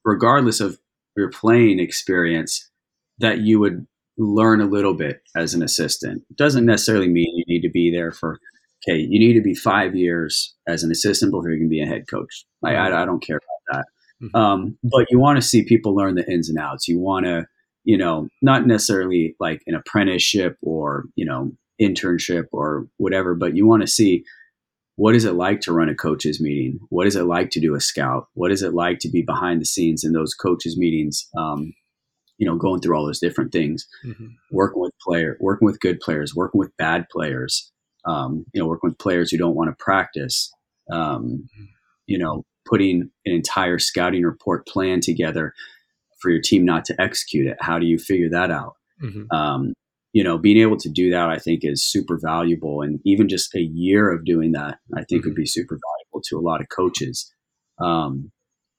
[0.05, 0.79] regardless of
[1.17, 2.71] your playing experience,
[3.19, 3.87] that you would
[4.19, 6.23] learn a little bit as an assistant.
[6.31, 8.39] It doesn't necessarily mean you need to be there for,
[8.89, 11.87] okay, you need to be five years as an assistant before you can be a
[11.87, 12.45] head coach.
[12.63, 13.85] Like, I, I don't care about that.
[14.27, 14.39] Mhm.
[14.39, 16.89] Um, but you want to see people learn the ins and outs.
[16.89, 17.47] You want to,
[17.85, 23.67] you know, not necessarily like an apprenticeship or, you know, internship or whatever, but you
[23.67, 24.23] want to see
[24.97, 26.79] what is it like to run a coaches meeting?
[26.91, 28.27] What is it like to do a scout?
[28.35, 31.27] What is it like to be behind the scenes in those coaches meetings?
[31.37, 31.73] Um,
[32.39, 34.35] you know, going through all those different things, Mhm.
[34.51, 37.72] working with player, working with good players, working with bad players,
[38.05, 40.53] um, you know, working with players who don't want to practice,
[40.91, 41.49] um,
[42.07, 45.53] you know, putting an entire scouting report plan together
[46.21, 47.57] for your team not to execute it.
[47.61, 48.75] How do you figure that out?
[49.03, 49.27] Mhm.
[49.33, 49.73] um,
[50.13, 52.83] you know, being able to do that, I think, is super valuable.
[52.83, 56.39] And even just a year of doing that, I think, would be super valuable to
[56.39, 57.33] a lot of coaches.
[57.81, 58.31] Um,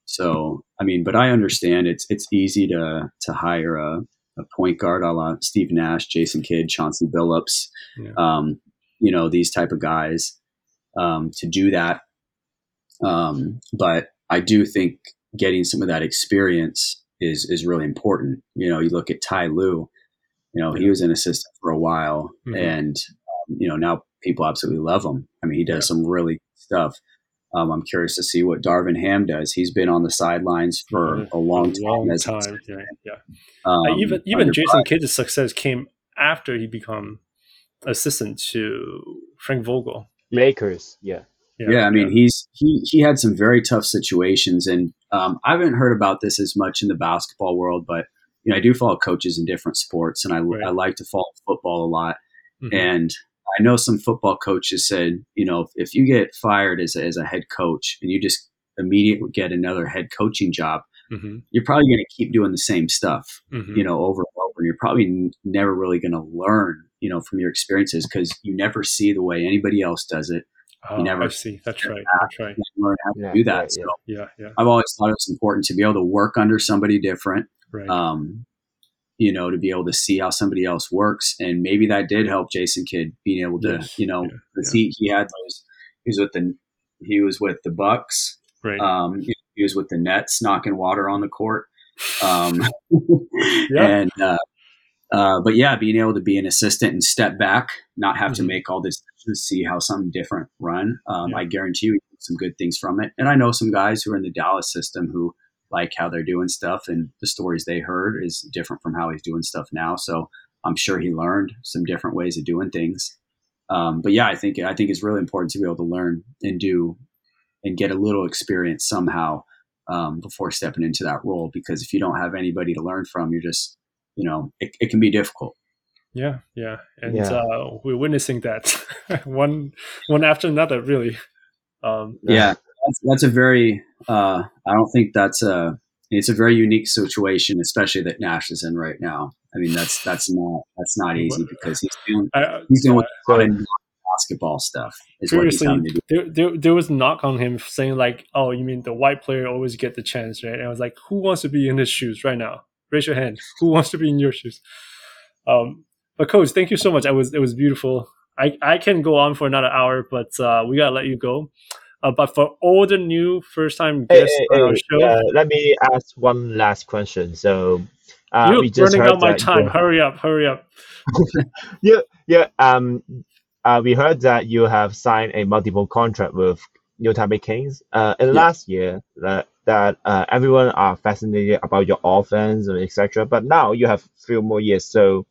[0.06, 4.02] so, I mean, but I understand it's it's easy to to hire a,
[4.38, 7.68] a point guard a la Steve Nash, Jason Kidd, Chauncey Billups,
[7.98, 8.12] Yeah.
[8.18, 8.62] um,
[9.04, 10.40] you know, these type of guys
[10.98, 12.02] um, to do that.
[13.04, 15.00] Um, but I do think
[15.38, 18.42] getting some of that experience is is really important.
[18.56, 19.90] You know, you look at Ty Lue.
[20.56, 22.58] You know, he was an assistant for a while, Mhm.
[22.58, 25.28] and um, you know now people absolutely love him.
[25.44, 26.96] I mean, he does some really stuff.
[27.56, 29.52] Um, I'm curious to see what Darvin Ham does.
[29.54, 31.32] He's been on the sidelines for Mhm.
[31.34, 31.84] a long time.
[31.84, 32.60] long as time.
[32.68, 32.76] Yeah,
[33.06, 33.18] yeah.
[33.66, 34.84] um, Uh, even even Jason.
[34.86, 37.20] Kidd's success came after he become
[37.86, 39.02] assistant to
[39.40, 40.10] Frank Vogel.
[40.32, 41.24] Lakers, yeah.
[41.60, 45.76] Yeah, I mean, he's he he had some very tough situations, and um, I haven't
[45.76, 48.06] heard about this as much in the basketball world, but
[48.44, 50.64] you know, I do follow coaches in different sports, and I Right.
[50.66, 52.18] I like to follow football a lot.
[52.62, 52.74] Mhm.
[52.74, 53.12] And
[53.60, 57.06] I know some football coaches said, you know, if, if you get fired as a,
[57.06, 60.82] as a head coach and you just immediately get another head coaching job,
[61.12, 61.44] Mhm.
[61.52, 63.78] you're probably going to keep doing the same stuff, Mhm.
[63.78, 64.54] you know, over and over.
[64.58, 68.34] And you're probably n- never really going to learn, you know, from your experiences because
[68.44, 70.46] you never see the way anybody else does it.
[70.90, 71.60] Oh, never- I see.
[71.66, 72.04] That's right.
[72.22, 72.56] That's right.
[72.78, 73.60] Learn how to Yeah, do that.
[73.60, 74.18] right, so yeah.
[74.20, 74.50] Yeah, yeah.
[74.58, 77.90] I've always thought it's important to be able to work under somebody different, Right.
[77.90, 78.46] um,
[79.18, 81.36] you know, to be able to see how somebody else works.
[81.42, 84.72] And maybe that did help Jason Kidd being able to, Yes, you know, yeah, 'cause
[84.72, 85.64] he, he had those,
[86.06, 86.56] he was with the,
[87.02, 88.38] he was with the Bucks.
[88.64, 88.80] right.
[88.80, 91.66] Um, he, he was with the Nets knocking water on the court.
[92.24, 92.62] Um,
[93.70, 93.84] Yeah.
[94.00, 94.38] and, uh,
[95.14, 98.42] uh, but yeah, being able to be an assistant and step back, not have to
[98.44, 98.48] Mhm.
[98.48, 101.00] make all this, decisions, see how something different run.
[101.08, 101.38] Um, Yeah.
[101.38, 103.12] I guarantee you some good things from it.
[103.18, 105.34] And I know some guys who are in the Dallas system who
[105.72, 109.24] like how they're doing stuff, and the stories they heard is different from how he's
[109.24, 109.96] doing stuff now.
[109.96, 110.30] So
[110.64, 113.18] I'm sure he learned some different ways of doing things.
[113.70, 116.24] Um, but yeah, I think I think it's really important to be able to learn
[116.44, 116.98] and do
[117.64, 119.44] and get a little experience somehow
[119.88, 121.50] um, before stepping into that role.
[121.52, 123.78] Because if you don't have anybody to learn from, you're just
[124.16, 125.56] you know it, it can be difficult.
[126.14, 126.78] yeah, yeah.
[127.02, 127.32] And Yeah.
[127.32, 128.70] Uh, we're witnessing that
[129.26, 129.74] one
[130.08, 131.18] one after another, really.
[131.84, 132.54] Um, Yeah,
[132.86, 133.82] that's, that's a very.
[134.08, 135.78] Uh, I don't think that's a.
[136.12, 139.32] It's a very unique situation, especially that Nash is in right now.
[139.56, 143.08] I mean, that's that's not that's not easy because he's doing I, he's doing what
[143.28, 143.66] So- a lot of
[144.12, 144.96] basketball stuff.
[145.22, 148.82] Is Seriously, having there, there there was knock on him saying like, "Oh, you mean
[148.84, 151.50] the white player always get the chance, right?" And I was like, "Who wants to
[151.50, 152.62] be in his shoes right now?
[152.94, 153.40] Raise your hand.
[153.60, 154.62] Who wants to be in your shoes?"
[155.48, 155.84] Um,
[156.18, 157.06] but coach, thank you so much.
[157.06, 158.08] I was it was beautiful.
[158.38, 161.52] I I can go on for another hour, but uh, we gotta let you go.
[162.04, 165.22] Uh, but for all the new first time guests hey, on our hey, show, uh,
[165.34, 167.34] let me ask one last question.
[167.36, 167.82] So,
[168.34, 169.68] uh, you're we just running out my time.
[169.68, 170.68] Hurry up, hurry up.
[171.82, 172.48] Yeah, yeah.
[172.60, 173.04] Um,
[173.66, 176.60] uh, we heard that you have signed a multiple contract with
[177.00, 177.82] New Taipei Kings.
[177.92, 178.42] Uh, in the Yeah.
[178.42, 183.26] last year, that that uh, everyone are fascinated about your offense and etc.
[183.26, 184.86] But now you have few more years.
[184.86, 185.26] So,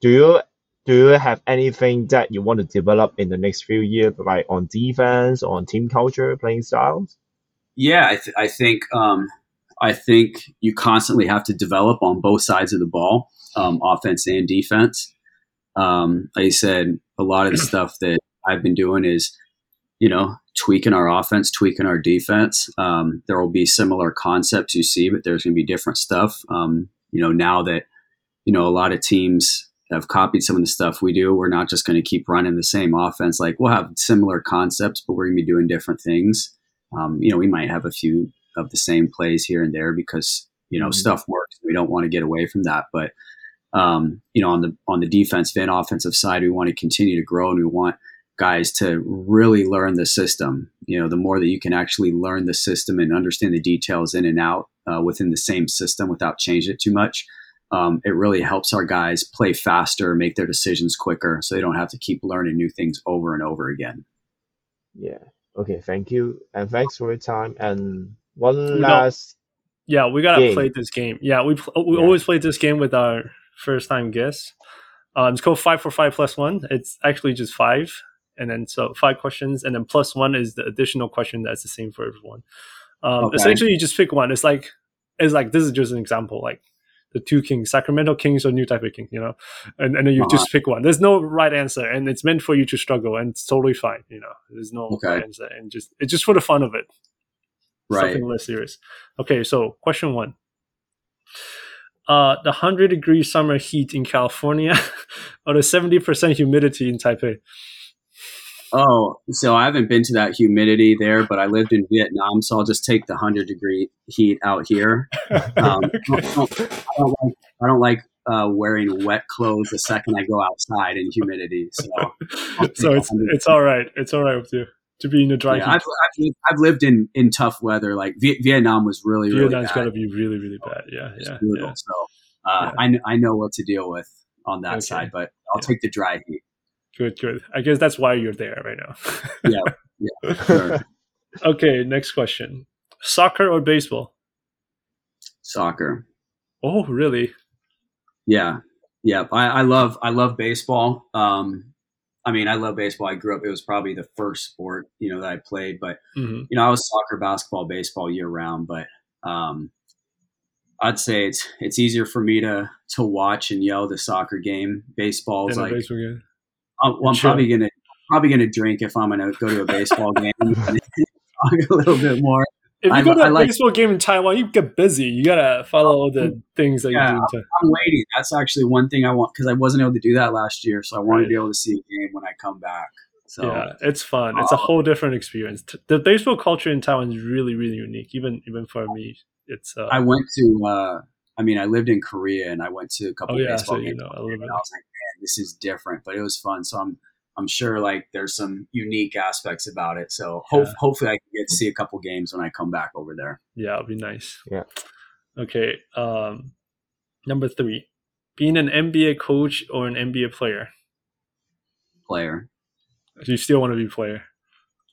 [0.00, 0.40] do you
[0.86, 4.46] do you have anything that you want to develop in the next few years, like
[4.48, 7.16] on defense, on team culture, playing styles?
[7.74, 9.26] Yeah, I, th- I think um,
[9.82, 14.26] I think you constantly have to develop on both sides of the ball, um, offense
[14.26, 15.12] and defense.
[15.74, 19.36] Um, like I said, a lot of the stuff that I've been doing is,
[19.98, 22.68] you know, tweaking our offense, tweaking our defense.
[22.78, 26.40] Um, there will be similar concepts you see, but there's going to be different stuff.
[26.50, 27.84] Um, you know, now that
[28.44, 31.48] you know a lot of teams have copied some of the stuff we do, we're
[31.48, 33.38] not just going to keep running the same offense.
[33.38, 36.52] Like we'll have similar concepts, but we're going to be doing different things.
[36.96, 39.92] Um, you know, we might have a few of the same plays here and there
[39.92, 40.94] because you know Mhm.
[40.94, 41.56] stuff works.
[41.64, 43.12] We don't want to get away from that, but
[43.72, 47.16] um, you know, on the on the defensive and offensive side, we want to continue
[47.16, 47.96] to grow and we want
[48.38, 50.70] guys to really learn the system.
[50.86, 54.14] You know, the more that you can actually learn the system and understand the details
[54.14, 57.26] in and out uh, within the same system without changing it too much,
[57.72, 61.74] um, it really helps our guys play faster, make their decisions quicker, so they don't
[61.76, 64.04] have to keep learning new things over and over again.
[64.94, 65.18] Yeah.
[65.58, 65.80] Okay.
[65.80, 67.56] Thank you, and thanks for your time.
[67.58, 69.36] And one know- last.
[69.88, 70.54] Yeah, we gotta Game.
[70.54, 71.16] play this game.
[71.22, 72.02] Yeah, we pl- we Yeah.
[72.02, 74.52] always play this game with our first time guests.
[75.14, 76.60] Um, it's called five for five plus one.
[76.70, 77.92] It's actually just five,
[78.38, 81.68] and then so five questions, and then plus one is the additional question that's the
[81.68, 82.42] same for everyone.
[83.02, 83.36] Um, Okay.
[83.36, 84.30] Essentially, you just pick one.
[84.32, 84.70] It's like
[85.18, 86.62] it's like this is just an example, like
[87.12, 89.34] the two kings, Sacramento Kings or New Taipei King, you know,
[89.78, 90.36] and and then you Uh-huh.
[90.36, 90.82] just pick one.
[90.82, 94.04] There's no right answer, and it's meant for you to struggle, and it's totally fine.
[94.08, 95.08] You know, there's no Okay.
[95.08, 96.86] right answer, and just it's just for the fun of it
[97.88, 98.00] Right.
[98.00, 98.78] something less serious.
[99.20, 100.34] Okay, so question one.
[102.08, 104.74] Uh, the 100 degree summer heat in California
[105.46, 107.38] or the 70% humidity in Taipei?
[108.72, 112.58] Oh, so I haven't been to that humidity there, but I lived in Vietnam, so
[112.58, 115.08] I'll just take the hundred degree heat out here.
[115.56, 115.80] Um,
[116.12, 120.24] I, don't, I don't like, I don't like uh, wearing wet clothes the second I
[120.24, 121.68] go outside in humidity.
[121.72, 121.88] So
[122.74, 123.86] so it's it's all right.
[123.96, 124.66] It's all right with you
[125.00, 125.70] to be in a dry yeah, heat.
[125.70, 127.94] I've, I've, lived- I've lived in, in tough weather.
[127.94, 129.74] Like Viet- Vietnam was really really Vietnam's bad.
[129.74, 130.82] got to be really really bad.
[130.92, 131.68] Yeah, It's yeah, brutal.
[131.68, 131.72] yeah.
[131.74, 131.92] So
[132.44, 132.98] uh, Yeah.
[133.06, 134.08] I, I know what to deal with
[134.46, 134.80] on that Okay.
[134.80, 135.66] side, but I'll Yeah.
[135.66, 136.42] take the dry heat.
[136.98, 137.42] Good, good.
[137.54, 138.94] I guess that's why you're there right now.
[139.98, 140.34] Yeah.
[140.44, 140.80] Sure.
[141.44, 142.66] okay, next question.
[143.00, 144.14] Soccer or baseball?
[145.42, 146.06] Soccer.
[146.62, 147.32] Oh, really?
[148.26, 148.58] Yeah,
[149.02, 149.24] yeah.
[149.32, 151.06] I, I love I love baseball.
[151.14, 151.72] Um,
[152.24, 153.08] I mean, I love baseball.
[153.08, 153.42] I grew up.
[153.44, 155.78] It was probably the first sport you know that I played.
[155.80, 158.66] But hmm you know, I was soccer, basketball, baseball year round.
[158.66, 158.86] But
[159.22, 159.70] um,
[160.82, 164.82] I'd say it's it's easier for me to to watch and yell the soccer game.
[164.96, 166.22] Baseball's like baseball game.
[166.82, 167.30] I'm, well, I'm Sure.
[167.30, 167.68] probably gonna
[168.10, 170.32] probably gonna drink if I'm gonna go to a baseball game.
[170.40, 172.44] talk a little bit more.
[172.82, 175.04] If you I- go to a like- baseball game in Taiwan, you get busy.
[175.06, 177.14] You gotta follow all the things that Yeah.
[177.14, 177.26] you do.
[177.38, 177.44] Taiwan.
[177.62, 178.04] I'm waiting.
[178.16, 180.82] That's actually one thing I want because I wasn't able to do that last year,
[180.82, 181.22] so I want Right.
[181.24, 182.90] to be able to see a game when I come back.
[183.28, 184.38] So yeah, it's fun.
[184.38, 185.64] It's a Uh, whole different experience.
[185.88, 188.14] The baseball culture in Taiwan is really, really unique.
[188.14, 189.16] Even even for me,
[189.48, 189.76] it's.
[189.76, 190.64] Uh, I went to.
[190.64, 191.00] Uh,
[191.38, 193.76] I mean, I lived in Korea and I went to a couple oh yeah, baseball
[193.76, 194.42] so you know a little and.
[194.42, 196.64] I was like, man, this is different, but it was fun.
[196.64, 196.98] So I'm
[197.36, 200.10] I'm sure like there's some unique aspects about it.
[200.10, 200.72] So hope, Yeah.
[200.78, 203.40] hopefully I can get to see a couple games when I come back over there.
[203.54, 204.40] Yeah, it'll be nice.
[204.50, 204.62] Yeah.
[205.36, 205.74] Okay.
[205.94, 206.52] Um,
[207.26, 207.88] number three,
[208.36, 210.68] being an NBA coach or an NBA player.
[212.06, 212.48] Player.
[213.24, 214.22] Do you still want to be a player?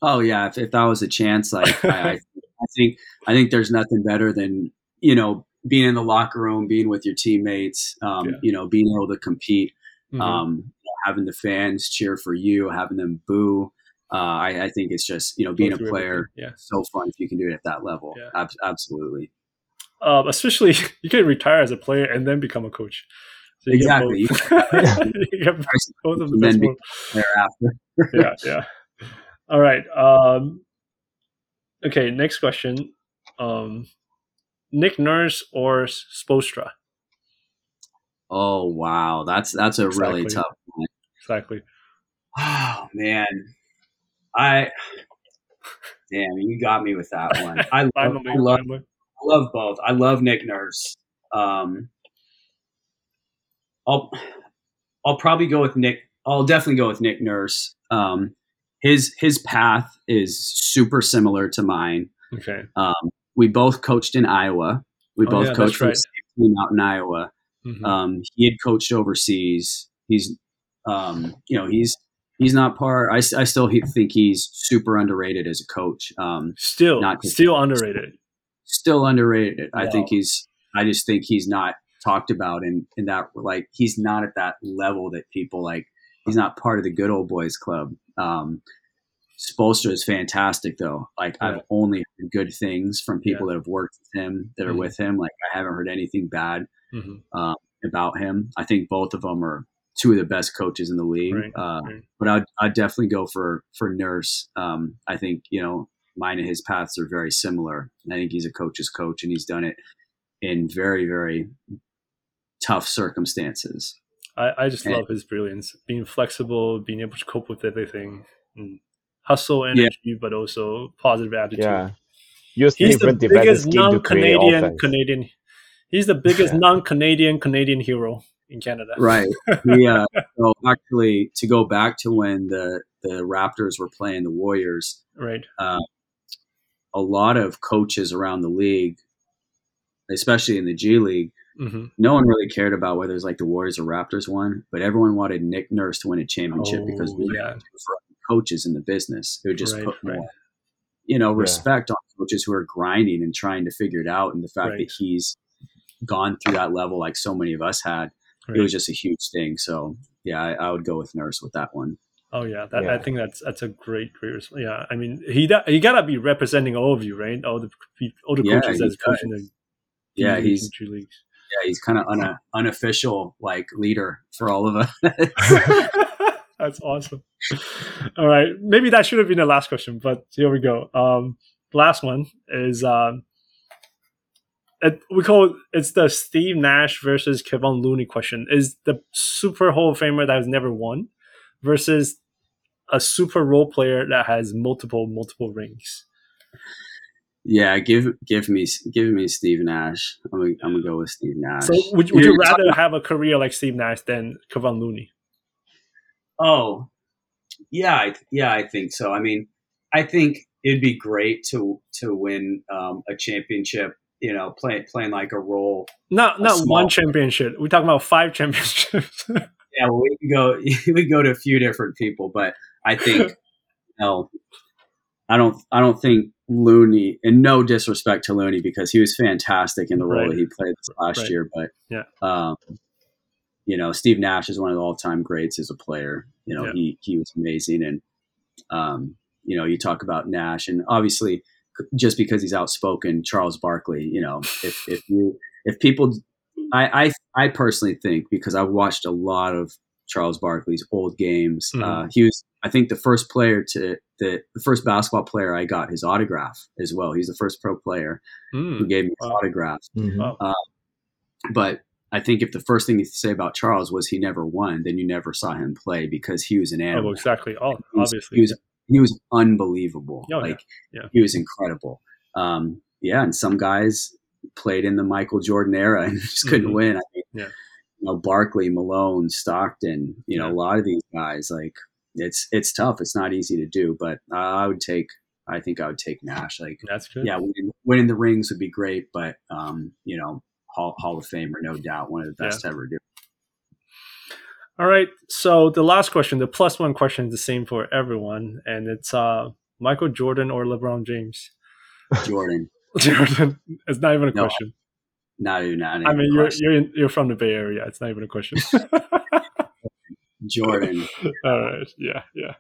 [0.01, 2.97] Oh yeah, if, if that was a chance, like I, I, I think
[3.27, 7.05] I think there's nothing better than you know being in the locker room, being with
[7.05, 8.35] your teammates, um, Yeah.
[8.41, 9.73] you know, being able to compete,
[10.13, 10.21] Mhm.
[10.21, 10.73] um,
[11.05, 13.71] having the fans cheer for you, having them boo.
[14.13, 16.29] Uh, I, I think it's just you know being a player.
[16.35, 16.51] Yeah.
[16.57, 18.13] so fun if you can do it at that level.
[18.17, 18.29] Yeah.
[18.35, 19.31] Ab- absolutely,
[20.01, 23.05] Um, especially you can retire as a player and then become a coach.
[23.59, 24.27] So you get Exactly.
[24.27, 25.05] both.
[25.31, 25.65] You get
[26.03, 26.75] both of the best then
[27.13, 27.75] thereafter.
[28.13, 28.35] yeah,
[29.01, 29.07] yeah.
[29.49, 29.83] All right.
[29.95, 30.61] Um,
[31.85, 32.93] okay, next question.
[33.39, 33.87] Um,
[34.73, 36.71] Nick Nurse or Spoelstra?
[38.29, 40.87] Oh wow, that's that's a really tough one.
[41.21, 41.61] Exactly.
[42.37, 43.27] Oh man,
[44.35, 44.71] I
[46.11, 47.59] damn you got me with that one.
[47.71, 48.79] I love, Finally, I love, finally.
[48.79, 49.77] I love both.
[49.85, 50.95] I love Nick Nurse.
[51.31, 51.89] Um,
[53.87, 54.11] I'll
[55.05, 55.99] I'll probably go with Nick.
[56.25, 57.75] I'll definitely go with Nick Nurse.
[57.91, 58.35] Um,
[58.81, 62.09] his his path is super similar to mine.
[62.33, 62.63] Okay.
[62.75, 64.83] Um, we both coached in Iowa.
[65.17, 65.89] We Oh, both yeah, coached right.
[65.89, 67.31] the same team out in Iowa.
[67.65, 67.85] Mhm.
[67.85, 69.89] Um, he had coached overseas.
[70.07, 70.37] He's,
[70.85, 71.95] um, you know, he's
[72.39, 73.09] he's not part.
[73.11, 76.11] I still think he's super underrated as a coach.
[76.17, 78.15] Um, still, not still underrated.
[78.65, 79.69] still underrated.
[79.73, 80.47] I think he's.
[80.75, 84.55] I just think he's not talked about in in that like he's not at that
[84.63, 85.85] level that people like.
[86.25, 87.91] He's not part of the good old boys club.
[88.17, 88.61] Um,
[89.37, 91.09] Spoelstra is fantastic though.
[91.19, 91.49] Like Yeah.
[91.55, 94.79] I've only heard good things from people that have worked with him, that are Mhm.
[94.79, 95.17] with him.
[95.17, 98.51] Like I haven't heard anything bad hmm um, about him.
[98.55, 99.65] I think both of them are
[99.99, 101.33] two of the best coaches in the league.
[101.35, 102.03] Right, uh, right.
[102.19, 104.49] But I'd, I'd definitely go for for Nurse.
[104.55, 107.89] Um, I think you know mine and his paths are very similar.
[108.11, 109.75] I think he's a coach's coach, and he's done it
[110.41, 111.49] in very very
[112.65, 113.99] tough circumstances.
[114.37, 118.25] I, I just And- love his brilliance, being flexible, being able to cope with everything,
[118.55, 118.79] and
[119.23, 121.63] hustle energy, but also positive attitude.
[121.65, 121.89] Yeah.
[122.55, 124.77] Use He's the biggest scheme to create non-Canadian.
[124.77, 125.29] Canadian.
[125.89, 126.59] He's the biggest Yeah.
[126.59, 128.93] non-Canadian Canadian hero in Canada.
[128.97, 129.27] Right.
[129.65, 130.05] Yeah.
[130.15, 135.01] uh, so actually, to go back to when the the Raptors were playing the Warriors,
[135.17, 135.45] Right.
[135.59, 138.97] a lot of coaches around the league,
[140.11, 143.37] especially in the G League, hmm no one really cared about whether it was like
[143.37, 147.11] the Warriors or Raptors won, but everyone wanted Nick Nurse to win a championship because
[147.11, 147.55] Oh, we yeah.
[148.27, 150.15] For coaches in the business who just Right, put right.
[150.15, 150.29] more,
[151.05, 154.33] you know, respect on coaches who are grinding and trying to figure it out.
[154.33, 154.77] And the fact Right.
[154.79, 155.35] that he's
[156.05, 158.09] gone through that level like so many of us had,
[158.47, 158.57] Right.
[158.57, 159.57] it was just a huge thing.
[159.57, 161.97] So yeah, I, I would go with Nurse with that one.
[162.31, 164.39] Oh yeah, that I think that's that's a great career.
[164.57, 167.43] Yeah, I mean he he gotta be representing all of you, right?
[167.45, 167.69] All the
[168.25, 169.49] all the Yeah, coaches he that's coaching the
[170.15, 171.15] Yeah, D he's and leagues.
[171.51, 174.91] yeah he's kind of un, unofficial like leader for all of us.
[176.59, 177.23] That's awesome.
[178.17, 180.89] All right, maybe that should have been the last question, but here we go.
[180.93, 181.37] Um,
[181.73, 183.23] last one is um,
[184.81, 188.45] it, we call it, it's the Steve Nash versus Kevin Looney question.
[188.51, 191.09] Is the Super Hall of Famer that has never won
[191.61, 192.17] versus
[192.91, 196.05] a super role player that has multiple multiple rings?
[197.45, 200.17] yeah, give give me give me Steve Nash.
[200.31, 201.65] I'm gonna, I'm gonna go with Steve Nash.
[201.65, 205.11] So would, would you rather have a career like Steve Nash than Kevin Looney?
[206.39, 206.87] Oh,
[207.71, 209.13] yeah, I, yeah, I think so.
[209.13, 209.47] I mean,
[209.93, 213.93] I think it'd be great to to win um, a championship.
[214.19, 215.87] You know, playing playing like a role.
[216.09, 217.55] Not not one championship.
[217.59, 219.29] We're talking about five championships.
[219.75, 220.59] Yeah, well, we can go
[220.93, 222.53] we go to a few different people, but
[222.85, 223.31] I think
[223.99, 224.29] no,
[225.27, 225.57] I don't.
[225.71, 227.17] I don't think Looney.
[227.23, 230.29] And no disrespect to Looney because he was fantastic in the role Right.
[230.29, 231.29] that he played last Right.
[231.31, 231.49] year.
[231.55, 232.03] But Yeah.
[232.21, 232.55] um,
[233.65, 236.25] you know, Steve Nash is one of the all time greats as a player.
[236.45, 236.73] You know, Yeah.
[236.73, 238.01] he he was amazing, and
[238.69, 241.43] um, you know, you talk about Nash, and obviously,
[241.95, 244.03] just because he's outspoken, Charles Barkley.
[244.03, 246.13] You know, if if you if people,
[246.73, 249.71] I I I personally think because I've watched a lot of
[250.07, 251.71] Charles Barkley's old games.
[251.73, 251.83] Mhm.
[251.83, 255.65] Uh, he was, I think, the first player to the, the first basketball player I
[255.65, 257.13] got his autograph as well.
[257.13, 258.21] He's the first pro player
[258.51, 259.37] who Hmm, gave me his Wow.
[259.37, 259.79] autograph.
[259.97, 260.37] Mhm.
[260.39, 260.53] wow.
[261.53, 261.81] But
[262.13, 264.97] I think if the first thing you say about Charles was he never won, then
[264.97, 267.11] you never saw him play because he was an Oh, animal.
[267.11, 267.55] exactly.
[267.59, 268.35] Oh, He was- obviously.
[268.37, 268.57] he was
[268.87, 270.25] he was unbelievable.
[270.33, 270.59] Oh, like
[270.91, 271.07] Yeah.
[271.11, 272.01] he was incredible.
[272.35, 274.15] Um, yeah, and some guys
[274.55, 276.73] played in the Michael Jordan era and just couldn't Mhm.
[276.73, 276.97] win.
[276.97, 277.47] I mean, Yeah.
[277.99, 280.23] you know, Barkley, Malone, Stockton.
[280.27, 281.75] You know, a lot of these guys like
[282.15, 282.97] it's it's tough.
[283.01, 285.07] It's not easy to do, but uh, I would take.
[285.47, 286.59] I think I would take Nash.
[286.61, 287.25] Like, That's good.
[287.25, 290.41] yeah, winning, winning the rings would be great, but um, you know,
[290.73, 292.97] Hall, Hall of Famer, no doubt, one of the best to ever do.
[294.79, 295.07] All right.
[295.29, 299.13] So the last question, the plus one question, is the same for everyone, and it's
[299.13, 301.51] uh, Michael Jordan or LeBron James.
[302.25, 303.59] Jordan, Jordan.
[303.87, 304.73] It's not even a No, question.
[305.39, 305.79] not even.
[305.79, 307.83] Not even I mean, you're you're in, you're from the Bay Area.
[307.87, 308.57] It's not even a question.
[310.47, 311.07] Jordan.
[311.45, 311.87] All right.
[311.97, 312.23] Yeah.
[312.35, 312.53] Yeah.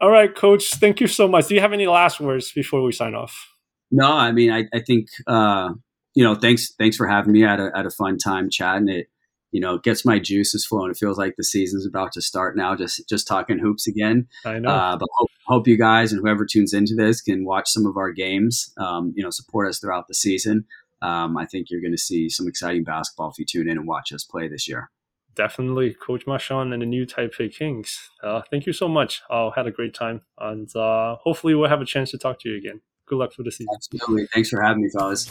[0.00, 0.74] All right, Coach.
[0.74, 1.46] Thank you so much.
[1.48, 3.48] Do you have any last words before we sign off?
[3.90, 5.70] No, I mean, I, I think uh,
[6.16, 7.44] you know, thanks thanks for having me.
[7.44, 8.88] I had a, had a fun time chatting.
[8.88, 9.06] It
[9.52, 10.90] you know gets my juices flowing.
[10.90, 12.74] It feels like the season's about to start now.
[12.74, 14.26] Just just talking hoops again.
[14.44, 14.70] I know.
[14.70, 17.96] Uh, but hope, hope you guys and whoever tunes into this can watch some of
[17.98, 18.72] our games.
[18.78, 20.64] Um, you know, support us throughout the season.
[21.02, 23.86] Um, I think you're going to see some exciting basketball if you tune in and
[23.86, 24.90] watch us play this year.
[25.34, 28.10] definitely Coach Marchand and the new Taipei Kings.
[28.22, 29.20] Uh, thank you so much.
[29.30, 32.48] I had a great time, and uh, hopefully we'll have a chance to talk to
[32.48, 32.80] you again.
[33.06, 33.68] Good luck for the season.
[33.74, 34.26] Absolutely.
[34.32, 35.30] Thanks for having me, fellas.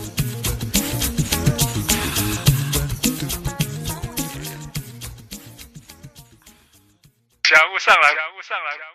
[7.61, 8.90] 人物上来人物上来。